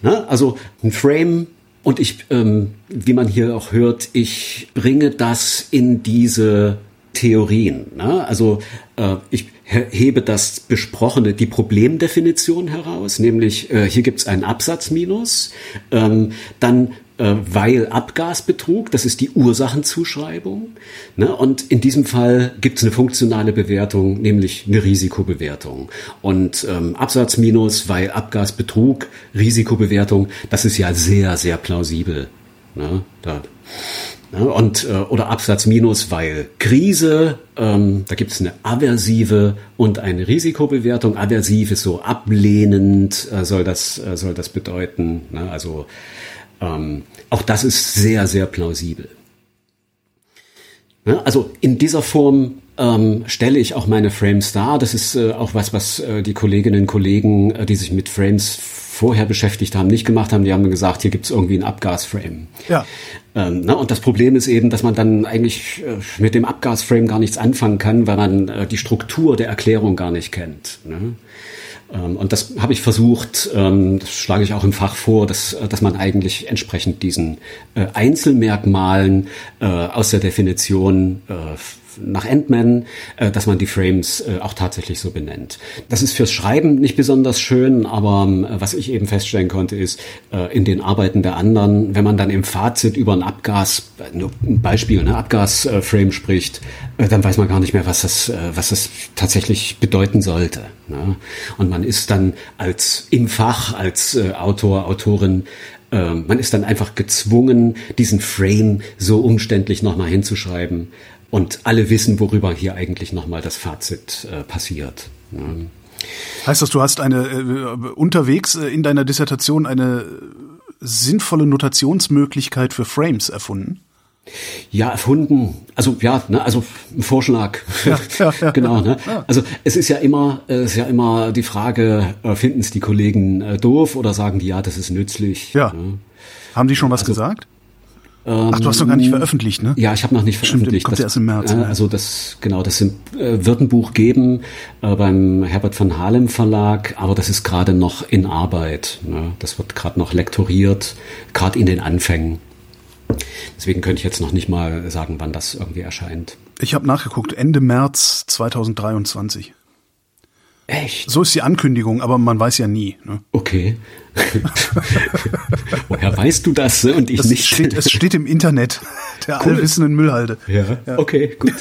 Ne? 0.03 0.27
Also 0.27 0.57
ein 0.83 0.91
Frame 0.91 1.47
und 1.83 1.99
ich, 1.99 2.25
ähm, 2.29 2.71
wie 2.87 3.13
man 3.13 3.27
hier 3.27 3.55
auch 3.55 3.71
hört, 3.71 4.09
ich 4.13 4.69
bringe 4.73 5.11
das 5.11 5.67
in 5.69 6.01
diese 6.01 6.77
Theorien. 7.13 7.87
Ne? 7.95 8.25
Also 8.25 8.59
äh, 8.95 9.17
ich 9.29 9.47
hebe 9.65 10.21
das 10.21 10.59
besprochene, 10.59 11.33
die 11.33 11.45
Problemdefinition 11.45 12.67
heraus, 12.67 13.19
nämlich 13.19 13.71
äh, 13.71 13.89
hier 13.89 14.03
gibt 14.03 14.19
es 14.19 14.27
einen 14.27 14.43
Absatzminus, 14.43 15.51
ähm, 15.91 16.31
dann 16.59 16.93
weil 17.17 17.87
Abgasbetrug, 17.87 18.89
das 18.91 19.05
ist 19.05 19.21
die 19.21 19.29
Ursachenzuschreibung. 19.31 20.69
Ne? 21.15 21.35
Und 21.35 21.71
in 21.71 21.79
diesem 21.79 22.05
Fall 22.05 22.53
gibt 22.59 22.79
es 22.79 22.83
eine 22.83 22.91
funktionale 22.91 23.53
Bewertung, 23.53 24.21
nämlich 24.21 24.65
eine 24.67 24.83
Risikobewertung. 24.83 25.89
Und 26.21 26.65
ähm, 26.69 26.95
Absatz 26.95 27.37
minus, 27.37 27.87
weil 27.87 28.11
Abgasbetrug, 28.11 29.07
Risikobewertung, 29.35 30.29
das 30.49 30.65
ist 30.65 30.77
ja 30.77 30.93
sehr, 30.93 31.37
sehr 31.37 31.57
plausibel. 31.57 32.27
Ne? 32.75 33.03
Da, 33.21 33.41
ne? 34.31 34.51
Und, 34.51 34.85
äh, 34.85 34.93
oder 34.93 35.29
Absatz 35.29 35.67
minus, 35.67 36.09
weil 36.09 36.47
Krise, 36.57 37.37
ähm, 37.55 38.05
da 38.07 38.15
gibt 38.15 38.31
es 38.31 38.41
eine 38.41 38.53
aversive 38.63 39.55
und 39.77 39.99
eine 39.99 40.27
Risikobewertung. 40.27 41.17
Aversiv 41.17 41.71
ist 41.71 41.83
so 41.83 42.01
ablehnend, 42.01 43.27
äh, 43.31 43.45
soll, 43.45 43.63
das, 43.63 43.99
äh, 43.99 44.17
soll 44.17 44.33
das 44.33 44.49
bedeuten. 44.49 45.21
Ne? 45.31 45.51
Also 45.51 45.85
ähm, 46.63 47.03
auch 47.29 47.41
das 47.41 47.63
ist 47.63 47.93
sehr, 47.93 48.27
sehr 48.27 48.45
plausibel. 48.45 49.09
Ja, 51.05 51.21
also 51.23 51.51
in 51.59 51.77
dieser 51.77 52.01
Form 52.01 52.55
ähm, 52.77 53.23
stelle 53.27 53.59
ich 53.59 53.75
auch 53.75 53.87
meine 53.87 54.09
Frames 54.09 54.53
dar. 54.53 54.79
Das 54.79 54.93
ist 54.93 55.15
äh, 55.15 55.31
auch 55.31 55.53
was, 55.53 55.73
was 55.73 55.99
äh, 55.99 56.23
die 56.23 56.33
Kolleginnen 56.33 56.81
und 56.81 56.87
Kollegen, 56.87 57.51
äh, 57.51 57.65
die 57.65 57.75
sich 57.75 57.91
mit 57.91 58.07
Frames 58.07 58.55
vorher 58.55 59.25
beschäftigt 59.25 59.75
haben, 59.75 59.87
nicht 59.87 60.05
gemacht 60.05 60.31
haben. 60.31 60.45
Die 60.45 60.53
haben 60.53 60.69
gesagt, 60.69 61.01
hier 61.01 61.11
gibt 61.11 61.25
es 61.25 61.31
irgendwie 61.31 61.57
ein 61.57 61.63
Abgasframe. 61.63 62.47
Ja. 62.69 62.85
Ähm, 63.35 63.61
na, 63.65 63.73
und 63.73 63.91
das 63.91 63.99
Problem 63.99 64.35
ist 64.35 64.47
eben, 64.47 64.69
dass 64.69 64.83
man 64.83 64.95
dann 64.95 65.25
eigentlich 65.25 65.83
äh, 65.85 65.97
mit 66.21 66.35
dem 66.35 66.45
Abgasframe 66.45 67.07
gar 67.07 67.19
nichts 67.19 67.37
anfangen 67.37 67.79
kann, 67.79 68.07
weil 68.07 68.17
man 68.17 68.47
äh, 68.47 68.67
die 68.67 68.77
Struktur 68.77 69.35
der 69.35 69.47
Erklärung 69.47 69.95
gar 69.95 70.11
nicht 70.11 70.31
kennt. 70.31 70.79
Ne? 70.85 71.15
Ähm, 71.91 72.15
und 72.17 72.31
das 72.31 72.53
habe 72.59 72.73
ich 72.73 72.81
versucht, 72.81 73.49
ähm, 73.53 73.99
das 73.99 74.11
schlage 74.11 74.43
ich 74.43 74.53
auch 74.53 74.63
im 74.63 74.73
Fach 74.73 74.95
vor, 74.95 75.27
dass, 75.27 75.57
dass 75.69 75.81
man 75.81 75.95
eigentlich 75.95 76.49
entsprechend 76.49 77.03
diesen 77.03 77.37
äh, 77.75 77.87
Einzelmerkmalen 77.93 79.27
äh, 79.59 79.65
aus 79.65 80.11
der 80.11 80.19
Definition 80.19 81.21
äh, 81.27 81.33
nach 82.01 82.25
Endman, 82.25 82.85
äh, 83.17 83.31
dass 83.31 83.45
man 83.45 83.57
die 83.57 83.65
Frames 83.65 84.21
äh, 84.21 84.39
auch 84.39 84.53
tatsächlich 84.53 84.99
so 84.99 85.11
benennt. 85.11 85.59
Das 85.89 86.01
ist 86.01 86.13
fürs 86.13 86.31
Schreiben 86.31 86.75
nicht 86.75 86.95
besonders 86.95 87.39
schön, 87.39 87.85
aber 87.85 88.27
äh, 88.27 88.61
was 88.61 88.73
ich 88.73 88.91
eben 88.91 89.07
feststellen 89.07 89.47
konnte, 89.47 89.75
ist 89.75 89.99
äh, 90.31 90.55
in 90.55 90.65
den 90.65 90.81
Arbeiten 90.81 91.21
der 91.21 91.35
anderen, 91.35 91.95
wenn 91.95 92.03
man 92.03 92.17
dann 92.17 92.29
im 92.29 92.43
Fazit 92.43 92.97
über 92.97 93.13
ein 93.13 93.23
Abgas, 93.23 93.91
nur 94.13 94.31
ein 94.43 94.61
Beispiel, 94.61 94.99
ein 94.99 95.07
Abgasframe 95.07 96.11
spricht, 96.11 96.61
äh, 96.97 97.07
dann 97.07 97.23
weiß 97.23 97.37
man 97.37 97.47
gar 97.47 97.59
nicht 97.59 97.73
mehr, 97.73 97.85
was 97.85 98.01
das, 98.01 98.29
äh, 98.29 98.37
was 98.53 98.69
das 98.69 98.89
tatsächlich 99.15 99.77
bedeuten 99.79 100.21
sollte. 100.21 100.61
Ne? 100.87 101.15
Und 101.57 101.69
man 101.69 101.83
ist 101.83 102.09
dann 102.09 102.33
als 102.57 103.07
im 103.09 103.27
Fach, 103.27 103.73
als 103.73 104.15
äh, 104.15 104.31
Autor, 104.31 104.87
Autorin 104.87 105.43
ähm, 105.93 106.25
man 106.27 106.39
ist 106.39 106.53
dann 106.55 106.63
einfach 106.63 106.95
gezwungen, 106.95 107.75
diesen 107.99 108.19
Frame 108.19 108.81
so 108.97 109.19
umständlich 109.21 109.83
nochmal 109.83 110.09
hinzuschreiben, 110.09 110.87
und 111.33 111.61
alle 111.63 111.89
wissen, 111.89 112.19
worüber 112.19 112.53
hier 112.53 112.75
eigentlich 112.75 113.11
nochmal 113.11 113.41
das 113.41 113.57
Fazit 113.57 114.27
äh, 114.31 114.43
passiert. 114.43 115.09
Ne? 115.31 115.65
Heißt 116.45 116.61
das, 116.61 116.69
du 116.69 116.79
hast 116.79 116.99
eine 116.99 117.25
äh, 117.25 117.89
unterwegs 117.95 118.53
äh, 118.53 118.67
in 118.67 118.83
deiner 118.83 119.03
Dissertation 119.03 119.65
eine 119.65 120.05
sinnvolle 120.79 121.47
Notationsmöglichkeit 121.47 122.71
für 122.71 122.85
Frames 122.85 123.29
erfunden? 123.29 123.79
Ja, 124.69 124.89
erfunden. 124.89 125.55
Also 125.73 125.97
ja, 126.01 126.21
ne, 126.27 126.39
also 126.39 126.63
ein 126.95 127.01
Vorschlag. 127.01 127.61
Ja, 127.83 127.99
ja, 128.19 128.33
ja, 128.39 128.51
genau. 128.51 128.81
Ne? 128.81 128.97
Also 129.25 129.41
es 129.63 129.75
ist 129.75 129.87
ja 129.87 129.97
immer, 129.97 130.43
es 130.45 130.73
ist 130.73 130.75
ja 130.75 130.85
immer 130.85 131.31
die 131.31 131.41
Frage: 131.41 132.13
äh, 132.21 132.35
Finden 132.35 132.59
es 132.59 132.69
die 132.69 132.79
Kollegen 132.79 133.41
äh, 133.41 133.57
doof 133.57 133.95
oder 133.95 134.13
sagen 134.13 134.37
die 134.37 134.45
ja, 134.45 134.61
das 134.61 134.77
ist 134.77 134.91
nützlich? 134.91 135.55
Ja. 135.55 135.73
Ne? 135.73 135.97
Haben 136.53 136.67
die 136.67 136.75
schon 136.75 136.91
was 136.91 137.01
also, 137.01 137.11
gesagt? 137.11 137.47
Ach, 138.25 138.59
du 138.59 138.69
hast 138.69 138.79
noch 138.79 138.87
gar 138.87 138.95
nicht 138.95 139.09
veröffentlicht, 139.09 139.63
ne? 139.63 139.73
Ja, 139.75 139.93
ich 139.93 140.03
habe 140.03 140.13
noch 140.13 140.23
nicht 140.23 140.37
veröffentlicht. 140.37 140.69
Stimmt, 140.69 140.83
kommt 140.85 140.99
das, 140.99 141.03
erst 141.03 141.17
im 141.17 141.25
März. 141.25 141.51
Äh, 141.51 141.55
also 141.55 141.87
das, 141.87 142.37
genau, 142.39 142.63
das 142.63 142.77
sind, 142.77 142.93
äh, 143.17 143.45
wird 143.45 143.59
ein 143.59 143.67
Buch 143.67 143.93
geben 143.93 144.41
äh, 144.81 144.95
beim 144.95 145.43
Herbert 145.43 145.77
van 145.77 145.97
Halem 145.97 146.29
Verlag, 146.29 146.95
aber 146.97 147.15
das 147.15 147.27
ist 147.27 147.43
gerade 147.43 147.73
noch 147.73 148.07
in 148.07 148.25
Arbeit. 148.25 148.99
Ne? 149.05 149.33
Das 149.39 149.57
wird 149.57 149.75
gerade 149.75 149.99
noch 149.99 150.13
lektoriert, 150.13 150.95
gerade 151.33 151.59
in 151.59 151.65
den 151.65 151.81
Anfängen. 151.81 152.39
Deswegen 153.57 153.81
könnte 153.81 153.99
ich 153.99 154.05
jetzt 154.05 154.21
noch 154.21 154.31
nicht 154.31 154.47
mal 154.47 154.89
sagen, 154.89 155.15
wann 155.19 155.33
das 155.33 155.55
irgendwie 155.55 155.81
erscheint. 155.81 156.37
Ich 156.59 156.73
habe 156.73 156.87
nachgeguckt, 156.87 157.33
Ende 157.33 157.59
März 157.59 158.25
2023. 158.27 159.53
Echt? 160.67 161.11
So 161.11 161.21
ist 161.23 161.35
die 161.35 161.41
Ankündigung, 161.41 162.01
aber 162.01 162.17
man 162.17 162.39
weiß 162.39 162.57
ja 162.57 162.67
nie. 162.67 162.97
Ne? 163.03 163.21
Okay. 163.33 163.77
Woher 165.87 166.15
weißt 166.15 166.45
du 166.45 166.53
das 166.53 166.85
und 166.85 167.09
ich 167.09 167.17
das 167.17 167.27
nicht? 167.27 167.45
Steht, 167.45 167.73
es 167.73 167.89
steht 167.89 168.13
im 168.13 168.25
Internet 168.25 168.79
der 169.27 169.41
cool. 169.43 169.53
allwissenden 169.53 169.95
Müllhalde. 169.95 170.37
Ja. 170.47 170.77
ja. 170.85 170.99
okay, 170.99 171.35
gut. 171.39 171.53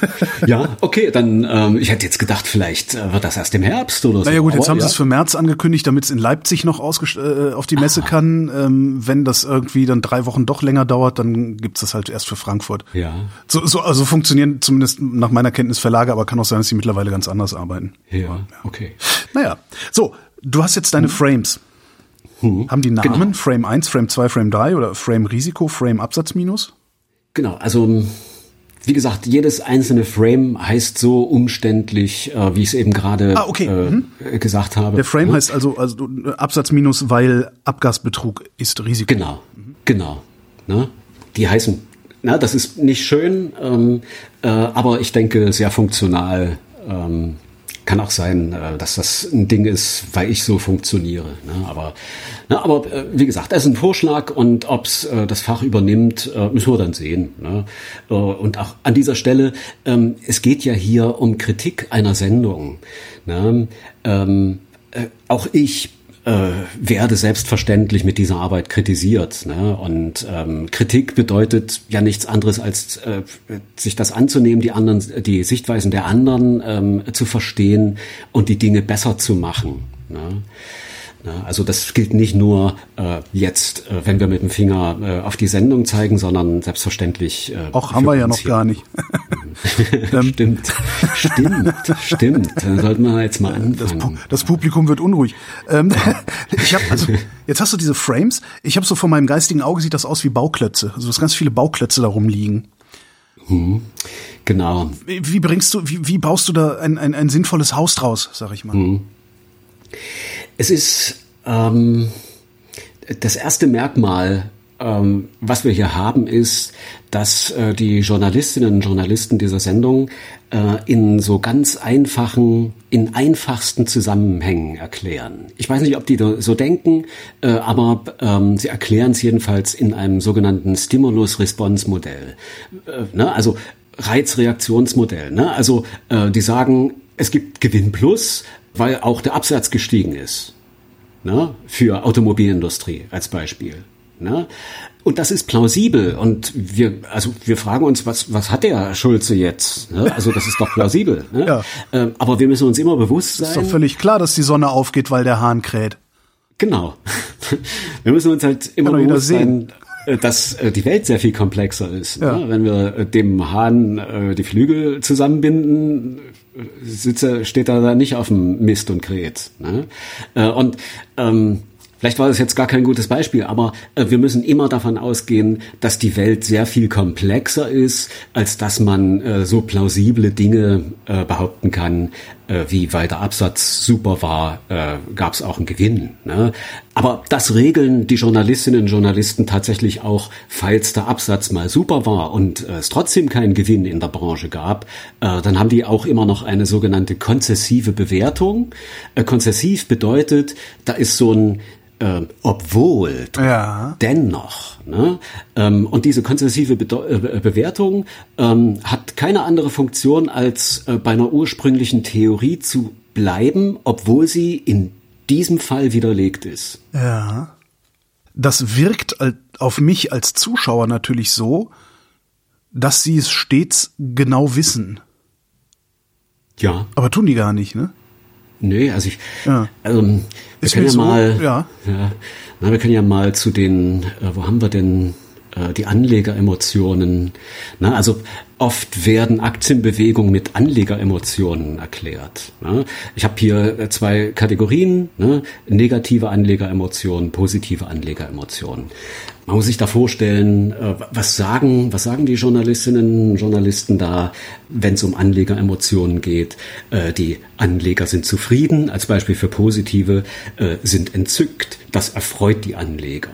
Ja, 0.46 0.76
okay, 0.80 1.10
dann 1.10 1.46
ähm, 1.48 1.76
ich 1.78 1.90
hätte 1.90 2.04
jetzt 2.04 2.18
gedacht, 2.18 2.46
vielleicht 2.46 2.94
äh, 2.94 3.12
wird 3.12 3.24
das 3.24 3.36
erst 3.36 3.54
im 3.54 3.62
Herbst 3.62 4.04
oder 4.04 4.20
so. 4.20 4.24
Naja 4.24 4.40
gut, 4.40 4.54
jetzt 4.54 4.64
Aber, 4.64 4.70
haben 4.70 4.78
ja. 4.78 4.82
sie 4.84 4.90
es 4.90 4.96
für 4.96 5.04
März 5.04 5.34
angekündigt, 5.34 5.86
damit 5.86 6.04
es 6.04 6.10
in 6.10 6.18
Leipzig 6.18 6.64
noch 6.64 6.80
äh, 6.80 7.52
auf 7.52 7.66
die 7.66 7.76
Messe 7.76 8.02
ah. 8.02 8.08
kann. 8.08 8.50
Ähm, 8.54 9.06
wenn 9.06 9.24
das 9.24 9.44
irgendwie 9.44 9.86
dann 9.86 10.02
drei 10.02 10.26
Wochen 10.26 10.46
doch 10.46 10.62
länger 10.62 10.84
dauert, 10.84 11.18
dann 11.18 11.56
gibt's 11.56 11.80
das 11.80 11.94
halt 11.94 12.08
erst 12.08 12.28
für 12.28 12.36
Frankfurt. 12.36 12.84
Ja. 12.92 13.14
So, 13.48 13.64
so 13.66 13.80
also 13.80 14.04
funktionieren 14.04 14.60
zumindest 14.60 15.00
nach 15.00 15.30
meiner 15.30 15.50
Kenntnis 15.50 15.78
Verlage, 15.78 16.12
aber 16.12 16.26
kann 16.26 16.38
auch 16.38 16.44
sein, 16.44 16.58
dass 16.58 16.68
sie 16.68 16.74
mittlerweile 16.74 17.10
ganz 17.10 17.28
anders 17.28 17.54
arbeiten. 17.54 17.94
Ja, 18.10 18.18
ja. 18.18 18.46
okay. 18.64 18.92
Naja, 19.34 19.58
so, 19.90 20.14
du 20.42 20.62
hast 20.62 20.74
jetzt 20.74 20.94
deine 20.94 21.06
hm. 21.06 21.14
Frames. 21.14 21.60
Hm. 22.42 22.70
Haben 22.70 22.82
die 22.82 22.90
Namen 22.90 23.12
genau. 23.12 23.32
Frame 23.32 23.64
1, 23.64 23.88
Frame 23.88 24.08
2, 24.08 24.28
Frame 24.28 24.50
3 24.50 24.76
oder 24.76 24.94
Frame 24.94 25.26
Risiko, 25.26 25.68
Frame 25.68 26.00
Absatz 26.00 26.34
minus? 26.34 26.74
Genau, 27.34 27.54
also 27.54 28.04
wie 28.84 28.92
gesagt, 28.92 29.26
jedes 29.26 29.60
einzelne 29.60 30.04
Frame 30.04 30.60
heißt 30.60 30.98
so 30.98 31.22
umständlich, 31.22 32.34
äh, 32.34 32.56
wie 32.56 32.62
ich 32.62 32.68
es 32.68 32.74
eben 32.74 32.92
gerade 32.92 33.34
ah, 33.36 33.46
okay. 33.46 33.66
äh, 33.66 33.90
mhm. 33.90 34.40
gesagt 34.40 34.76
habe. 34.76 34.96
Der 34.96 35.04
Frame 35.04 35.28
mhm. 35.28 35.34
heißt 35.34 35.52
also, 35.52 35.76
also 35.76 36.08
Absatz 36.36 36.72
minus, 36.72 37.08
weil 37.08 37.52
Abgasbetrug 37.64 38.44
ist 38.56 38.84
Risiko. 38.84 39.12
Genau, 39.12 39.40
mhm. 39.54 39.76
genau. 39.84 40.22
Ne? 40.66 40.88
Die 41.36 41.48
heißen, 41.48 41.80
na, 42.22 42.38
das 42.38 42.54
ist 42.54 42.78
nicht 42.78 43.04
schön, 43.06 43.52
ähm, 43.60 44.02
äh, 44.42 44.48
aber 44.48 45.00
ich 45.00 45.12
denke 45.12 45.52
sehr 45.52 45.70
funktional. 45.70 46.58
Ähm, 46.88 47.36
kann 47.84 48.00
auch 48.00 48.10
sein, 48.10 48.52
äh, 48.52 48.78
dass 48.78 48.94
das 48.94 49.28
ein 49.32 49.48
Ding 49.48 49.64
ist, 49.64 50.04
weil 50.12 50.30
ich 50.30 50.44
so 50.44 50.58
funktioniere. 50.58 51.30
Ne? 51.44 51.66
Aber, 51.66 51.94
ne, 52.48 52.62
aber 52.62 52.86
äh, 52.92 53.04
wie 53.12 53.26
gesagt, 53.26 53.52
das 53.52 53.64
ist 53.64 53.72
ein 53.72 53.76
Vorschlag 53.76 54.30
und 54.30 54.68
ob's 54.68 55.04
äh, 55.04 55.26
das 55.26 55.40
Fach 55.40 55.62
übernimmt, 55.62 56.30
müssen 56.52 56.72
wir 56.72 56.78
dann 56.78 56.92
sehen. 56.92 57.34
Ne? 57.40 57.64
Und 58.08 58.58
auch 58.58 58.76
an 58.82 58.94
dieser 58.94 59.14
Stelle, 59.14 59.52
ähm, 59.84 60.16
es 60.26 60.42
geht 60.42 60.64
ja 60.64 60.72
hier 60.72 61.20
um 61.20 61.38
Kritik 61.38 61.88
einer 61.90 62.14
Sendung. 62.14 62.78
Ähm, 63.26 64.58
auch 65.28 65.46
ich 65.52 65.90
äh, 66.24 66.50
werde 66.80 67.16
selbstverständlich 67.16 68.04
mit 68.04 68.18
dieser 68.18 68.36
Arbeit 68.36 68.68
kritisiert. 68.68 69.44
Ne? 69.46 69.76
Und 69.76 70.26
ähm, 70.30 70.70
Kritik 70.70 71.14
bedeutet 71.14 71.80
ja 71.88 72.00
nichts 72.00 72.26
anderes 72.26 72.60
als 72.60 72.98
äh, 72.98 73.22
sich 73.76 73.96
das 73.96 74.12
anzunehmen, 74.12 74.60
die 74.60 74.70
anderen, 74.70 75.02
die 75.22 75.42
Sichtweisen 75.42 75.90
der 75.90 76.06
anderen 76.06 76.62
ähm, 76.64 77.02
zu 77.12 77.24
verstehen 77.24 77.98
und 78.30 78.48
die 78.48 78.56
Dinge 78.56 78.82
besser 78.82 79.18
zu 79.18 79.34
machen. 79.34 79.84
Ne? 80.08 80.42
Also 81.46 81.62
das 81.62 81.94
gilt 81.94 82.14
nicht 82.14 82.34
nur 82.34 82.76
äh, 82.96 83.20
jetzt, 83.32 83.86
äh, 83.88 84.04
wenn 84.04 84.18
wir 84.18 84.26
mit 84.26 84.42
dem 84.42 84.50
Finger 84.50 84.98
äh, 85.00 85.20
auf 85.20 85.36
die 85.36 85.46
Sendung 85.46 85.84
zeigen, 85.84 86.18
sondern 86.18 86.62
selbstverständlich. 86.62 87.52
Äh, 87.52 87.68
Auch 87.72 87.92
haben 87.92 88.04
wir 88.04 88.16
ja 88.16 88.26
noch 88.26 88.38
hier. 88.38 88.48
gar 88.48 88.64
nicht. 88.64 88.82
Stimmt, 89.64 90.72
stimmt, 91.14 91.74
stimmt. 92.02 92.50
Dann 92.62 92.80
sollten 92.80 93.02
wir 93.02 93.22
jetzt 93.22 93.40
mal 93.40 93.54
anfangen. 93.54 93.76
Das, 93.76 93.92
Pu 93.92 94.14
das 94.28 94.44
Publikum 94.44 94.88
wird 94.88 95.00
unruhig. 95.00 95.34
Ähm, 95.68 95.92
ich 96.50 96.74
habe 96.74 96.84
also 96.90 97.06
jetzt 97.46 97.60
hast 97.60 97.72
du 97.72 97.76
diese 97.76 97.94
Frames. 97.94 98.40
Ich 98.62 98.76
habe 98.76 98.86
so 98.86 98.94
vor 98.94 99.08
meinem 99.08 99.26
geistigen 99.26 99.62
Auge 99.62 99.80
sieht 99.80 99.94
das 99.94 100.04
aus 100.04 100.24
wie 100.24 100.30
Bauklötze. 100.30 100.92
Also 100.94 101.06
dass 101.06 101.20
ganz 101.20 101.34
viele 101.34 101.50
Bauklötze 101.50 102.00
da 102.00 102.08
rumliegen. 102.08 102.68
Hm. 103.46 103.82
Genau. 104.44 104.90
Wie, 105.06 105.32
wie 105.32 105.40
bringst 105.40 105.72
du, 105.74 105.82
wie, 105.88 106.06
wie 106.08 106.18
baust 106.18 106.48
du 106.48 106.52
da 106.52 106.78
ein, 106.78 106.98
ein, 106.98 107.14
ein 107.14 107.28
sinnvolles 107.28 107.74
Haus 107.74 107.94
draus, 107.94 108.30
sag 108.32 108.52
ich 108.52 108.64
mal? 108.64 108.74
Mhm. 108.74 109.02
Es 110.62 110.70
ist 110.70 111.16
ähm, 111.44 112.06
das 113.18 113.34
erste 113.34 113.66
Merkmal, 113.66 114.48
ähm, 114.78 115.28
was 115.40 115.64
wir 115.64 115.72
hier 115.72 115.96
haben, 115.96 116.28
ist, 116.28 116.70
dass 117.10 117.50
äh, 117.50 117.74
die 117.74 117.98
Journalistinnen 117.98 118.74
und 118.74 118.80
Journalisten 118.82 119.38
dieser 119.38 119.58
Sendung 119.58 120.08
äh, 120.50 120.76
in 120.86 121.18
so 121.18 121.40
ganz 121.40 121.76
einfachen, 121.76 122.74
in 122.90 123.12
einfachsten 123.16 123.88
Zusammenhängen 123.88 124.76
erklären. 124.76 125.46
Ich 125.56 125.68
weiß 125.68 125.82
nicht, 125.82 125.96
ob 125.96 126.06
die 126.06 126.16
so 126.38 126.54
denken, 126.54 127.06
äh, 127.40 127.48
aber 127.48 128.04
ähm, 128.20 128.56
sie 128.56 128.68
erklären 128.68 129.10
es 129.10 129.22
jedenfalls 129.22 129.74
in 129.74 129.92
einem 129.94 130.20
sogenannten 130.20 130.76
Stimulus-Response-Modell. 130.76 132.36
Äh, 132.86 133.16
ne? 133.16 133.34
Also 133.34 133.56
Reizreaktionsmodell. 133.98 135.32
Ne? 135.32 135.52
Also 135.52 135.84
äh, 136.08 136.30
die 136.30 136.40
sagen, 136.40 136.94
es 137.16 137.32
gibt 137.32 137.60
Gewinn 137.60 137.90
plus, 137.90 138.44
weil 138.74 139.00
auch 139.00 139.20
der 139.20 139.34
Absatz 139.34 139.70
gestiegen 139.70 140.14
ist. 140.14 140.54
Ne? 141.24 141.54
Für 141.66 142.04
Automobilindustrie 142.04 143.06
als 143.10 143.28
Beispiel. 143.28 143.84
Ne? 144.18 144.46
Und 145.04 145.18
das 145.18 145.30
ist 145.30 145.46
plausibel. 145.48 146.14
Und 146.14 146.52
wir, 146.54 146.94
also 147.10 147.34
wir 147.44 147.56
fragen 147.56 147.84
uns, 147.84 148.06
was, 148.06 148.32
was 148.32 148.50
hat 148.50 148.62
der 148.62 148.94
Schulze 148.94 149.34
jetzt? 149.34 149.90
Ne? 149.90 150.12
Also 150.14 150.32
das 150.32 150.46
ist 150.46 150.60
doch 150.60 150.72
plausibel. 150.72 151.24
Ne? 151.32 151.46
Ja. 151.46 151.64
Ähm, 151.92 152.14
aber 152.18 152.38
wir 152.38 152.48
müssen 152.48 152.66
uns 152.66 152.78
immer 152.78 152.96
bewusst 152.96 153.38
sein. 153.38 153.48
Ist 153.48 153.56
doch 153.56 153.64
völlig 153.64 153.98
klar, 153.98 154.18
dass 154.18 154.34
die 154.34 154.42
Sonne 154.42 154.68
aufgeht, 154.68 155.10
weil 155.10 155.24
der 155.24 155.40
Hahn 155.40 155.62
kräht. 155.62 155.98
Genau. 156.58 156.94
Wir 158.04 158.12
müssen 158.12 158.30
uns 158.30 158.44
halt 158.44 158.70
immer 158.76 158.92
bewusst 158.92 159.26
sein, 159.26 159.72
dass 160.20 160.54
äh, 160.54 160.72
die 160.72 160.84
Welt 160.84 161.06
sehr 161.06 161.18
viel 161.18 161.32
komplexer 161.32 161.90
ist. 161.90 162.20
Ja. 162.20 162.36
Ne? 162.36 162.48
Wenn 162.48 162.64
wir 162.64 162.98
äh, 162.98 163.06
dem 163.06 163.52
Hahn 163.52 163.98
äh, 163.98 164.34
die 164.34 164.44
Flügel 164.44 165.00
zusammenbinden, 165.00 166.20
sitze, 166.82 167.44
steht 167.44 167.68
er 167.68 167.80
da 167.80 167.94
nicht 167.94 168.14
auf 168.14 168.28
dem 168.28 168.64
Mist 168.64 168.90
und 168.90 169.00
kräht. 169.00 169.50
Ne? 169.58 169.84
Äh, 170.34 170.48
und 170.48 170.76
ähm, 171.16 171.62
Vielleicht 172.02 172.18
war 172.18 172.26
das 172.26 172.38
jetzt 172.38 172.56
gar 172.56 172.66
kein 172.66 172.82
gutes 172.82 173.06
Beispiel, 173.06 173.44
aber 173.44 173.74
äh, 173.94 174.06
wir 174.08 174.18
müssen 174.18 174.42
immer 174.42 174.68
davon 174.68 174.98
ausgehen, 174.98 175.62
dass 175.78 176.00
die 176.00 176.16
Welt 176.16 176.42
sehr 176.42 176.66
viel 176.66 176.88
komplexer 176.88 177.68
ist, 177.68 178.10
als 178.32 178.56
dass 178.56 178.80
man 178.80 179.20
äh, 179.20 179.46
so 179.46 179.60
plausible 179.60 180.32
Dinge 180.32 180.82
äh, 181.06 181.24
behaupten 181.24 181.70
kann, 181.70 182.10
äh, 182.41 182.41
wie 182.68 182.92
weil 182.92 183.08
der 183.08 183.20
Absatz 183.20 183.84
super 183.84 184.22
war, 184.22 184.60
äh, 184.68 184.96
gab 185.14 185.34
es 185.34 185.42
auch 185.42 185.56
einen 185.56 185.66
Gewinn. 185.66 186.10
Ne? 186.24 186.52
Aber 186.94 187.22
das 187.28 187.54
regeln 187.54 188.06
die 188.06 188.16
Journalistinnen 188.16 188.82
und 188.82 188.86
Journalisten 188.86 189.46
tatsächlich 189.46 190.02
auch, 190.02 190.30
falls 190.48 190.92
der 190.92 191.08
Absatz 191.08 191.50
mal 191.50 191.68
super 191.68 192.04
war 192.04 192.32
und 192.32 192.68
äh, 192.68 192.78
es 192.78 192.88
trotzdem 192.88 193.28
keinen 193.28 193.54
Gewinn 193.54 193.86
in 193.86 194.00
der 194.00 194.08
Branche 194.08 194.48
gab, 194.48 194.86
äh, 195.20 195.40
dann 195.40 195.58
haben 195.58 195.68
die 195.68 195.84
auch 195.84 196.06
immer 196.06 196.26
noch 196.26 196.42
eine 196.42 196.66
sogenannte 196.66 197.14
konzessive 197.14 197.92
Bewertung. 197.92 198.74
Äh, 199.14 199.24
konzessiv 199.24 199.88
bedeutet, 199.88 200.54
da 200.84 200.92
ist 200.92 201.16
so 201.16 201.32
ein 201.32 201.60
äh, 202.02 202.26
obwohl, 202.42 203.28
ja. 203.36 203.96
dennoch. 204.00 204.84
Ne? 204.84 205.20
Ähm, 205.54 205.86
und 205.86 206.04
diese 206.04 206.22
konzessive 206.22 206.74
Be 206.74 206.84
äh, 207.08 207.40
Bewertung 207.40 208.06
ähm, 208.38 208.80
hat 208.82 209.16
keine 209.16 209.44
andere 209.44 209.70
Funktion, 209.70 210.28
als 210.28 210.84
äh, 210.88 210.96
bei 210.96 211.12
einer 211.12 211.32
ursprünglichen 211.32 212.02
Theorie 212.02 212.58
zu 212.58 212.92
bleiben, 213.14 213.78
obwohl 213.84 214.26
sie 214.26 214.56
in 214.56 214.92
diesem 215.30 215.58
Fall 215.58 215.92
widerlegt 215.92 216.44
ist. 216.44 216.80
Ja. 216.92 217.54
Das 218.34 218.76
wirkt 218.76 219.16
auf 219.58 219.78
mich 219.78 220.12
als 220.12 220.32
Zuschauer 220.32 220.86
natürlich 220.86 221.30
so, 221.30 221.70
dass 222.72 223.02
sie 223.02 223.18
es 223.18 223.30
stets 223.30 223.94
genau 223.98 224.56
wissen. 224.56 225.00
Ja. 226.58 226.86
Aber 226.94 227.10
tun 227.10 227.26
die 227.26 227.34
gar 227.34 227.52
nicht, 227.52 227.74
ne? 227.74 227.92
Nee, 228.62 228.90
also 228.92 229.08
ich, 229.08 229.18
ja. 229.44 229.68
also, 229.82 230.02
wir 230.02 230.20
Ist 230.60 230.74
können 230.74 230.86
ja 230.86 230.92
so, 230.92 230.98
mal, 230.98 231.38
ja. 231.42 231.66
ja 231.86 232.12
na, 232.60 232.70
wir 232.70 232.78
können 232.78 232.94
ja 232.94 233.02
mal 233.02 233.34
zu 233.34 233.50
den, 233.50 234.04
äh, 234.04 234.30
wo 234.34 234.46
haben 234.46 234.62
wir 234.62 234.68
denn 234.68 235.14
die 235.76 235.86
Anlegeremotionen? 235.86 237.32
Na, 237.78 237.94
also 237.94 238.22
oft 238.62 239.06
werden 239.06 239.40
Aktienbewegungen 239.40 240.30
mit 240.30 240.54
Anlegeremotionen 240.54 241.80
erklärt. 241.80 242.52
Ne? 242.60 242.84
Ich 243.16 243.24
habe 243.24 243.34
hier 243.36 243.78
äh, 243.78 243.88
zwei 243.88 244.30
Kategorien, 244.32 245.08
ne? 245.18 245.42
negative 245.66 246.28
Anlegeremotionen, 246.28 247.32
positive 247.32 247.88
Anlegeremotionen. 247.88 248.84
Man 249.46 249.56
muss 249.56 249.66
sich 249.66 249.78
da 249.78 249.88
vorstellen, 249.88 250.70
äh, 250.70 250.94
was 251.10 251.36
sagen, 251.36 251.92
was 251.92 252.04
sagen 252.04 252.24
die 252.24 252.34
Journalistinnen 252.34 253.32
und 253.32 253.36
Journalisten 253.36 253.98
da, 253.98 254.32
wenn 254.68 254.94
es 254.94 255.02
um 255.02 255.16
Anlegeremotionen 255.16 256.20
geht. 256.20 256.56
Äh, 256.90 257.12
die 257.12 257.38
Anleger 257.56 258.06
sind 258.06 258.24
zufrieden, 258.24 258.90
als 258.90 259.06
Beispiel 259.06 259.34
für 259.34 259.48
positive, 259.48 260.22
sind 260.82 261.14
entzückt. 261.14 261.78
Das 261.90 262.10
erfreut 262.10 262.64
die 262.64 262.76
Anleger. 262.76 263.30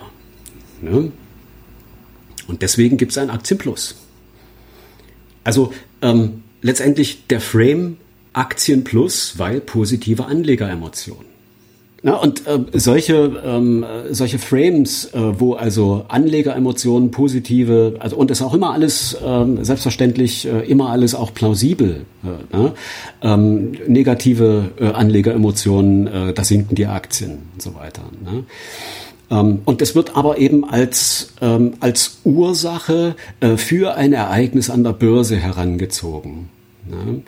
Ne? 0.80 1.12
Und 2.48 2.62
deswegen 2.62 2.96
gibt 2.96 3.12
es 3.12 3.18
ein 3.18 3.30
Aktienplus. 3.30 3.94
Also 5.44 5.72
ähm, 6.02 6.42
letztendlich 6.62 7.26
der 7.28 7.40
Frame 7.40 7.98
Aktien 8.32 8.84
plus, 8.84 9.38
weil 9.38 9.60
positive 9.60 10.26
Anlegeremotionen. 10.26 11.28
Ja, 12.04 12.14
und 12.14 12.46
äh, 12.46 12.60
solche, 12.74 13.42
ähm, 13.44 13.84
solche 14.10 14.38
Frames, 14.38 15.06
äh, 15.06 15.40
wo 15.40 15.54
also 15.54 16.04
Anlegeremotionen, 16.06 17.10
positive, 17.10 17.96
also 17.98 18.16
und 18.16 18.30
ist 18.30 18.40
auch 18.40 18.54
immer 18.54 18.72
alles 18.72 19.16
ähm, 19.24 19.64
selbstverständlich 19.64 20.46
äh, 20.46 20.60
immer 20.70 20.90
alles 20.90 21.16
auch 21.16 21.34
plausibel. 21.34 22.04
Äh, 22.52 22.68
ähm, 23.22 23.72
negative 23.88 24.70
äh, 24.78 24.86
Anlegeremotionen, 24.86 26.06
äh, 26.06 26.32
da 26.32 26.44
sinken 26.44 26.76
die 26.76 26.86
Aktien 26.86 27.38
und 27.54 27.62
so 27.62 27.74
weiter. 27.74 28.02
Ne? 28.24 28.44
Ähm, 29.30 29.60
und 29.64 29.82
es 29.82 29.94
wird 29.94 30.16
aber 30.16 30.38
eben 30.38 30.68
als, 30.68 31.34
ähm, 31.40 31.74
als 31.80 32.20
Ursache 32.24 33.16
äh, 33.40 33.56
für 33.56 33.94
ein 33.94 34.12
Ereignis 34.12 34.70
an 34.70 34.84
der 34.84 34.92
Börse 34.92 35.36
herangezogen. 35.36 36.48
Ne? 36.88 37.22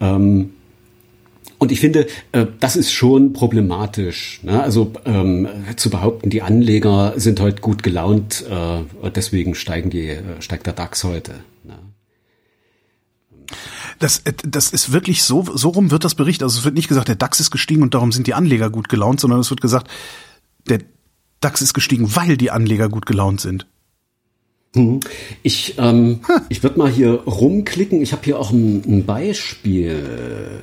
Ähm, 0.00 0.50
und 1.58 1.72
ich 1.72 1.80
finde, 1.80 2.06
äh, 2.32 2.46
das 2.60 2.76
ist 2.76 2.92
schon 2.92 3.32
problematisch. 3.32 4.40
Ne? 4.42 4.62
Also 4.62 4.92
zu 5.76 5.90
behaupten, 5.90 6.28
die 6.28 6.42
Anleger 6.42 7.14
sind 7.16 7.40
heute 7.40 7.60
gut 7.60 7.82
gelaunt, 7.82 8.44
äh, 8.50 9.10
deswegen 9.10 9.54
steigen 9.54 9.88
die, 9.90 10.16
steigt 10.40 10.66
der 10.66 10.74
DAX 10.74 11.04
heute. 11.04 11.32
Ne? 11.62 11.78
Das, 13.98 14.22
das 14.44 14.70
ist 14.72 14.92
wirklich 14.92 15.22
so, 15.22 15.46
so 15.54 15.68
rum 15.68 15.90
wird 15.90 16.04
das 16.04 16.16
berichtet. 16.16 16.42
Also 16.42 16.58
es 16.58 16.64
wird 16.64 16.74
nicht 16.74 16.88
gesagt, 16.88 17.08
der 17.08 17.16
DAX 17.16 17.40
ist 17.40 17.50
gestiegen 17.50 17.82
und 17.82 17.94
darum 17.94 18.12
sind 18.12 18.26
die 18.26 18.34
Anleger 18.34 18.68
gut 18.68 18.88
gelaunt, 18.88 19.20
sondern 19.20 19.40
es 19.40 19.50
wird 19.50 19.60
gesagt, 19.60 19.88
der 20.68 20.80
DAX 21.44 21.60
ist 21.60 21.74
gestiegen, 21.74 22.16
weil 22.16 22.36
die 22.36 22.50
Anleger 22.50 22.88
gut 22.88 23.06
gelaunt 23.06 23.40
sind. 23.40 23.66
Hm. 24.74 25.00
Ich, 25.42 25.76
ähm, 25.78 26.20
ich 26.48 26.62
würde 26.62 26.78
mal 26.78 26.90
hier 26.90 27.12
rumklicken. 27.12 28.02
Ich 28.02 28.12
habe 28.12 28.22
hier 28.24 28.38
auch 28.38 28.50
ein, 28.50 28.82
ein 28.86 29.06
Beispiel. 29.06 30.60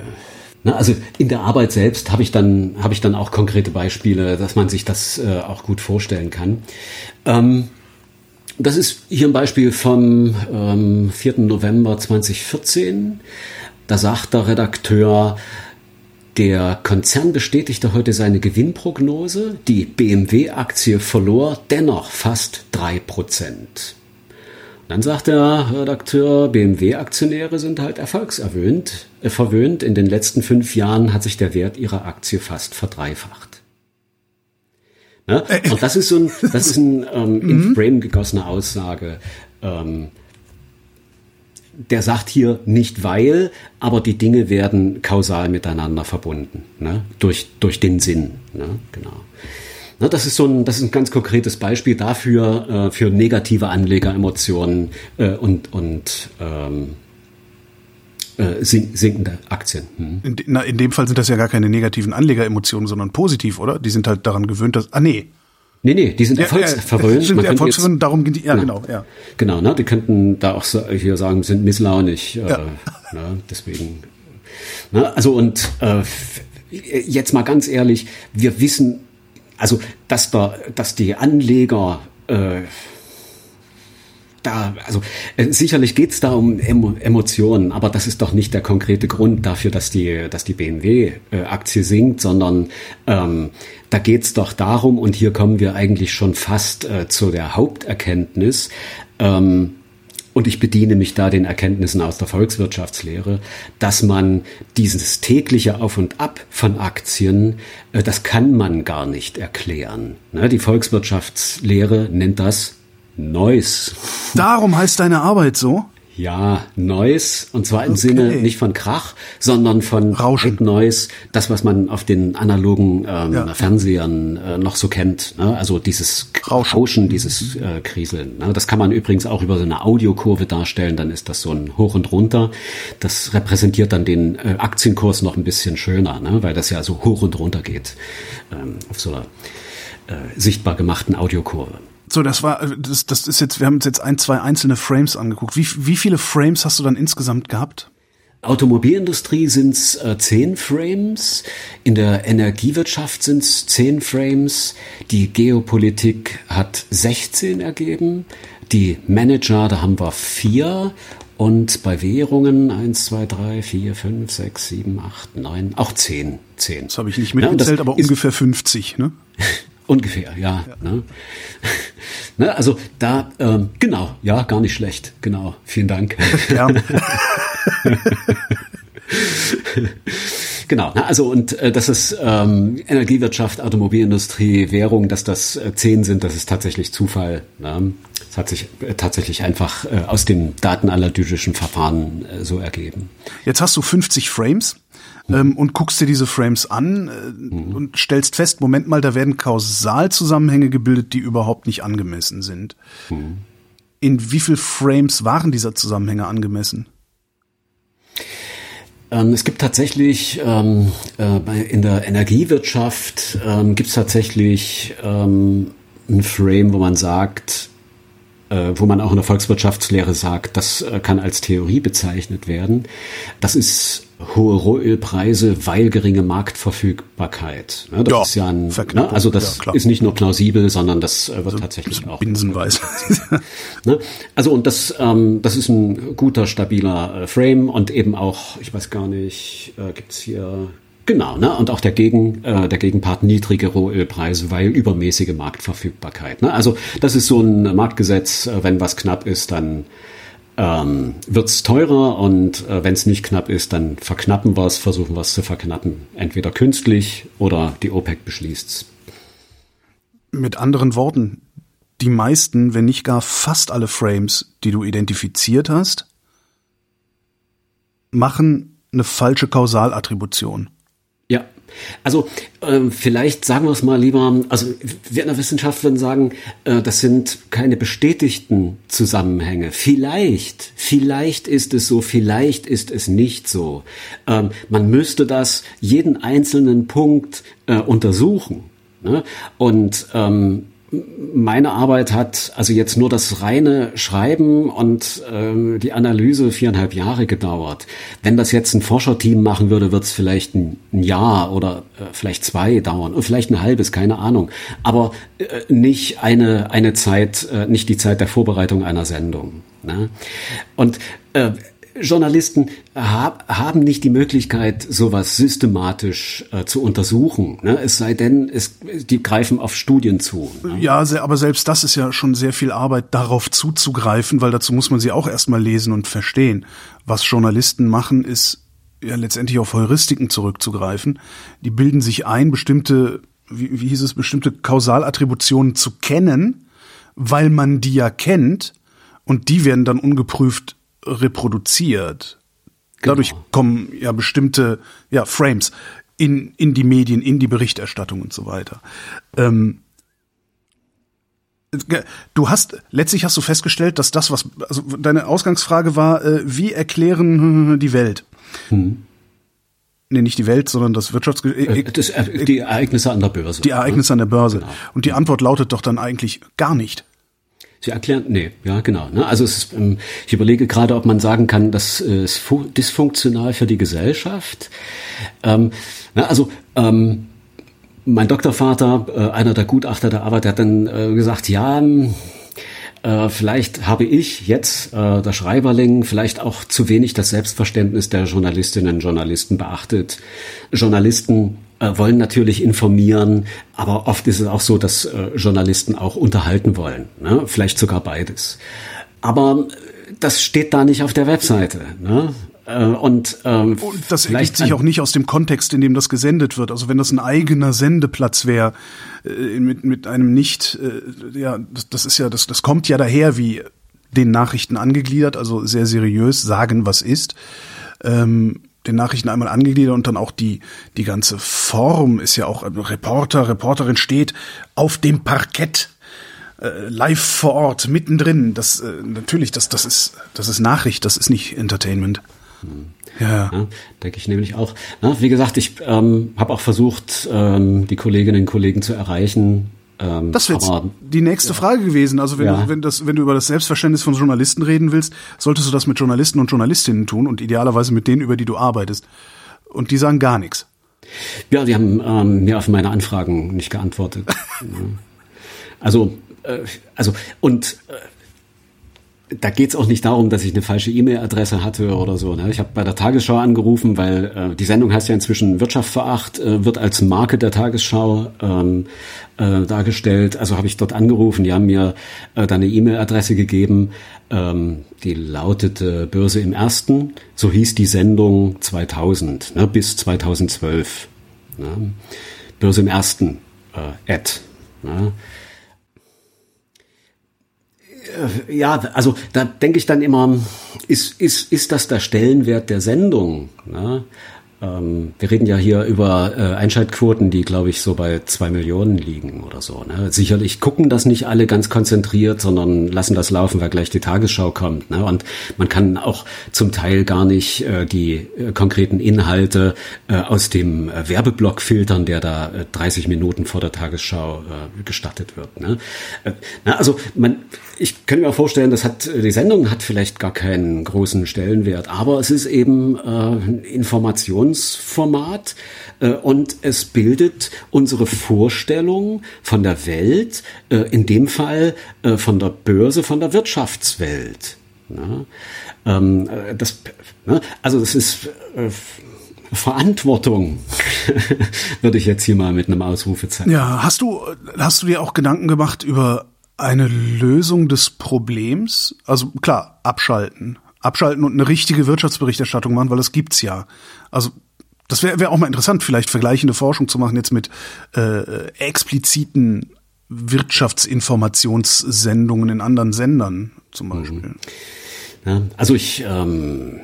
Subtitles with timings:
[0.64, 4.36] Na, also in der Arbeit selbst habe ich dann habe ich dann auch konkrete Beispiele,
[4.36, 6.62] dass man sich das äh, auch gut vorstellen kann.
[7.24, 7.68] Ähm,
[8.58, 11.34] das ist hier ein Beispiel vom ähm, 4.
[11.38, 13.20] November 2014.
[13.86, 15.36] Da sagt der Redakteur,
[16.36, 19.58] der Konzern bestätigte heute seine Gewinnprognose.
[19.68, 23.96] Die BMW-Aktie verlor dennoch fast drei Prozent.
[24.88, 29.82] Dann sagt der Redakteur, BMW-Aktionäre sind halt erfolgserwöhnt, äh, verwöhnt.
[29.82, 33.62] In den letzten fünf Jahren hat sich der Wert ihrer Aktie fast verdreifacht.
[35.26, 35.44] Ne?
[35.70, 37.74] Und das ist so ein, das ist ein ähm, in mhm.
[37.74, 39.18] Frame gegossene Aussage.
[39.62, 40.08] Ähm,
[41.72, 43.50] der sagt hier nicht weil,
[43.80, 47.02] aber die Dinge werden kausal miteinander verbunden, ne?
[47.18, 48.32] durch, durch den Sinn.
[48.52, 48.66] Ne?
[48.92, 49.12] Genau.
[49.98, 53.68] Ne, das ist so ein, das ist ein ganz konkretes Beispiel dafür, äh, für negative
[53.68, 56.96] Anlegeremotionen äh, und, und ähm,
[58.36, 59.84] äh, sinkende Aktien.
[59.96, 60.20] Hm.
[60.24, 63.78] In, na, in dem Fall sind das ja gar keine negativen Anlegeremotionen, sondern positiv, oder?
[63.78, 64.92] Die sind halt daran gewöhnt, dass.
[64.92, 65.28] Ah nee.
[65.84, 67.28] Nee, nee, die sind ja, erfolgsverwöhnt.
[67.28, 69.04] Ja, erfolgsverwöhnt, darum geht ja, genau, ja.
[69.36, 72.58] Genau, ne, die könnten da auch hier sagen, sind misslaunig, äh, ja.
[73.12, 73.98] ne, deswegen.
[74.92, 76.02] Ne, also und äh,
[76.70, 79.00] jetzt mal ganz ehrlich, wir wissen,
[79.56, 82.62] also dass da, dass die Anleger äh,
[84.42, 85.02] da, also
[85.36, 89.44] äh, sicherlich geht's da um Emo Emotionen, aber das ist doch nicht der konkrete Grund
[89.46, 92.68] dafür, dass die, dass die BMW-Aktie äh, sinkt, sondern
[93.06, 93.50] ähm,
[93.90, 98.70] da geht's doch darum, und hier kommen wir eigentlich schon fast äh, zu der Haupterkenntnis,
[99.18, 99.74] ähm,
[100.34, 103.40] und ich bediene mich da den Erkenntnissen aus der Volkswirtschaftslehre,
[103.78, 104.42] dass man
[104.76, 107.58] dieses tägliche Auf und Ab von Aktien,
[107.92, 110.16] äh, das kann man gar nicht erklären.
[110.32, 110.48] Ne?
[110.48, 112.76] Die Volkswirtschaftslehre nennt das
[113.16, 113.92] Noise.
[114.34, 115.84] Darum heißt deine Arbeit so?
[116.14, 118.00] Ja, Noise, und zwar im okay.
[118.00, 120.58] Sinne nicht von Krach, sondern von Rauschen.
[120.60, 123.54] Noise, das, was man auf den analogen ähm, ja.
[123.54, 125.38] Fernsehern äh, noch so kennt.
[125.38, 125.56] Ne?
[125.56, 128.36] Also dieses Rauschen, Rauschen dieses äh, Kriseln.
[128.38, 128.52] Ne?
[128.52, 131.78] Das kann man übrigens auch über so eine Audiokurve darstellen, dann ist das so ein
[131.78, 132.50] Hoch und Runter.
[133.00, 136.42] Das repräsentiert dann den äh, Aktienkurs noch ein bisschen schöner, ne?
[136.42, 137.94] weil das ja so hoch und runter geht
[138.52, 139.22] ähm, auf so einer
[140.08, 141.78] äh, sichtbar gemachten Audiokurve.
[142.12, 145.16] So, das war, das, das ist jetzt, wir haben uns jetzt ein, zwei einzelne Frames
[145.16, 145.56] angeguckt.
[145.56, 147.90] Wie, wie viele Frames hast du dann insgesamt gehabt?
[148.42, 151.42] Automobilindustrie sind es äh, zehn Frames,
[151.84, 154.74] in der Energiewirtschaft sind es zehn Frames,
[155.10, 158.26] die Geopolitik hat 16 ergeben,
[158.72, 160.92] die Manager, da haben wir vier
[161.38, 166.88] und bei Währungen eins, zwei, drei, vier, fünf, sechs, sieben, acht, neun, auch zehn, zehn.
[166.88, 169.12] Das habe ich nicht mitgezählt, ja, aber ungefähr 50, ne?
[169.92, 170.64] Ungefähr, ja.
[170.66, 170.76] ja.
[170.80, 171.02] Ne?
[172.38, 172.56] ne?
[172.56, 175.12] Also da, ähm, genau, ja, gar nicht schlecht.
[175.20, 176.16] Genau, vielen Dank.
[176.48, 176.82] Gerne.
[180.68, 181.04] genau, ne?
[181.04, 186.34] also und äh, das ist ähm, Energiewirtschaft, Automobilindustrie, Währung, dass das äh, zehn sind, das
[186.36, 187.42] ist tatsächlich Zufall.
[187.58, 187.92] Ne?
[188.28, 193.10] Das hat sich äh, tatsächlich einfach äh, aus den datenanalytischen Verfahren äh, so ergeben.
[193.44, 194.76] Jetzt hast du 50 Frames
[195.28, 197.74] ähm, und guckst dir diese Frames an äh, mhm.
[197.74, 202.76] und stellst fest, Moment mal, da werden Kausalzusammenhänge gebildet, die überhaupt nicht angemessen sind.
[203.10, 203.38] Mhm.
[204.00, 206.86] In wie viel Frames waren diese Zusammenhänge angemessen?
[209.12, 215.72] Ähm, es gibt tatsächlich ähm, äh, in der Energiewirtschaft ähm, gibt es tatsächlich ähm,
[216.08, 217.68] ein Frame, wo man sagt,
[218.48, 222.84] äh, wo man auch in der Volkswirtschaftslehre sagt, das äh, kann als Theorie bezeichnet werden.
[223.40, 227.88] Das ist hohe Rohölpreise, weil geringe Marktverfügbarkeit.
[227.90, 231.00] Ne, das ja, ist ja ein, ne, also das ja, ist nicht nur plausibel, sondern
[231.00, 232.18] das äh, wird also tatsächlich auch.
[232.18, 232.80] Binsenweise.
[233.84, 233.98] ne?
[234.34, 238.72] Also und das, ähm, das ist ein guter, stabiler äh, Frame und eben auch, ich
[238.72, 240.68] weiß gar nicht, äh, gibt's hier
[241.04, 241.56] Genau, ne?
[241.56, 246.42] und auch der, Gegen, äh, der Gegenpart niedrige Rohölpreise, weil übermäßige Marktverfügbarkeit.
[246.42, 246.52] Ne?
[246.52, 249.84] Also das ist so ein Marktgesetz, äh, wenn was knapp ist, dann
[250.56, 254.76] ähm, wird es teurer und äh, wenn es nicht knapp ist, dann verknappen wir es,
[254.76, 256.06] versuchen wir es zu verknappen.
[256.14, 258.86] Entweder künstlich oder die OPEC beschließt es.
[260.30, 261.42] Mit anderen Worten,
[262.00, 266.06] die meisten, wenn nicht gar fast alle Frames, die du identifiziert hast,
[268.10, 270.70] machen eine falsche Kausalattribution.
[272.04, 272.28] Also
[272.60, 274.66] äh, vielleicht sagen wir es mal lieber, also
[275.10, 276.32] wir in der Wissenschaft würden sagen,
[276.64, 279.70] äh, das sind keine bestätigten Zusammenhänge.
[279.72, 283.82] Vielleicht, vielleicht ist es so, vielleicht ist es nicht so.
[284.26, 288.64] Ähm, man müsste das jeden einzelnen Punkt äh, untersuchen.
[289.02, 289.24] Ne?
[289.58, 290.66] Und ähm,
[291.34, 297.26] meine Arbeit hat also jetzt nur das reine Schreiben und ähm, die Analyse viereinhalb Jahre
[297.26, 297.86] gedauert.
[298.22, 302.04] Wenn das jetzt ein Forscherteam machen würde, wird es vielleicht ein, ein, Jahr oder äh,
[302.12, 304.50] vielleicht zwei dauern und vielleicht ein halbes, keine Ahnung.
[304.82, 309.62] Aber äh, nicht eine eine Zeit, äh, nicht die Zeit der Vorbereitung einer Sendung.
[309.82, 310.10] Ne?
[310.76, 310.98] Und
[311.32, 311.52] äh,
[312.00, 317.58] Journalisten hab, haben nicht die Möglichkeit, sowas systematisch äh, zu untersuchen.
[317.62, 317.78] Ne?
[317.82, 320.50] Es sei denn, es, die greifen auf Studien zu.
[320.62, 320.78] Ne?
[320.80, 324.72] Ja, sehr, aber selbst das ist ja schon sehr viel Arbeit, darauf zuzugreifen, weil dazu
[324.72, 326.66] muss man sie auch erstmal lesen und verstehen.
[327.04, 328.64] Was Journalisten machen, ist
[329.02, 331.18] ja letztendlich auf Heuristiken zurückzugreifen.
[331.60, 333.20] Die bilden sich ein, bestimmte,
[333.50, 336.68] wie, wie hieß es, bestimmte Kausalattributionen zu kennen,
[337.16, 338.72] weil man die ja kennt
[339.24, 342.38] und die werden dann ungeprüft reproduziert.
[343.00, 343.12] Genau.
[343.12, 344.78] Dadurch kommen ja bestimmte
[345.10, 345.72] ja, Frames
[346.16, 348.80] in, in die Medien, in die Berichterstattung und so weiter.
[349.36, 349.80] Ähm,
[352.34, 356.72] du hast, letztlich hast du festgestellt, dass das, was, also deine Ausgangsfrage war, äh, wie
[356.72, 358.24] erklären die Welt?
[358.68, 359.04] Hm.
[360.10, 361.42] nee, nicht die Welt, sondern das Wirtschafts...
[361.44, 363.62] Äh, das, äh, die Ereignisse an der Börse.
[363.62, 364.58] Die Ereignisse an der Börse.
[364.58, 364.72] Genau.
[364.94, 367.04] Und die Antwort lautet doch dann eigentlich gar nicht.
[367.84, 369.08] Sie erklären, nee, ja, genau.
[369.08, 369.26] Ne?
[369.26, 372.40] Also ist, ähm, ich überlege gerade, ob man sagen kann, das ist
[372.76, 374.70] dysfunktional für die Gesellschaft.
[375.42, 375.72] Ähm,
[376.14, 377.26] na, also ähm,
[378.04, 381.82] mein Doktorvater, äh, einer der Gutachter der Arbeit, der hat dann äh, gesagt, ja,
[383.02, 388.24] äh, vielleicht habe ich jetzt, äh, der Schreiberling, vielleicht auch zu wenig das Selbstverständnis der
[388.24, 390.18] Journalistinnen und Journalisten beachtet.
[390.72, 396.14] Journalisten äh, wollen natürlich informieren, aber oft ist es auch so, dass äh, Journalisten auch
[396.14, 397.06] unterhalten wollen.
[397.20, 397.42] Ne?
[397.46, 398.58] Vielleicht sogar beides.
[399.20, 399.66] Aber
[400.20, 401.80] das steht da nicht auf der Webseite.
[402.00, 402.34] Ne?
[402.66, 403.76] Äh, und, ähm,
[404.08, 406.70] das ergibt sich auch nicht aus dem Kontext, in dem das gesendet wird.
[406.70, 408.72] Also wenn das ein eigener Sendeplatz wäre,
[409.24, 412.96] äh, mit, mit einem nicht, äh, ja, das, das ist ja, das, das kommt ja
[412.98, 413.62] daher wie
[414.12, 417.34] den Nachrichten angegliedert, also sehr seriös sagen, was ist.
[418.04, 420.60] Ähm, den Nachrichten einmal angegliedert und dann auch die,
[420.96, 424.34] die ganze Form ist ja auch, Reporter, Reporterin steht
[424.74, 425.90] auf dem Parkett
[426.60, 428.54] äh, live vor Ort, mittendrin.
[428.54, 432.22] Das äh, natürlich, das, das ist, das ist Nachricht, das ist nicht Entertainment.
[433.20, 433.66] Ja, ja
[434.02, 434.74] denke ich nämlich auch.
[435.00, 439.70] Na, wie gesagt, ich ähm, habe auch versucht, ähm, die Kolleginnen und Kollegen zu erreichen.
[439.98, 441.54] Ähm, das wäre die nächste ja.
[441.54, 442.20] Frage gewesen.
[442.20, 442.62] Also wenn, ja.
[442.62, 445.86] du, wenn, das, wenn du über das Selbstverständnis von Journalisten reden willst, solltest du das
[445.86, 449.06] mit Journalisten und Journalistinnen tun und idealerweise mit denen, über die du arbeitest.
[449.68, 450.66] Und die sagen gar nichts.
[451.50, 454.24] Ja, die haben ähm, mir auf meine Anfragen nicht geantwortet.
[455.80, 456.60] also, äh,
[456.94, 457.92] also und äh,
[459.40, 462.34] da geht's auch nicht darum, dass ich eine falsche E-Mail-Adresse hatte oder so.
[462.34, 462.50] Ne?
[462.50, 466.06] Ich habe bei der Tagesschau angerufen, weil äh, die Sendung heißt ja inzwischen Wirtschaft vor
[466.06, 468.86] acht, äh, wird als Marke der Tagesschau ähm,
[469.36, 470.36] äh, dargestellt.
[470.36, 471.94] Also habe ich dort angerufen, die haben mir
[472.34, 473.90] äh, dann eine E-Mail-Adresse gegeben,
[474.30, 477.14] ähm, die lautete Börse im Ersten.
[477.34, 481.08] So hieß die Sendung 2000 ne, bis 2012.
[481.58, 481.92] Ne?
[482.60, 483.38] Börse im Ersten,
[483.74, 484.32] äh, Ad.
[484.82, 485.12] Ne?
[488.48, 490.38] Äh, ja, also da denke ich dann immer,
[490.88, 493.48] ist, ist, ist das der Stellenwert der Sendung?
[493.64, 494.04] Ne?
[494.62, 498.96] Ähm, wir reden ja hier über äh, Einschaltquoten, die, glaube ich, so bei zwei Millionen
[498.96, 499.84] liegen oder so.
[499.84, 500.12] Ne?
[500.12, 504.52] Sicherlich gucken das nicht alle ganz konzentriert, sondern lassen das laufen, weil gleich die Tagesschau
[504.52, 504.88] kommt.
[504.90, 505.04] Ne?
[505.04, 505.24] Und
[505.56, 509.74] man kann auch zum Teil gar nicht äh, die äh, konkreten Inhalte
[510.08, 514.44] äh, aus dem äh, Werbeblock filtern, der da 30 Minuten vor der Tagesschau
[514.84, 515.60] gestattet wird.
[515.60, 515.78] Ne?
[516.64, 517.36] na, also man,
[517.78, 522.20] ich könnte mir vorstellen, das hat die Sendung hat vielleicht gar keinen großen Stellenwert, aber
[522.20, 525.56] es ist eben äh, Information Diskussionsformat
[526.00, 532.38] äh, und es bildet unsere Vorstellung von der Welt, äh, in dem Fall äh, von
[532.38, 534.56] der Börse, von der Wirtschaftswelt.
[534.88, 535.26] Ne?
[535.86, 536.82] Ähm, äh, das,
[537.26, 537.40] ne?
[537.62, 538.70] Also das ist äh,
[539.52, 540.58] Verantwortung,
[541.82, 543.50] würde ich jetzt hier mal mit einem Ausrufezeichen.
[543.50, 544.20] Ja, hast du,
[544.58, 546.26] hast du dir auch Gedanken gemacht über
[546.56, 548.94] eine Lösung des Problems?
[549.04, 550.58] Also klar, abschalten.
[550.80, 553.66] Abschalten und eine richtige Wirtschaftsberichterstattung machen, weil das gibt's ja.
[554.12, 554.30] Also
[554.86, 557.50] das wäre wär auch mal interessant, vielleicht vergleichende Forschung zu machen jetzt mit
[557.96, 559.70] äh, expliziten
[560.08, 563.90] Wirtschaftsinformationssendungen in anderen Sendern zum mhm.
[563.90, 564.36] Beispiel.
[565.24, 566.78] Ja, also ich ähm,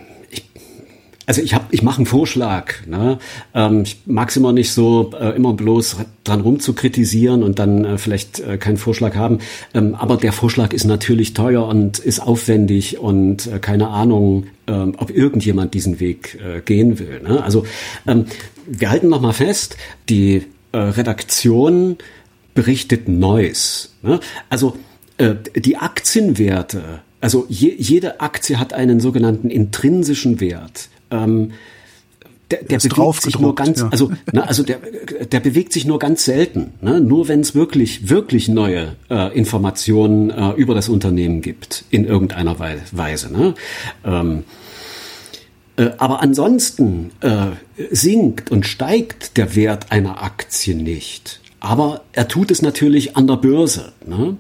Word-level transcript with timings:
also 1.29 1.43
ich 1.43 1.53
habe, 1.53 1.67
ich 1.73 1.83
mache 1.83 1.99
einen 1.99 2.07
Vorschlag. 2.07 2.87
Ne? 2.87 3.19
Ähm, 3.55 3.83
ich 3.83 4.01
mag 4.07 4.31
es 4.31 4.37
immer 4.39 4.55
nicht 4.55 4.73
so, 4.73 5.11
äh, 5.21 5.37
immer 5.37 5.53
bloß 5.53 5.99
dran 6.25 6.41
rum 6.41 6.59
zu 6.59 6.73
kritisieren 6.73 7.43
und 7.43 7.59
dann 7.59 7.85
äh, 7.85 7.99
vielleicht 7.99 8.41
äh, 8.41 8.57
keinen 8.57 8.79
Vorschlag 8.79 9.15
haben. 9.15 9.41
Ähm, 9.75 9.95
aber 9.95 10.17
der 10.17 10.33
Vorschlag 10.33 10.73
ist 10.73 10.87
natürlich 10.87 11.35
teuer 11.35 11.67
und 11.67 11.99
ist 11.99 12.21
aufwendig 12.21 12.99
und 12.99 13.47
äh, 13.47 13.59
keine 13.59 13.89
Ahnung, 13.89 14.47
ähm, 14.67 14.95
ob 14.97 15.11
irgendjemand 15.11 15.75
diesen 15.75 16.01
Weg 16.01 16.39
äh, 16.43 16.63
gehen 16.63 16.99
will. 16.99 17.21
Ne? 17.23 17.45
Also 17.45 17.67
ähm, 18.07 18.25
wir 18.67 18.89
halten 18.89 19.09
noch 19.09 19.21
mal 19.21 19.35
fest, 19.35 19.77
die 20.09 20.47
äh, 20.73 20.79
Redaktion 20.79 21.99
berichtet 22.55 23.07
Neues. 23.07 23.97
Ne? 24.01 24.19
Also 24.49 24.79
äh, 25.19 25.35
die 25.55 25.77
Aktienwerte 25.77 27.01
also 27.21 27.47
je, 27.49 27.75
jede 27.77 28.21
Aktie 28.21 28.61
hat 28.61 28.73
einen 28.73 29.01
sogenannten 29.01 29.51
intrinsischen 29.51 30.39
Wert. 30.39 30.89
Ähm, 31.11 31.53
der, 32.51 32.63
der 32.63 32.79
bewegt 32.79 33.23
sich 33.23 33.39
nur 33.39 33.55
ganz, 33.55 33.81
ja. 33.81 33.89
also, 33.91 34.11
ne, 34.33 34.47
also 34.47 34.63
der, 34.63 34.79
der 35.31 35.41
bewegt 35.41 35.73
sich 35.73 35.85
nur 35.85 35.99
ganz 35.99 36.25
selten. 36.25 36.73
Ne? 36.81 37.01
Nur 37.01 37.29
wenn 37.29 37.41
es 37.41 37.55
wirklich, 37.55 38.09
wirklich 38.09 38.49
neue 38.49 38.97
äh, 39.11 39.37
Informationen 39.37 40.31
äh, 40.31 40.53
über 40.53 40.75
das 40.75 40.89
Unternehmen 40.89 41.43
gibt, 41.43 41.85
in 41.91 42.05
irgendeiner 42.05 42.59
Weise. 42.59 43.33
Ne? 43.33 43.55
Ähm, 44.05 44.45
äh, 45.77 45.91
aber 45.99 46.23
ansonsten 46.23 47.11
äh, 47.21 47.51
sinkt 47.91 48.51
und 48.51 48.67
steigt 48.67 49.37
der 49.37 49.55
Wert 49.55 49.93
einer 49.93 50.23
Aktie 50.23 50.75
nicht. 50.75 51.41
Aber 51.61 52.03
er 52.13 52.29
tut 52.29 52.51
es 52.51 52.63
natürlich 52.63 53.17
an 53.17 53.27
der 53.27 53.37
Börse. 53.37 53.93
Ne? 54.07 54.37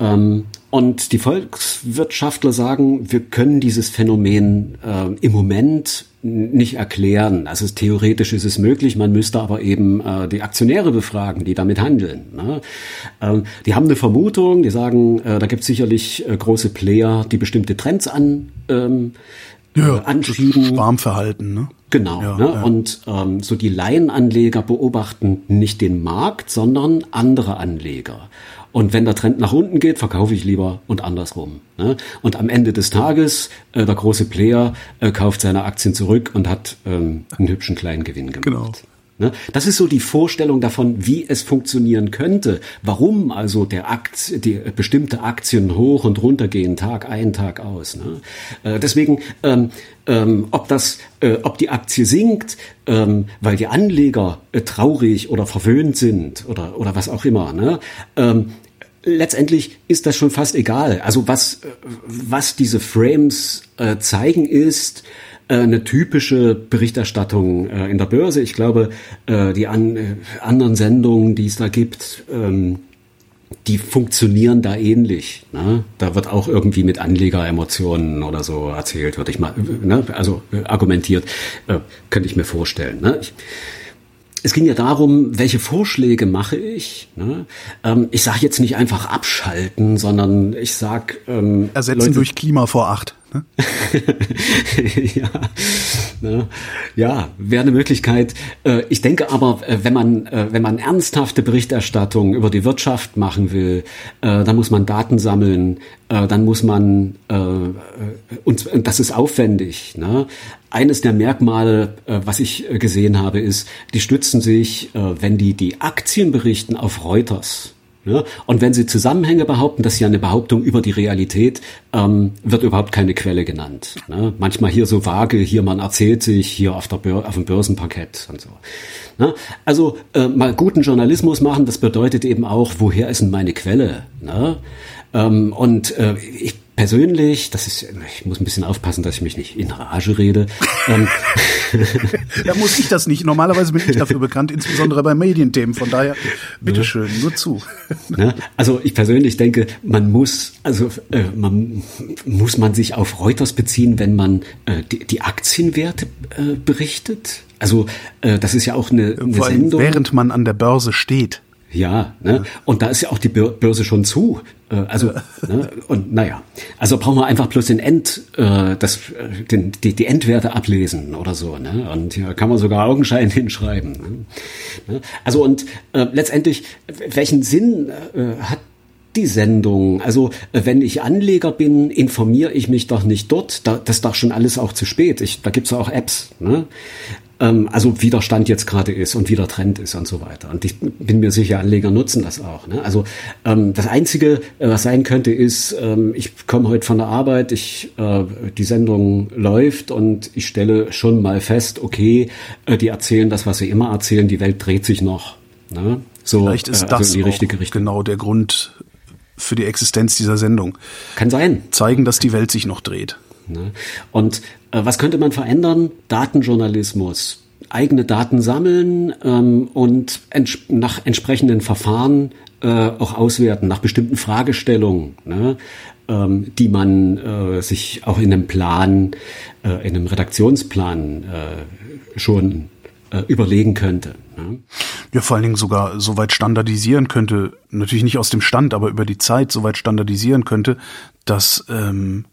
Ähm, 0.00 0.44
und 0.70 1.12
die 1.12 1.18
Volkswirtschaftler 1.18 2.52
sagen, 2.52 3.10
wir 3.10 3.20
können 3.20 3.60
dieses 3.60 3.88
Phänomen 3.88 4.76
äh, 4.84 5.14
im 5.20 5.32
Moment 5.32 6.04
nicht 6.20 6.74
erklären. 6.74 7.46
Also 7.46 7.66
theoretisch 7.66 8.32
ist 8.32 8.44
es 8.44 8.58
möglich, 8.58 8.96
man 8.96 9.12
müsste 9.12 9.40
aber 9.40 9.62
eben 9.62 10.00
äh, 10.00 10.28
die 10.28 10.42
Aktionäre 10.42 10.90
befragen, 10.90 11.44
die 11.44 11.54
damit 11.54 11.80
handeln. 11.80 12.26
Ne? 12.34 12.60
Ähm, 13.20 13.44
die 13.64 13.74
haben 13.74 13.86
eine 13.86 13.96
Vermutung, 13.96 14.62
die 14.62 14.70
sagen, 14.70 15.20
äh, 15.20 15.38
da 15.38 15.46
gibt 15.46 15.60
es 15.60 15.66
sicherlich 15.66 16.28
äh, 16.28 16.36
große 16.36 16.70
Player, 16.70 17.24
die 17.30 17.38
bestimmte 17.38 17.76
Trends 17.76 18.08
an 18.08 18.50
ähm, 18.68 19.12
ja, 19.74 20.02
anschieben. 20.02 20.64
Schwarmverhalten, 20.64 21.54
ne? 21.54 21.68
Genau. 21.90 22.20
Ja, 22.20 22.36
ne? 22.36 22.44
Ja. 22.44 22.62
Und 22.62 23.00
ähm, 23.06 23.40
so 23.40 23.54
die 23.54 23.68
Laienanleger 23.68 24.62
beobachten 24.62 25.42
nicht 25.48 25.80
den 25.80 26.02
Markt, 26.02 26.50
sondern 26.50 27.04
andere 27.12 27.56
Anleger. 27.56 28.28
Und 28.72 28.92
wenn 28.92 29.04
der 29.04 29.14
Trend 29.14 29.38
nach 29.38 29.52
unten 29.52 29.78
geht, 29.80 29.98
verkaufe 29.98 30.34
ich 30.34 30.44
lieber 30.44 30.80
und 30.86 31.02
andersrum. 31.02 31.60
Ne? 31.76 31.96
Und 32.22 32.36
am 32.36 32.48
Ende 32.48 32.72
des 32.72 32.90
Tages, 32.90 33.50
äh, 33.72 33.84
der 33.84 33.94
große 33.94 34.26
Player 34.26 34.74
äh, 35.00 35.10
kauft 35.10 35.40
seine 35.40 35.64
Aktien 35.64 35.94
zurück 35.94 36.32
und 36.34 36.48
hat 36.48 36.76
ähm, 36.86 37.24
einen 37.36 37.48
hübschen 37.48 37.76
kleinen 37.76 38.04
Gewinn 38.04 38.32
gemacht. 38.32 38.44
Genau. 38.44 38.72
Ne? 39.18 39.32
Das 39.52 39.66
ist 39.66 39.76
so 39.76 39.86
die 39.86 40.00
Vorstellung 40.00 40.60
davon, 40.60 41.06
wie 41.06 41.26
es 41.28 41.42
funktionieren 41.42 42.10
könnte. 42.10 42.60
Warum 42.82 43.32
also 43.32 43.64
der 43.64 43.90
Akt, 43.90 44.44
die 44.44 44.60
bestimmte 44.74 45.22
Aktien 45.22 45.76
hoch 45.76 46.04
und 46.04 46.22
runter 46.22 46.48
gehen, 46.48 46.76
Tag 46.76 47.08
ein, 47.08 47.32
Tag 47.32 47.60
aus. 47.60 47.96
Ne? 47.96 48.20
Äh, 48.62 48.78
deswegen, 48.78 49.20
ähm, 49.42 49.70
ähm, 50.06 50.48
ob 50.52 50.68
das, 50.68 50.98
äh, 51.20 51.38
ob 51.42 51.58
die 51.58 51.68
Aktie 51.68 52.06
sinkt, 52.06 52.56
ähm, 52.86 53.26
weil 53.40 53.56
die 53.56 53.66
Anleger 53.66 54.40
äh, 54.52 54.60
traurig 54.62 55.30
oder 55.30 55.46
verwöhnt 55.46 55.96
sind 55.96 56.44
oder 56.48 56.78
oder 56.78 56.94
was 56.94 57.08
auch 57.08 57.24
immer. 57.24 57.52
Ne? 57.52 57.80
Ähm, 58.16 58.52
letztendlich 59.04 59.78
ist 59.88 60.06
das 60.06 60.16
schon 60.16 60.30
fast 60.30 60.54
egal. 60.54 61.00
Also 61.00 61.26
was, 61.26 61.54
äh, 61.54 61.68
was 62.06 62.56
diese 62.56 62.80
Frames 62.80 63.62
äh, 63.76 63.98
zeigen 63.98 64.46
ist, 64.46 65.02
eine 65.48 65.84
typische 65.84 66.54
Berichterstattung 66.54 67.68
äh, 67.68 67.88
in 67.88 67.98
der 67.98 68.06
Börse. 68.06 68.40
Ich 68.40 68.54
glaube, 68.54 68.90
äh, 69.26 69.52
die 69.52 69.66
an, 69.66 69.96
äh, 69.96 70.14
anderen 70.40 70.76
Sendungen, 70.76 71.34
die 71.34 71.46
es 71.46 71.56
da 71.56 71.68
gibt, 71.68 72.24
ähm, 72.30 72.80
die 73.66 73.78
funktionieren 73.78 74.62
da 74.62 74.76
ähnlich. 74.76 75.46
Ne? 75.52 75.84
Da 75.96 76.14
wird 76.14 76.26
auch 76.26 76.48
irgendwie 76.48 76.84
mit 76.84 76.98
Anlegeremotionen 76.98 78.22
oder 78.22 78.44
so 78.44 78.68
erzählt, 78.68 79.16
würde 79.16 79.30
ich 79.30 79.38
mal, 79.38 79.54
ne? 79.82 80.04
also 80.12 80.42
argumentiert, 80.64 81.24
äh, 81.66 81.78
könnte 82.10 82.28
ich 82.28 82.36
mir 82.36 82.44
vorstellen. 82.44 83.00
Ne? 83.00 83.18
Ich, 83.20 83.32
es 84.42 84.52
ging 84.52 84.66
ja 84.66 84.74
darum, 84.74 85.38
welche 85.38 85.58
Vorschläge 85.58 86.26
mache 86.26 86.56
ich. 86.56 87.08
Ne? 87.16 87.46
Ähm, 87.84 88.08
ich 88.10 88.22
sage 88.22 88.38
jetzt 88.42 88.60
nicht 88.60 88.76
einfach 88.76 89.06
abschalten, 89.06 89.96
sondern 89.96 90.54
ich 90.54 90.74
sage 90.74 91.14
ähm, 91.26 91.70
ersetzen 91.74 92.00
Leute, 92.00 92.12
durch 92.12 92.34
Klima 92.34 92.66
vor 92.66 92.88
acht. 92.88 93.14
Ne? 93.34 93.44
ja, 95.14 95.30
ne? 96.22 96.48
ja 96.96 97.28
wäre 97.36 97.62
eine 97.62 97.72
Möglichkeit. 97.72 98.34
Äh, 98.64 98.84
ich 98.88 99.02
denke 99.02 99.30
aber, 99.30 99.60
äh, 99.66 99.78
wenn 99.82 99.92
man 99.92 100.26
äh, 100.26 100.46
wenn 100.50 100.62
man 100.62 100.78
ernsthafte 100.78 101.42
Berichterstattung 101.42 102.34
über 102.34 102.48
die 102.48 102.64
Wirtschaft 102.64 103.16
machen 103.16 103.52
will, 103.52 103.84
dann 104.20 104.56
muss 104.56 104.70
man 104.70 104.86
Daten 104.86 105.18
sammeln, 105.18 105.78
dann 106.08 106.44
muss 106.44 106.62
man 106.62 107.16
und 108.44 108.86
das 108.86 109.00
ist 109.00 109.12
aufwendig. 109.12 109.94
Ne? 109.96 110.26
Eines 110.70 111.00
der 111.00 111.12
Merkmale, 111.12 111.94
was 112.06 112.40
ich 112.40 112.66
gesehen 112.78 113.18
habe, 113.18 113.40
ist, 113.40 113.68
die 113.94 114.00
stützen 114.00 114.40
sich, 114.40 114.90
wenn 114.92 115.38
die 115.38 115.54
die 115.54 115.80
Aktien 115.80 116.30
berichten, 116.30 116.76
auf 116.76 117.04
Reuters. 117.04 117.74
Ja? 118.08 118.24
Und 118.46 118.60
wenn 118.60 118.72
Sie 118.72 118.86
Zusammenhänge 118.86 119.44
behaupten, 119.44 119.82
das 119.82 119.94
ist 119.94 120.00
ja 120.00 120.06
eine 120.06 120.18
Behauptung 120.18 120.62
über 120.62 120.80
die 120.80 120.90
Realität, 120.90 121.60
ähm, 121.92 122.32
wird 122.42 122.62
überhaupt 122.62 122.92
keine 122.92 123.14
Quelle 123.14 123.44
genannt. 123.44 123.96
Ne? 124.08 124.32
Manchmal 124.38 124.70
hier 124.70 124.86
so 124.86 125.04
vage, 125.04 125.36
hier 125.38 125.62
man 125.62 125.78
erzählt 125.78 126.22
sich, 126.22 126.48
hier 126.48 126.74
auf, 126.74 126.88
Bör 126.88 127.28
auf 127.28 127.34
dem 127.34 127.44
Börsenparkett 127.44 128.28
und 128.30 128.40
so. 128.40 128.50
Ne? 129.18 129.34
Also 129.64 129.98
äh, 130.14 130.28
mal 130.28 130.54
guten 130.54 130.82
Journalismus 130.82 131.40
machen, 131.40 131.66
das 131.66 131.78
bedeutet 131.78 132.24
eben 132.24 132.44
auch, 132.44 132.72
woher 132.78 133.08
ist 133.08 133.20
denn 133.20 133.30
meine 133.30 133.52
Quelle? 133.52 134.04
Ne? 134.20 134.56
Ähm, 135.14 135.52
und 135.52 135.96
äh, 135.98 136.16
ich 136.18 136.54
persönlich, 136.78 137.50
das 137.50 137.66
ist, 137.66 137.88
ich 138.06 138.24
muss 138.24 138.40
ein 138.40 138.44
bisschen 138.44 138.62
aufpassen, 138.62 139.02
dass 139.02 139.16
ich 139.16 139.20
mich 139.20 139.36
nicht 139.36 139.58
in 139.58 139.68
Rage 139.72 140.16
rede. 140.16 140.46
Ähm, 140.86 141.06
da 142.46 142.54
muss 142.54 142.78
ich 142.78 142.88
das 142.88 143.06
nicht. 143.06 143.22
Normalerweise 143.22 143.74
bin 143.74 143.82
ich 143.86 143.96
dafür 143.96 144.18
bekannt, 144.20 144.50
insbesondere 144.50 145.02
bei 145.02 145.14
Medienthemen. 145.14 145.74
Von 145.74 145.90
daher, 145.90 146.16
bitteschön, 146.62 147.10
nur 147.20 147.34
zu. 147.34 147.60
Ne? 148.08 148.34
Also 148.56 148.80
ich 148.82 148.94
persönlich 148.94 149.36
denke, 149.36 149.66
man 149.82 150.10
muss, 150.10 150.54
also 150.62 150.90
äh, 151.10 151.24
man 151.36 151.82
muss 152.24 152.56
man 152.56 152.72
sich 152.72 152.94
auf 152.94 153.20
Reuters 153.20 153.52
beziehen, 153.52 153.98
wenn 153.98 154.16
man 154.16 154.42
äh, 154.64 154.82
die, 154.90 155.00
die 155.00 155.20
Aktienwerte 155.20 156.06
äh, 156.38 156.54
berichtet. 156.54 157.40
Also 157.58 157.84
äh, 158.22 158.38
das 158.38 158.54
ist 158.54 158.64
ja 158.64 158.74
auch 158.74 158.90
eine, 158.90 159.16
eine 159.20 159.34
Sendung. 159.34 159.82
Während 159.82 160.14
man 160.14 160.30
an 160.30 160.46
der 160.46 160.54
Börse 160.54 160.94
steht. 160.94 161.42
Ja, 161.70 162.14
ne? 162.20 162.44
und 162.64 162.80
da 162.80 162.86
ist 162.86 163.02
ja 163.02 163.10
auch 163.10 163.18
die 163.18 163.28
Börse 163.28 163.84
schon 163.84 164.04
zu. 164.04 164.40
Äh, 164.70 164.76
also, 164.88 165.12
ne? 165.46 165.68
und 165.86 166.12
naja, 166.14 166.42
also 166.78 166.96
brauchen 166.96 167.16
wir 167.16 167.26
einfach 167.26 167.46
bloß 167.46 167.66
den 167.66 167.78
End, 167.78 168.22
äh, 168.38 168.74
das, 168.78 169.10
äh, 169.10 169.44
den, 169.44 169.72
die, 169.84 169.94
die 169.94 170.06
Endwerte 170.06 170.54
ablesen 170.54 171.14
oder 171.14 171.34
so. 171.34 171.58
Ne? 171.58 171.88
Und 171.92 172.14
hier 172.14 172.32
kann 172.32 172.48
man 172.48 172.56
sogar 172.56 172.86
Augenschein 172.86 173.30
hinschreiben. 173.30 173.92
Ne? 173.92 174.94
ne? 174.94 175.00
Also 175.24 175.44
und 175.44 175.66
äh, 175.92 176.06
letztendlich, 176.10 176.64
welchen 177.10 177.42
Sinn 177.42 177.90
äh, 178.14 178.40
hat 178.40 178.60
die 179.16 179.26
Sendung. 179.26 180.00
Also 180.00 180.30
wenn 180.52 180.80
ich 180.80 181.02
Anleger 181.02 181.52
bin, 181.52 181.90
informiere 181.90 182.52
ich 182.52 182.68
mich 182.68 182.86
doch 182.86 183.02
nicht 183.02 183.30
dort. 183.32 183.66
Da, 183.66 183.80
das 183.82 183.96
ist 183.96 184.04
doch 184.04 184.14
schon 184.14 184.32
alles 184.32 184.58
auch 184.58 184.72
zu 184.72 184.86
spät. 184.86 185.20
Ich, 185.20 185.42
da 185.42 185.50
gibt's 185.50 185.70
ja 185.70 185.78
auch 185.78 185.90
Apps. 185.90 186.30
Ne? 186.38 186.66
Ähm, 187.40 187.68
also 187.70 188.02
wie 188.02 188.10
der 188.10 188.20
Stand 188.20 188.48
jetzt 188.48 188.66
gerade 188.66 188.92
ist 188.92 189.14
und 189.14 189.28
wie 189.28 189.36
der 189.36 189.46
Trend 189.46 189.78
ist 189.78 189.94
und 189.94 190.08
so 190.08 190.20
weiter. 190.20 190.50
Und 190.50 190.64
ich 190.64 190.78
bin 190.80 191.20
mir 191.20 191.30
sicher, 191.30 191.60
Anleger 191.60 191.90
nutzen 191.90 192.22
das 192.22 192.40
auch. 192.40 192.66
Ne? 192.66 192.82
Also 192.82 193.04
ähm, 193.44 193.74
das 193.74 193.86
Einzige, 193.86 194.40
äh, 194.58 194.68
was 194.68 194.82
sein 194.82 195.04
könnte, 195.04 195.32
ist, 195.32 195.76
ähm, 195.80 196.12
ich 196.16 196.46
komme 196.46 196.68
heute 196.68 196.84
von 196.86 196.98
der 196.98 197.06
Arbeit, 197.06 197.52
ich, 197.52 197.92
äh, 197.96 198.24
die 198.56 198.64
Sendung 198.64 199.30
läuft 199.36 199.90
und 199.90 200.30
ich 200.34 200.48
stelle 200.48 200.92
schon 200.92 201.22
mal 201.22 201.40
fest, 201.40 201.80
okay, 201.82 202.28
äh, 202.66 202.76
die 202.76 202.88
erzählen 202.88 203.30
das, 203.30 203.46
was 203.46 203.58
sie 203.58 203.70
immer 203.70 203.90
erzählen, 203.90 204.26
die 204.26 204.40
Welt 204.40 204.64
dreht 204.64 204.84
sich 204.84 205.00
noch. 205.00 205.36
Ne? 205.70 206.00
So, 206.24 206.40
Vielleicht 206.40 206.68
ist 206.68 206.82
äh, 206.82 206.86
also 206.86 206.98
das 206.98 207.12
die 207.12 207.22
richtige 207.22 207.60
Richtung. 207.60 207.80
genau 207.82 208.02
der 208.02 208.16
Grund 208.16 208.72
für 209.36 209.54
die 209.54 209.64
Existenz 209.64 210.16
dieser 210.16 210.36
Sendung. 210.36 210.76
Kann 211.14 211.30
sein. 211.30 211.62
Zeigen, 211.70 212.04
dass 212.04 212.18
die 212.18 212.32
Welt 212.32 212.50
sich 212.50 212.66
noch 212.66 212.80
dreht. 212.80 213.16
Ne? 213.46 213.72
Und 214.12 214.42
was 214.72 214.98
könnte 214.98 215.18
man 215.18 215.32
verändern? 215.32 215.90
Datenjournalismus. 216.08 217.44
Eigene 217.70 218.04
Daten 218.04 218.40
sammeln 218.40 219.14
ähm, 219.22 219.68
und 219.74 220.20
ents 220.30 220.58
nach 220.68 221.04
entsprechenden 221.04 221.60
Verfahren 221.60 222.32
äh, 222.60 222.90
auch 222.98 223.16
auswerten, 223.16 223.68
nach 223.68 223.78
bestimmten 223.78 224.16
Fragestellungen, 224.16 225.16
ne? 225.24 225.56
ähm, 226.08 226.52
die 226.56 226.68
man 226.68 227.18
äh, 227.18 227.62
sich 227.62 228.02
auch 228.04 228.18
in 228.18 228.32
einem 228.32 228.46
Plan, 228.46 229.12
äh, 229.64 229.86
in 229.86 229.94
einem 229.94 230.06
Redaktionsplan 230.06 231.24
äh, 231.24 232.18
schon 232.18 232.68
äh, 233.10 233.22
überlegen 233.28 233.74
könnte. 233.74 234.14
Ne? 234.36 234.58
Ja, 235.12 235.20
vor 235.20 235.36
allen 235.36 235.44
Dingen 235.44 235.56
sogar 235.56 236.00
so 236.00 236.16
weit 236.16 236.32
standardisieren 236.32 237.08
könnte, 237.08 237.52
natürlich 237.70 238.04
nicht 238.04 238.18
aus 238.18 238.30
dem 238.30 238.40
Stand, 238.40 238.74
aber 238.74 238.88
über 238.88 239.04
die 239.04 239.18
Zeit 239.18 239.52
so 239.52 239.62
weit 239.62 239.78
standardisieren 239.78 240.44
könnte, 240.44 240.78
dass 241.24 241.64
ähm, 241.68 242.24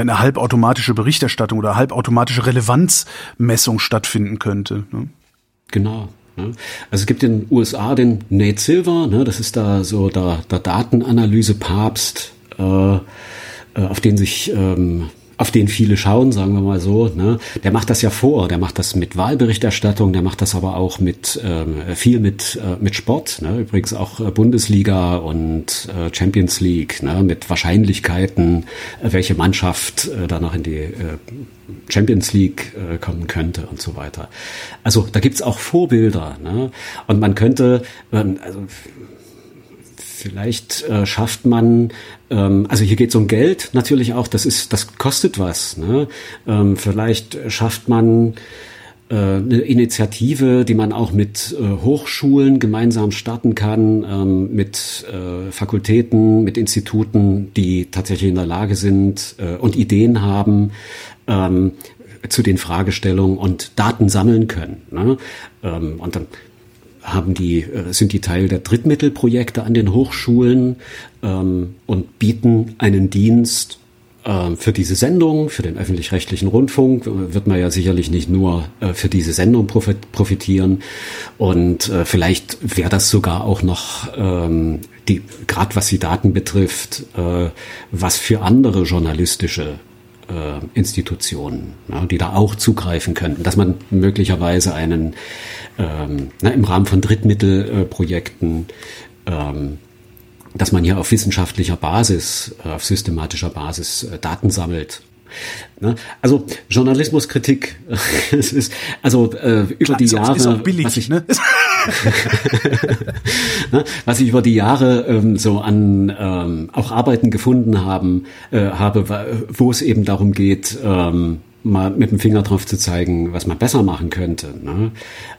eine 0.00 0.18
halbautomatische 0.18 0.94
Berichterstattung 0.94 1.58
oder 1.58 1.76
halbautomatische 1.76 2.46
Relevanzmessung 2.46 3.78
stattfinden 3.78 4.38
könnte. 4.38 4.84
Ne? 4.90 5.08
Genau. 5.70 6.08
Ne? 6.36 6.52
Also 6.90 7.02
es 7.02 7.06
gibt 7.06 7.22
in 7.22 7.40
den 7.40 7.46
USA 7.50 7.94
den 7.94 8.20
Nate 8.28 8.60
Silver, 8.60 9.06
ne, 9.06 9.24
das 9.24 9.40
ist 9.40 9.56
da 9.56 9.84
so 9.84 10.08
der, 10.08 10.42
der 10.50 10.58
Datenanalyse-Papst, 10.58 12.32
äh, 12.58 12.96
äh 12.96 13.00
auf 13.74 14.00
den 14.00 14.16
sich 14.16 14.52
ähm, 14.52 15.10
auf 15.38 15.50
den 15.50 15.68
viele 15.68 15.96
schauen, 15.96 16.32
sagen 16.32 16.54
wir 16.54 16.60
mal 16.60 16.80
so. 16.80 17.08
Ne? 17.08 17.38
Der 17.62 17.70
macht 17.70 17.90
das 17.90 18.02
ja 18.02 18.10
vor, 18.10 18.48
der 18.48 18.58
macht 18.58 18.78
das 18.78 18.96
mit 18.96 19.16
Wahlberichterstattung, 19.16 20.12
der 20.12 20.22
macht 20.22 20.40
das 20.40 20.54
aber 20.54 20.76
auch 20.76 20.98
mit 20.98 21.40
ähm, 21.44 21.82
viel 21.94 22.20
mit 22.20 22.58
äh, 22.62 22.82
mit 22.82 22.94
Sport. 22.94 23.42
Ne? 23.42 23.60
Übrigens 23.60 23.92
auch 23.92 24.20
äh, 24.20 24.30
Bundesliga 24.30 25.16
und 25.16 25.88
äh, 25.90 26.14
Champions 26.14 26.60
League 26.60 27.02
ne? 27.02 27.22
mit 27.22 27.50
Wahrscheinlichkeiten, 27.50 28.64
äh, 29.02 29.12
welche 29.12 29.34
Mannschaft 29.34 30.08
äh, 30.08 30.26
da 30.26 30.40
noch 30.40 30.54
in 30.54 30.62
die 30.62 30.76
äh, 30.76 31.18
Champions 31.88 32.32
League 32.32 32.72
äh, 32.74 32.98
kommen 32.98 33.26
könnte 33.26 33.66
und 33.66 33.80
so 33.80 33.96
weiter. 33.96 34.28
Also 34.84 35.06
da 35.10 35.20
gibt's 35.20 35.42
auch 35.42 35.58
Vorbilder. 35.58 36.38
Ne? 36.42 36.70
Und 37.06 37.20
man 37.20 37.34
könnte, 37.34 37.82
ähm, 38.12 38.38
also 38.42 38.60
Vielleicht 40.16 40.82
äh, 40.84 41.04
schafft 41.04 41.44
man, 41.44 41.90
ähm, 42.30 42.66
also 42.70 42.84
hier 42.84 42.96
geht 42.96 43.10
es 43.10 43.14
um 43.16 43.26
Geld 43.26 43.70
natürlich 43.74 44.14
auch, 44.14 44.28
das 44.28 44.46
ist, 44.46 44.72
das 44.72 44.96
kostet 44.96 45.38
was. 45.38 45.76
Ne? 45.76 46.08
Ähm, 46.46 46.78
vielleicht 46.78 47.38
schafft 47.52 47.90
man 47.90 48.32
äh, 49.10 49.14
eine 49.14 49.58
Initiative, 49.58 50.64
die 50.64 50.74
man 50.74 50.94
auch 50.94 51.12
mit 51.12 51.54
äh, 51.60 51.82
Hochschulen 51.84 52.60
gemeinsam 52.60 53.10
starten 53.10 53.54
kann, 53.54 54.06
ähm, 54.08 54.54
mit 54.54 55.04
äh, 55.12 55.52
Fakultäten, 55.52 56.44
mit 56.44 56.56
Instituten, 56.56 57.52
die 57.54 57.90
tatsächlich 57.90 58.30
in 58.30 58.36
der 58.36 58.46
Lage 58.46 58.74
sind 58.74 59.36
und 59.60 59.76
Ideen 59.76 60.22
haben, 60.22 60.70
ähm, 61.26 61.72
zu 62.30 62.42
den 62.42 62.56
Fragestellungen 62.56 63.36
und 63.36 63.72
Daten 63.76 64.08
sammeln 64.08 64.48
können. 64.48 64.82
Ne? 64.90 65.18
Ähm, 65.62 66.00
und 66.00 66.16
dann 66.16 66.26
haben 67.06 67.34
die, 67.34 67.60
äh, 67.62 67.92
sind 67.92 68.12
die 68.12 68.20
Teil 68.20 68.48
der 68.48 68.58
Drittmittelprojekte 68.58 69.62
an 69.62 69.74
den 69.74 69.94
Hochschulen 69.94 70.76
ähm, 71.22 71.76
und 71.86 72.18
bieten 72.18 72.74
einen 72.78 73.10
Dienst 73.10 73.78
äh, 74.24 74.56
für 74.56 74.72
diese 74.72 74.96
Sendung, 74.96 75.48
für 75.48 75.62
den 75.62 75.78
öffentlich-rechtlichen 75.78 76.48
Rundfunk, 76.48 77.06
äh, 77.06 77.32
wird 77.32 77.46
man 77.46 77.58
ja 77.58 77.70
sicherlich 77.70 78.10
nicht 78.10 78.28
nur 78.28 78.68
äh, 78.80 78.92
für 78.92 79.08
diese 79.08 79.32
Sendung 79.32 79.66
profitieren. 79.66 80.82
Und 81.38 81.88
äh, 81.88 82.04
vielleicht 82.04 82.58
wäre 82.76 82.90
das 82.90 83.08
sogar 83.08 83.44
auch 83.44 83.62
noch 83.62 84.08
ähm, 84.16 84.80
die 85.08 85.22
gerade 85.46 85.76
was 85.76 85.86
die 85.86 86.00
Daten 86.00 86.32
betrifft, 86.32 87.04
äh, 87.16 87.50
was 87.92 88.16
für 88.16 88.42
andere 88.42 88.82
journalistische 88.82 89.78
Institutionen, 90.74 91.74
ja, 91.88 92.04
die 92.04 92.18
da 92.18 92.34
auch 92.34 92.56
zugreifen 92.56 93.14
könnten, 93.14 93.42
dass 93.42 93.56
man 93.56 93.74
möglicherweise 93.90 94.74
einen 94.74 95.14
ähm, 95.78 96.30
na, 96.42 96.50
im 96.50 96.64
Rahmen 96.64 96.86
von 96.86 97.00
Drittmittelprojekten 97.00 98.66
ähm, 99.26 99.78
dass 100.56 100.72
man 100.72 100.84
hier 100.84 100.98
auf 100.98 101.10
wissenschaftlicher 101.10 101.76
Basis, 101.76 102.54
äh, 102.64 102.68
auf 102.70 102.84
systematischer 102.84 103.50
Basis 103.50 104.04
äh, 104.04 104.18
Daten 104.18 104.50
sammelt. 104.50 105.02
Ne? 105.80 105.94
Also 106.22 106.46
Journalismuskritik, 106.68 107.76
es 108.32 108.52
ist 108.52 108.72
also 109.02 109.32
äh, 109.32 109.62
über 109.62 109.76
Klar, 109.76 109.98
die 109.98 110.06
Jahre, 110.06 110.36
ist 110.36 110.46
auch 110.46 110.58
billig, 110.58 110.86
was 110.86 110.96
ich, 110.96 111.08
ne? 111.08 111.24
ne? 113.72 113.84
was 114.04 114.20
ich 114.20 114.28
über 114.28 114.42
die 114.42 114.54
Jahre 114.54 115.06
ähm, 115.08 115.36
so 115.36 115.60
an 115.60 116.14
ähm, 116.18 116.70
auch 116.72 116.92
Arbeiten 116.92 117.30
gefunden 117.30 117.84
haben, 117.84 118.24
äh, 118.50 118.70
habe, 118.70 119.44
wo 119.48 119.70
es 119.70 119.82
eben 119.82 120.04
darum 120.04 120.32
geht, 120.32 120.78
ähm, 120.82 121.40
mal 121.66 121.90
mit 121.90 122.10
dem 122.10 122.18
Finger 122.18 122.42
drauf 122.42 122.64
zu 122.66 122.78
zeigen, 122.78 123.32
was 123.32 123.46
man 123.46 123.58
besser 123.58 123.82
machen 123.82 124.10
könnte. 124.10 124.54
Ne? 124.62 124.92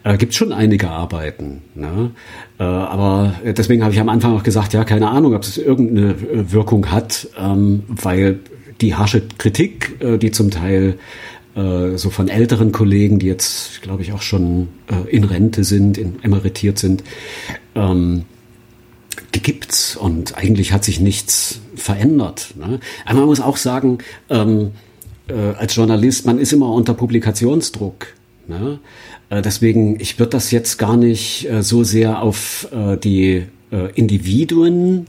Äh, 0.04 0.18
Gibt 0.18 0.34
schon 0.34 0.52
einige 0.52 0.90
Arbeiten. 0.90 1.62
Ne? 1.74 2.12
Äh, 2.60 2.64
aber 2.64 3.36
deswegen 3.44 3.84
habe 3.84 3.94
ich 3.94 4.00
am 4.00 4.10
Anfang 4.10 4.36
auch 4.36 4.44
gesagt, 4.44 4.74
ja, 4.74 4.84
keine 4.84 5.10
Ahnung, 5.10 5.34
ob 5.34 5.44
es 5.44 5.58
irgendeine 5.58 6.12
äh, 6.12 6.52
Wirkung 6.52 6.92
hat, 6.92 7.28
ähm, 7.40 7.84
weil 7.88 8.40
die 8.82 8.96
harsche 8.96 9.22
Kritik, 9.38 9.96
äh, 10.00 10.18
die 10.18 10.32
zum 10.32 10.52
Teil 10.52 11.00
äh, 11.56 11.98
so 11.98 12.10
von 12.10 12.28
älteren 12.28 12.72
Kollegen, 12.72 13.20
die 13.20 13.28
jetzt, 13.28 13.82
glaube 13.82 14.04
ich, 14.04 14.12
auch 14.12 14.22
schon 14.22 14.68
äh, 14.88 15.10
in 15.10 15.24
Rente 15.24 15.64
sind, 15.64 15.98
in, 15.98 16.22
emeritiert 16.24 16.78
sind, 16.78 17.04
ähm, 17.74 18.26
die 19.34 19.42
gibt's 19.42 19.96
und 19.96 20.38
eigentlich 20.38 20.74
hat 20.74 20.84
sich 20.84 21.00
nichts 21.00 21.62
verändert. 21.76 22.54
Ne? 22.58 22.80
Aber 23.06 23.20
man 23.20 23.28
muss 23.28 23.42
auch 23.42 23.58
sagen, 23.58 24.00
ähm, 24.30 24.72
äh, 25.30 25.56
als 25.58 25.76
Journalist, 25.76 26.26
man 26.26 26.40
ist 26.40 26.54
immer 26.54 26.72
unter 26.72 26.94
Publikationsdruck. 26.94 28.08
Ne? 28.48 28.80
Äh, 29.30 29.42
deswegen, 29.42 30.00
ich 30.00 30.20
würde 30.20 30.32
das 30.32 30.52
jetzt 30.52 30.78
gar 30.78 30.98
nicht 30.98 31.50
äh, 31.50 31.62
so 31.64 31.84
sehr 31.84 32.22
auf 32.22 32.68
äh, 32.72 32.98
die 32.98 33.46
äh, 33.72 33.92
Individuen 33.96 35.08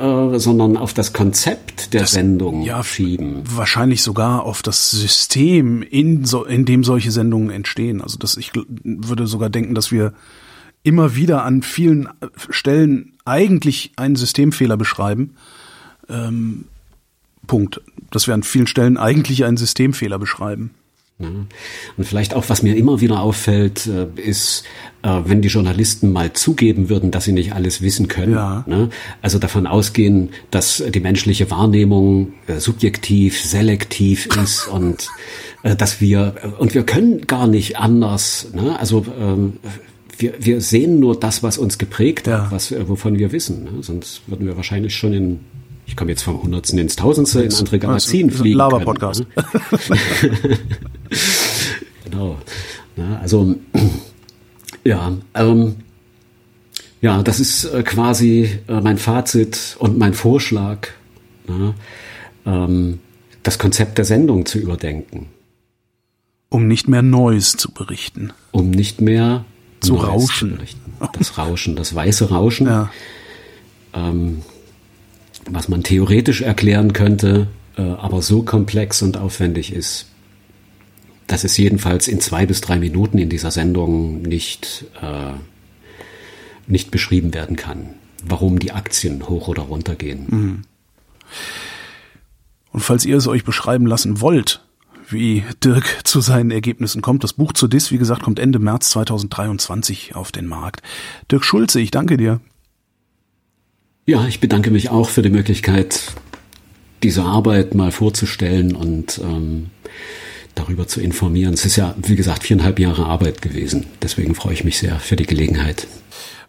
sondern 0.00 0.76
auf 0.76 0.94
das 0.94 1.12
Konzept 1.12 1.92
der 1.92 2.02
das, 2.02 2.12
Sendung 2.12 2.62
ja, 2.62 2.84
schieben. 2.84 3.42
Wahrscheinlich 3.44 4.02
sogar 4.02 4.44
auf 4.44 4.62
das 4.62 4.92
System, 4.92 5.82
in, 5.82 6.24
so, 6.24 6.44
in 6.44 6.64
dem 6.64 6.84
solche 6.84 7.10
Sendungen 7.10 7.50
entstehen. 7.50 8.00
Also 8.00 8.16
das, 8.16 8.36
ich 8.36 8.52
würde 8.84 9.26
sogar 9.26 9.50
denken, 9.50 9.74
dass 9.74 9.90
wir 9.90 10.12
immer 10.84 11.16
wieder 11.16 11.44
an 11.44 11.62
vielen 11.62 12.08
Stellen 12.48 13.14
eigentlich 13.24 13.92
einen 13.96 14.14
Systemfehler 14.14 14.76
beschreiben. 14.76 15.34
Ähm, 16.08 16.66
Punkt. 17.48 17.80
Dass 18.12 18.28
wir 18.28 18.34
an 18.34 18.44
vielen 18.44 18.68
Stellen 18.68 18.96
eigentlich 18.96 19.44
einen 19.44 19.56
Systemfehler 19.56 20.20
beschreiben. 20.20 20.70
Und 21.20 21.48
vielleicht 21.98 22.32
auch, 22.34 22.44
was 22.48 22.62
mir 22.62 22.76
immer 22.76 23.00
wieder 23.00 23.20
auffällt, 23.20 23.88
äh, 23.88 24.06
ist, 24.20 24.62
äh, 25.02 25.20
wenn 25.24 25.42
die 25.42 25.48
Journalisten 25.48 26.12
mal 26.12 26.32
zugeben 26.32 26.88
würden, 26.88 27.10
dass 27.10 27.24
sie 27.24 27.32
nicht 27.32 27.54
alles 27.54 27.82
wissen 27.82 28.06
können. 28.06 28.34
Ja. 28.34 28.64
Ne? 28.68 28.90
Also 29.20 29.40
davon 29.40 29.66
ausgehen, 29.66 30.30
dass 30.52 30.80
die 30.94 31.00
menschliche 31.00 31.50
Wahrnehmung 31.50 32.34
äh, 32.46 32.60
subjektiv, 32.60 33.44
selektiv 33.44 34.26
ist 34.40 34.68
und 34.72 35.08
dass 35.64 36.00
wir, 36.00 36.36
und 36.58 36.74
wir 36.74 36.84
können 36.84 37.26
gar 37.26 37.48
nicht 37.48 37.78
anders. 37.78 38.50
Ne? 38.54 38.78
Also 38.78 39.04
ähm, 39.20 39.54
wir, 40.16 40.34
wir 40.38 40.60
sehen 40.60 41.00
nur 41.00 41.18
das, 41.18 41.42
was 41.42 41.58
uns 41.58 41.78
geprägt 41.78 42.28
ja. 42.28 42.44
hat, 42.44 42.52
was, 42.52 42.72
wovon 42.88 43.18
wir 43.18 43.32
wissen. 43.32 43.64
Ne? 43.64 43.70
Sonst 43.82 44.22
würden 44.28 44.46
wir 44.46 44.56
wahrscheinlich 44.56 44.94
schon 44.94 45.12
in 45.12 45.40
ich 45.88 45.96
komme 45.96 46.10
jetzt 46.10 46.22
vom 46.22 46.42
Hundertsten 46.42 46.78
ins 46.78 46.96
Tausendste 46.96 47.42
in 47.42 47.52
andere 47.52 47.78
Galaxien 47.78 48.28
also, 48.28 48.42
fliegen. 48.42 48.58
Lava-Podcast. 48.58 49.24
genau. 52.04 52.36
Ja, 52.96 53.18
also 53.20 53.56
ja, 54.84 55.16
ähm, 55.34 55.76
ja, 57.00 57.22
das 57.22 57.40
ist 57.40 57.64
äh, 57.64 57.82
quasi 57.82 58.60
äh, 58.68 58.80
mein 58.80 58.98
Fazit 58.98 59.76
und 59.78 59.98
mein 59.98 60.12
Vorschlag, 60.12 60.88
ja, 61.48 61.74
ähm, 62.44 63.00
das 63.42 63.58
Konzept 63.58 63.96
der 63.96 64.04
Sendung 64.04 64.44
zu 64.44 64.58
überdenken. 64.58 65.28
Um 66.50 66.68
nicht 66.68 66.86
mehr 66.86 67.02
Neues 67.02 67.56
zu 67.56 67.72
berichten. 67.72 68.32
Um 68.50 68.70
nicht 68.70 69.00
mehr 69.00 69.46
zu 69.80 69.94
Neues 69.94 70.08
rauschen. 70.08 70.58
Zu 71.00 71.08
das 71.18 71.38
Rauschen, 71.38 71.76
das 71.76 71.94
weiße 71.94 72.28
Rauschen. 72.28 72.66
Ja. 72.66 72.90
Ähm, 73.94 74.42
was 75.50 75.68
man 75.68 75.82
theoretisch 75.82 76.42
erklären 76.42 76.92
könnte, 76.92 77.48
äh, 77.76 77.82
aber 77.82 78.22
so 78.22 78.42
komplex 78.42 79.02
und 79.02 79.16
aufwendig 79.16 79.72
ist, 79.72 80.06
dass 81.26 81.44
es 81.44 81.56
jedenfalls 81.56 82.08
in 82.08 82.20
zwei 82.20 82.46
bis 82.46 82.60
drei 82.60 82.78
Minuten 82.78 83.18
in 83.18 83.28
dieser 83.28 83.50
Sendung 83.50 84.22
nicht, 84.22 84.86
äh, 85.02 85.32
nicht 86.66 86.90
beschrieben 86.90 87.34
werden 87.34 87.56
kann, 87.56 87.90
warum 88.24 88.58
die 88.58 88.72
Aktien 88.72 89.28
hoch 89.28 89.48
oder 89.48 89.62
runter 89.62 89.94
gehen. 89.94 90.26
Mhm. 90.28 90.62
Und 92.72 92.80
falls 92.80 93.04
ihr 93.04 93.16
es 93.16 93.26
euch 93.26 93.44
beschreiben 93.44 93.86
lassen 93.86 94.20
wollt, 94.20 94.62
wie 95.10 95.44
Dirk 95.64 96.00
zu 96.04 96.20
seinen 96.20 96.50
Ergebnissen 96.50 97.02
kommt. 97.02 97.24
Das 97.24 97.32
Buch 97.32 97.52
zu 97.52 97.66
DIS, 97.66 97.90
wie 97.90 97.98
gesagt, 97.98 98.22
kommt 98.22 98.38
Ende 98.38 98.58
März 98.58 98.90
2023 98.90 100.14
auf 100.14 100.32
den 100.32 100.46
Markt. 100.46 100.82
Dirk 101.30 101.44
Schulze, 101.44 101.80
ich 101.80 101.90
danke 101.90 102.16
dir. 102.16 102.40
Ja, 104.08 104.26
ich 104.26 104.40
bedanke 104.40 104.70
mich 104.70 104.88
auch 104.88 105.10
für 105.10 105.20
die 105.20 105.28
Möglichkeit, 105.28 106.00
diese 107.02 107.24
Arbeit 107.24 107.74
mal 107.74 107.92
vorzustellen 107.92 108.74
und 108.74 109.20
ähm, 109.22 109.66
darüber 110.54 110.88
zu 110.88 111.02
informieren. 111.02 111.52
Es 111.52 111.66
ist 111.66 111.76
ja, 111.76 111.94
wie 111.98 112.16
gesagt, 112.16 112.44
viereinhalb 112.44 112.78
Jahre 112.78 113.04
Arbeit 113.04 113.42
gewesen. 113.42 113.84
Deswegen 114.00 114.34
freue 114.34 114.54
ich 114.54 114.64
mich 114.64 114.78
sehr 114.78 114.98
für 114.98 115.16
die 115.16 115.26
Gelegenheit. 115.26 115.86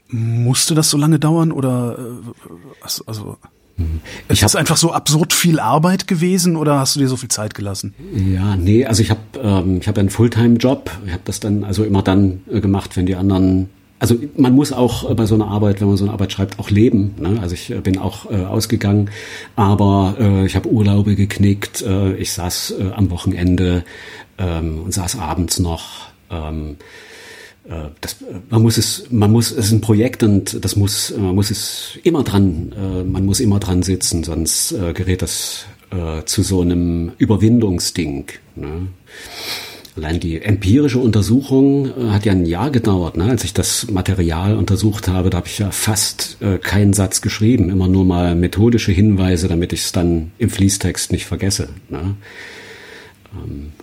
Musste 0.08 0.74
das 0.74 0.90
so 0.90 0.98
lange 0.98 1.20
dauern 1.20 1.52
oder 1.52 1.98
äh, 2.00 2.86
also 3.06 3.36
mhm. 3.76 4.00
ist 4.30 4.56
einfach 4.56 4.78
so 4.78 4.94
absurd 4.94 5.34
viel 5.34 5.60
Arbeit 5.60 6.08
gewesen 6.08 6.56
oder 6.56 6.80
hast 6.80 6.96
du 6.96 7.02
dir 7.02 7.10
so 7.10 7.18
viel 7.18 7.28
Zeit 7.28 7.56
gelassen? 7.56 7.94
Ja, 8.34 8.56
nee, 8.56 8.86
also 8.86 9.02
ich 9.02 9.10
habe 9.10 9.20
ähm, 9.44 9.80
ich 9.82 9.88
habe 9.90 10.00
einen 10.00 10.10
Fulltime-Job. 10.10 10.92
Ich 11.08 11.12
habe 11.12 11.24
das 11.26 11.42
dann 11.42 11.66
also 11.66 11.84
immer 11.84 12.04
dann 12.04 12.40
äh, 12.50 12.62
gemacht, 12.62 12.96
wenn 12.96 13.06
die 13.06 13.16
anderen 13.16 13.68
also 14.00 14.16
man 14.38 14.56
muss 14.56 14.72
auch 14.72 15.14
bei 15.14 15.26
so 15.26 15.36
einer 15.36 15.48
Arbeit, 15.48 15.82
wenn 15.82 15.90
man 15.90 15.98
so 15.98 16.06
eine 16.06 16.14
Arbeit 16.14 16.32
schreibt, 16.32 16.58
auch 16.58 16.70
leben. 16.70 17.16
Ne? 17.20 17.38
Also 17.42 17.54
ich 17.54 17.70
äh, 17.70 17.82
bin 17.82 17.98
auch 17.98 18.32
äh, 18.32 18.46
ausgegangen, 18.46 19.10
aber 19.58 20.16
äh, 20.20 20.46
ich 20.46 20.56
habe 20.56 20.72
Urlaube 20.72 21.16
geknickt. 21.16 21.82
Äh, 21.82 22.16
ich 22.16 22.32
saß 22.32 22.76
äh, 22.80 22.92
am 22.96 23.12
Wochenende 23.12 23.84
ähm, 24.38 24.82
und 24.86 24.94
saß 24.94 25.20
abends 25.20 25.60
noch. 25.60 26.08
Ähm, 26.32 26.78
äh, 27.66 27.90
das, 28.00 28.18
man 28.50 28.62
muss 28.62 28.78
es, 28.78 29.08
man 29.12 29.32
muss, 29.32 29.52
es 29.52 29.66
ist 29.66 29.72
ein 29.74 29.82
Projekt 29.82 30.24
und 30.24 30.64
das 30.64 30.78
muss, 30.78 31.14
man 31.18 31.36
muss 31.36 31.52
es 31.52 32.00
immer 32.04 32.24
dran, 32.24 32.74
äh, 32.78 33.04
man 33.04 33.26
muss 33.26 33.42
immer 33.42 33.60
dran 33.60 33.84
sitzen, 33.84 34.24
sonst 34.24 34.72
äh, 34.72 34.94
gerät 34.94 35.22
das 35.22 35.66
äh, 35.92 36.24
zu 36.24 36.42
so 36.42 36.62
einem 36.62 37.12
Überwindungsding. 37.18 38.28
Ne? 38.56 38.88
Allein 40.00 40.22
die 40.22 40.42
empirische 40.42 40.98
Untersuchung 40.98 41.88
äh, 41.88 42.12
hat 42.12 42.24
ja 42.24 42.32
ein 42.32 42.46
Jahr 42.46 42.72
gedauert. 42.72 43.18
Ne? 43.18 43.26
Als 43.26 43.44
ich 43.44 43.54
das 43.54 43.92
Material 43.92 44.56
untersucht 44.56 45.10
habe, 45.10 45.30
da 45.30 45.38
habe 45.40 45.48
ich 45.48 45.60
ja 45.60 45.72
fast 45.72 46.38
äh, 46.40 46.58
keinen 46.58 46.94
Satz 46.94 47.20
geschrieben, 47.20 47.70
immer 47.70 47.90
nur 47.90 48.06
mal 48.06 48.34
methodische 48.34 48.94
Hinweise, 48.94 49.50
damit 49.50 49.74
ich 49.74 49.82
es 49.82 49.92
dann 49.92 50.32
im 50.38 50.50
Fließtext 50.50 51.12
nicht 51.12 51.26
vergesse. 51.26 51.68
Ne? 51.90 52.16
Ähm, 53.34 53.74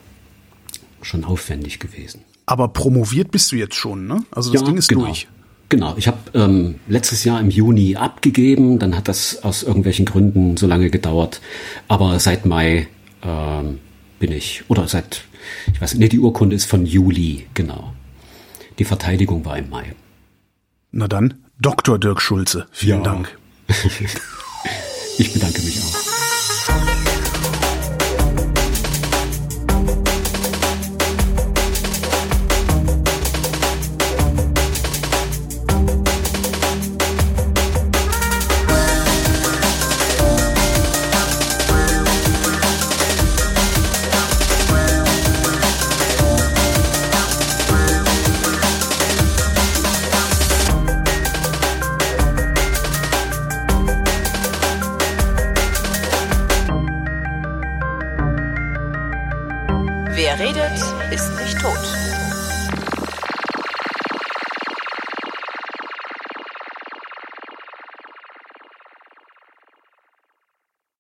schon 1.03 1.25
aufwendig 1.25 1.81
gewesen. 1.81 2.23
Aber 2.47 2.69
promoviert 2.69 3.31
bist 3.31 3.53
du 3.53 3.57
jetzt 3.57 3.75
schon, 3.75 4.07
ne? 4.07 4.25
Also 4.31 4.53
das 4.53 4.63
ja, 4.63 4.67
Ding 4.67 4.79
ist 4.79 4.89
genau. 4.89 5.05
durch. 5.05 5.29
Genau, 5.69 5.95
ich 5.99 6.07
habe 6.07 6.19
ähm, 6.33 6.77
letztes 6.89 7.25
Jahr 7.25 7.41
im 7.41 7.51
Juni 7.51 7.97
abgegeben, 7.97 8.79
dann 8.79 8.97
hat 8.97 9.09
das 9.09 9.43
aus 9.45 9.65
irgendwelchen 9.65 10.07
Gründen 10.07 10.57
so 10.57 10.67
lange 10.67 10.89
gedauert. 10.89 11.43
Aber 11.89 12.19
seit 12.21 12.47
Mai 12.47 12.87
ähm, 13.23 13.81
bin 14.19 14.33
ich, 14.33 14.65
oder 14.69 14.89
seit 14.89 15.25
ich 15.73 15.81
weiß 15.81 15.95
nicht, 15.95 16.13
die 16.13 16.19
Urkunde 16.19 16.57
ist 16.57 16.67
von 16.67 16.87
Juli, 16.87 17.47
genau. 17.55 17.93
Die 18.79 18.85
Verteidigung 18.85 19.45
war 19.45 19.59
im 19.59 19.71
Mai. 19.71 19.95
Na 20.93 21.09
dann, 21.09 21.35
Dr. 21.61 21.99
Dirk 21.99 22.21
Schulze, 22.21 22.67
vielen 22.71 22.99
ja. 22.99 23.05
Dank. 23.05 23.39
ich 25.19 25.33
bedanke 25.33 25.63
mich 25.63 25.81
auch. 25.81 26.16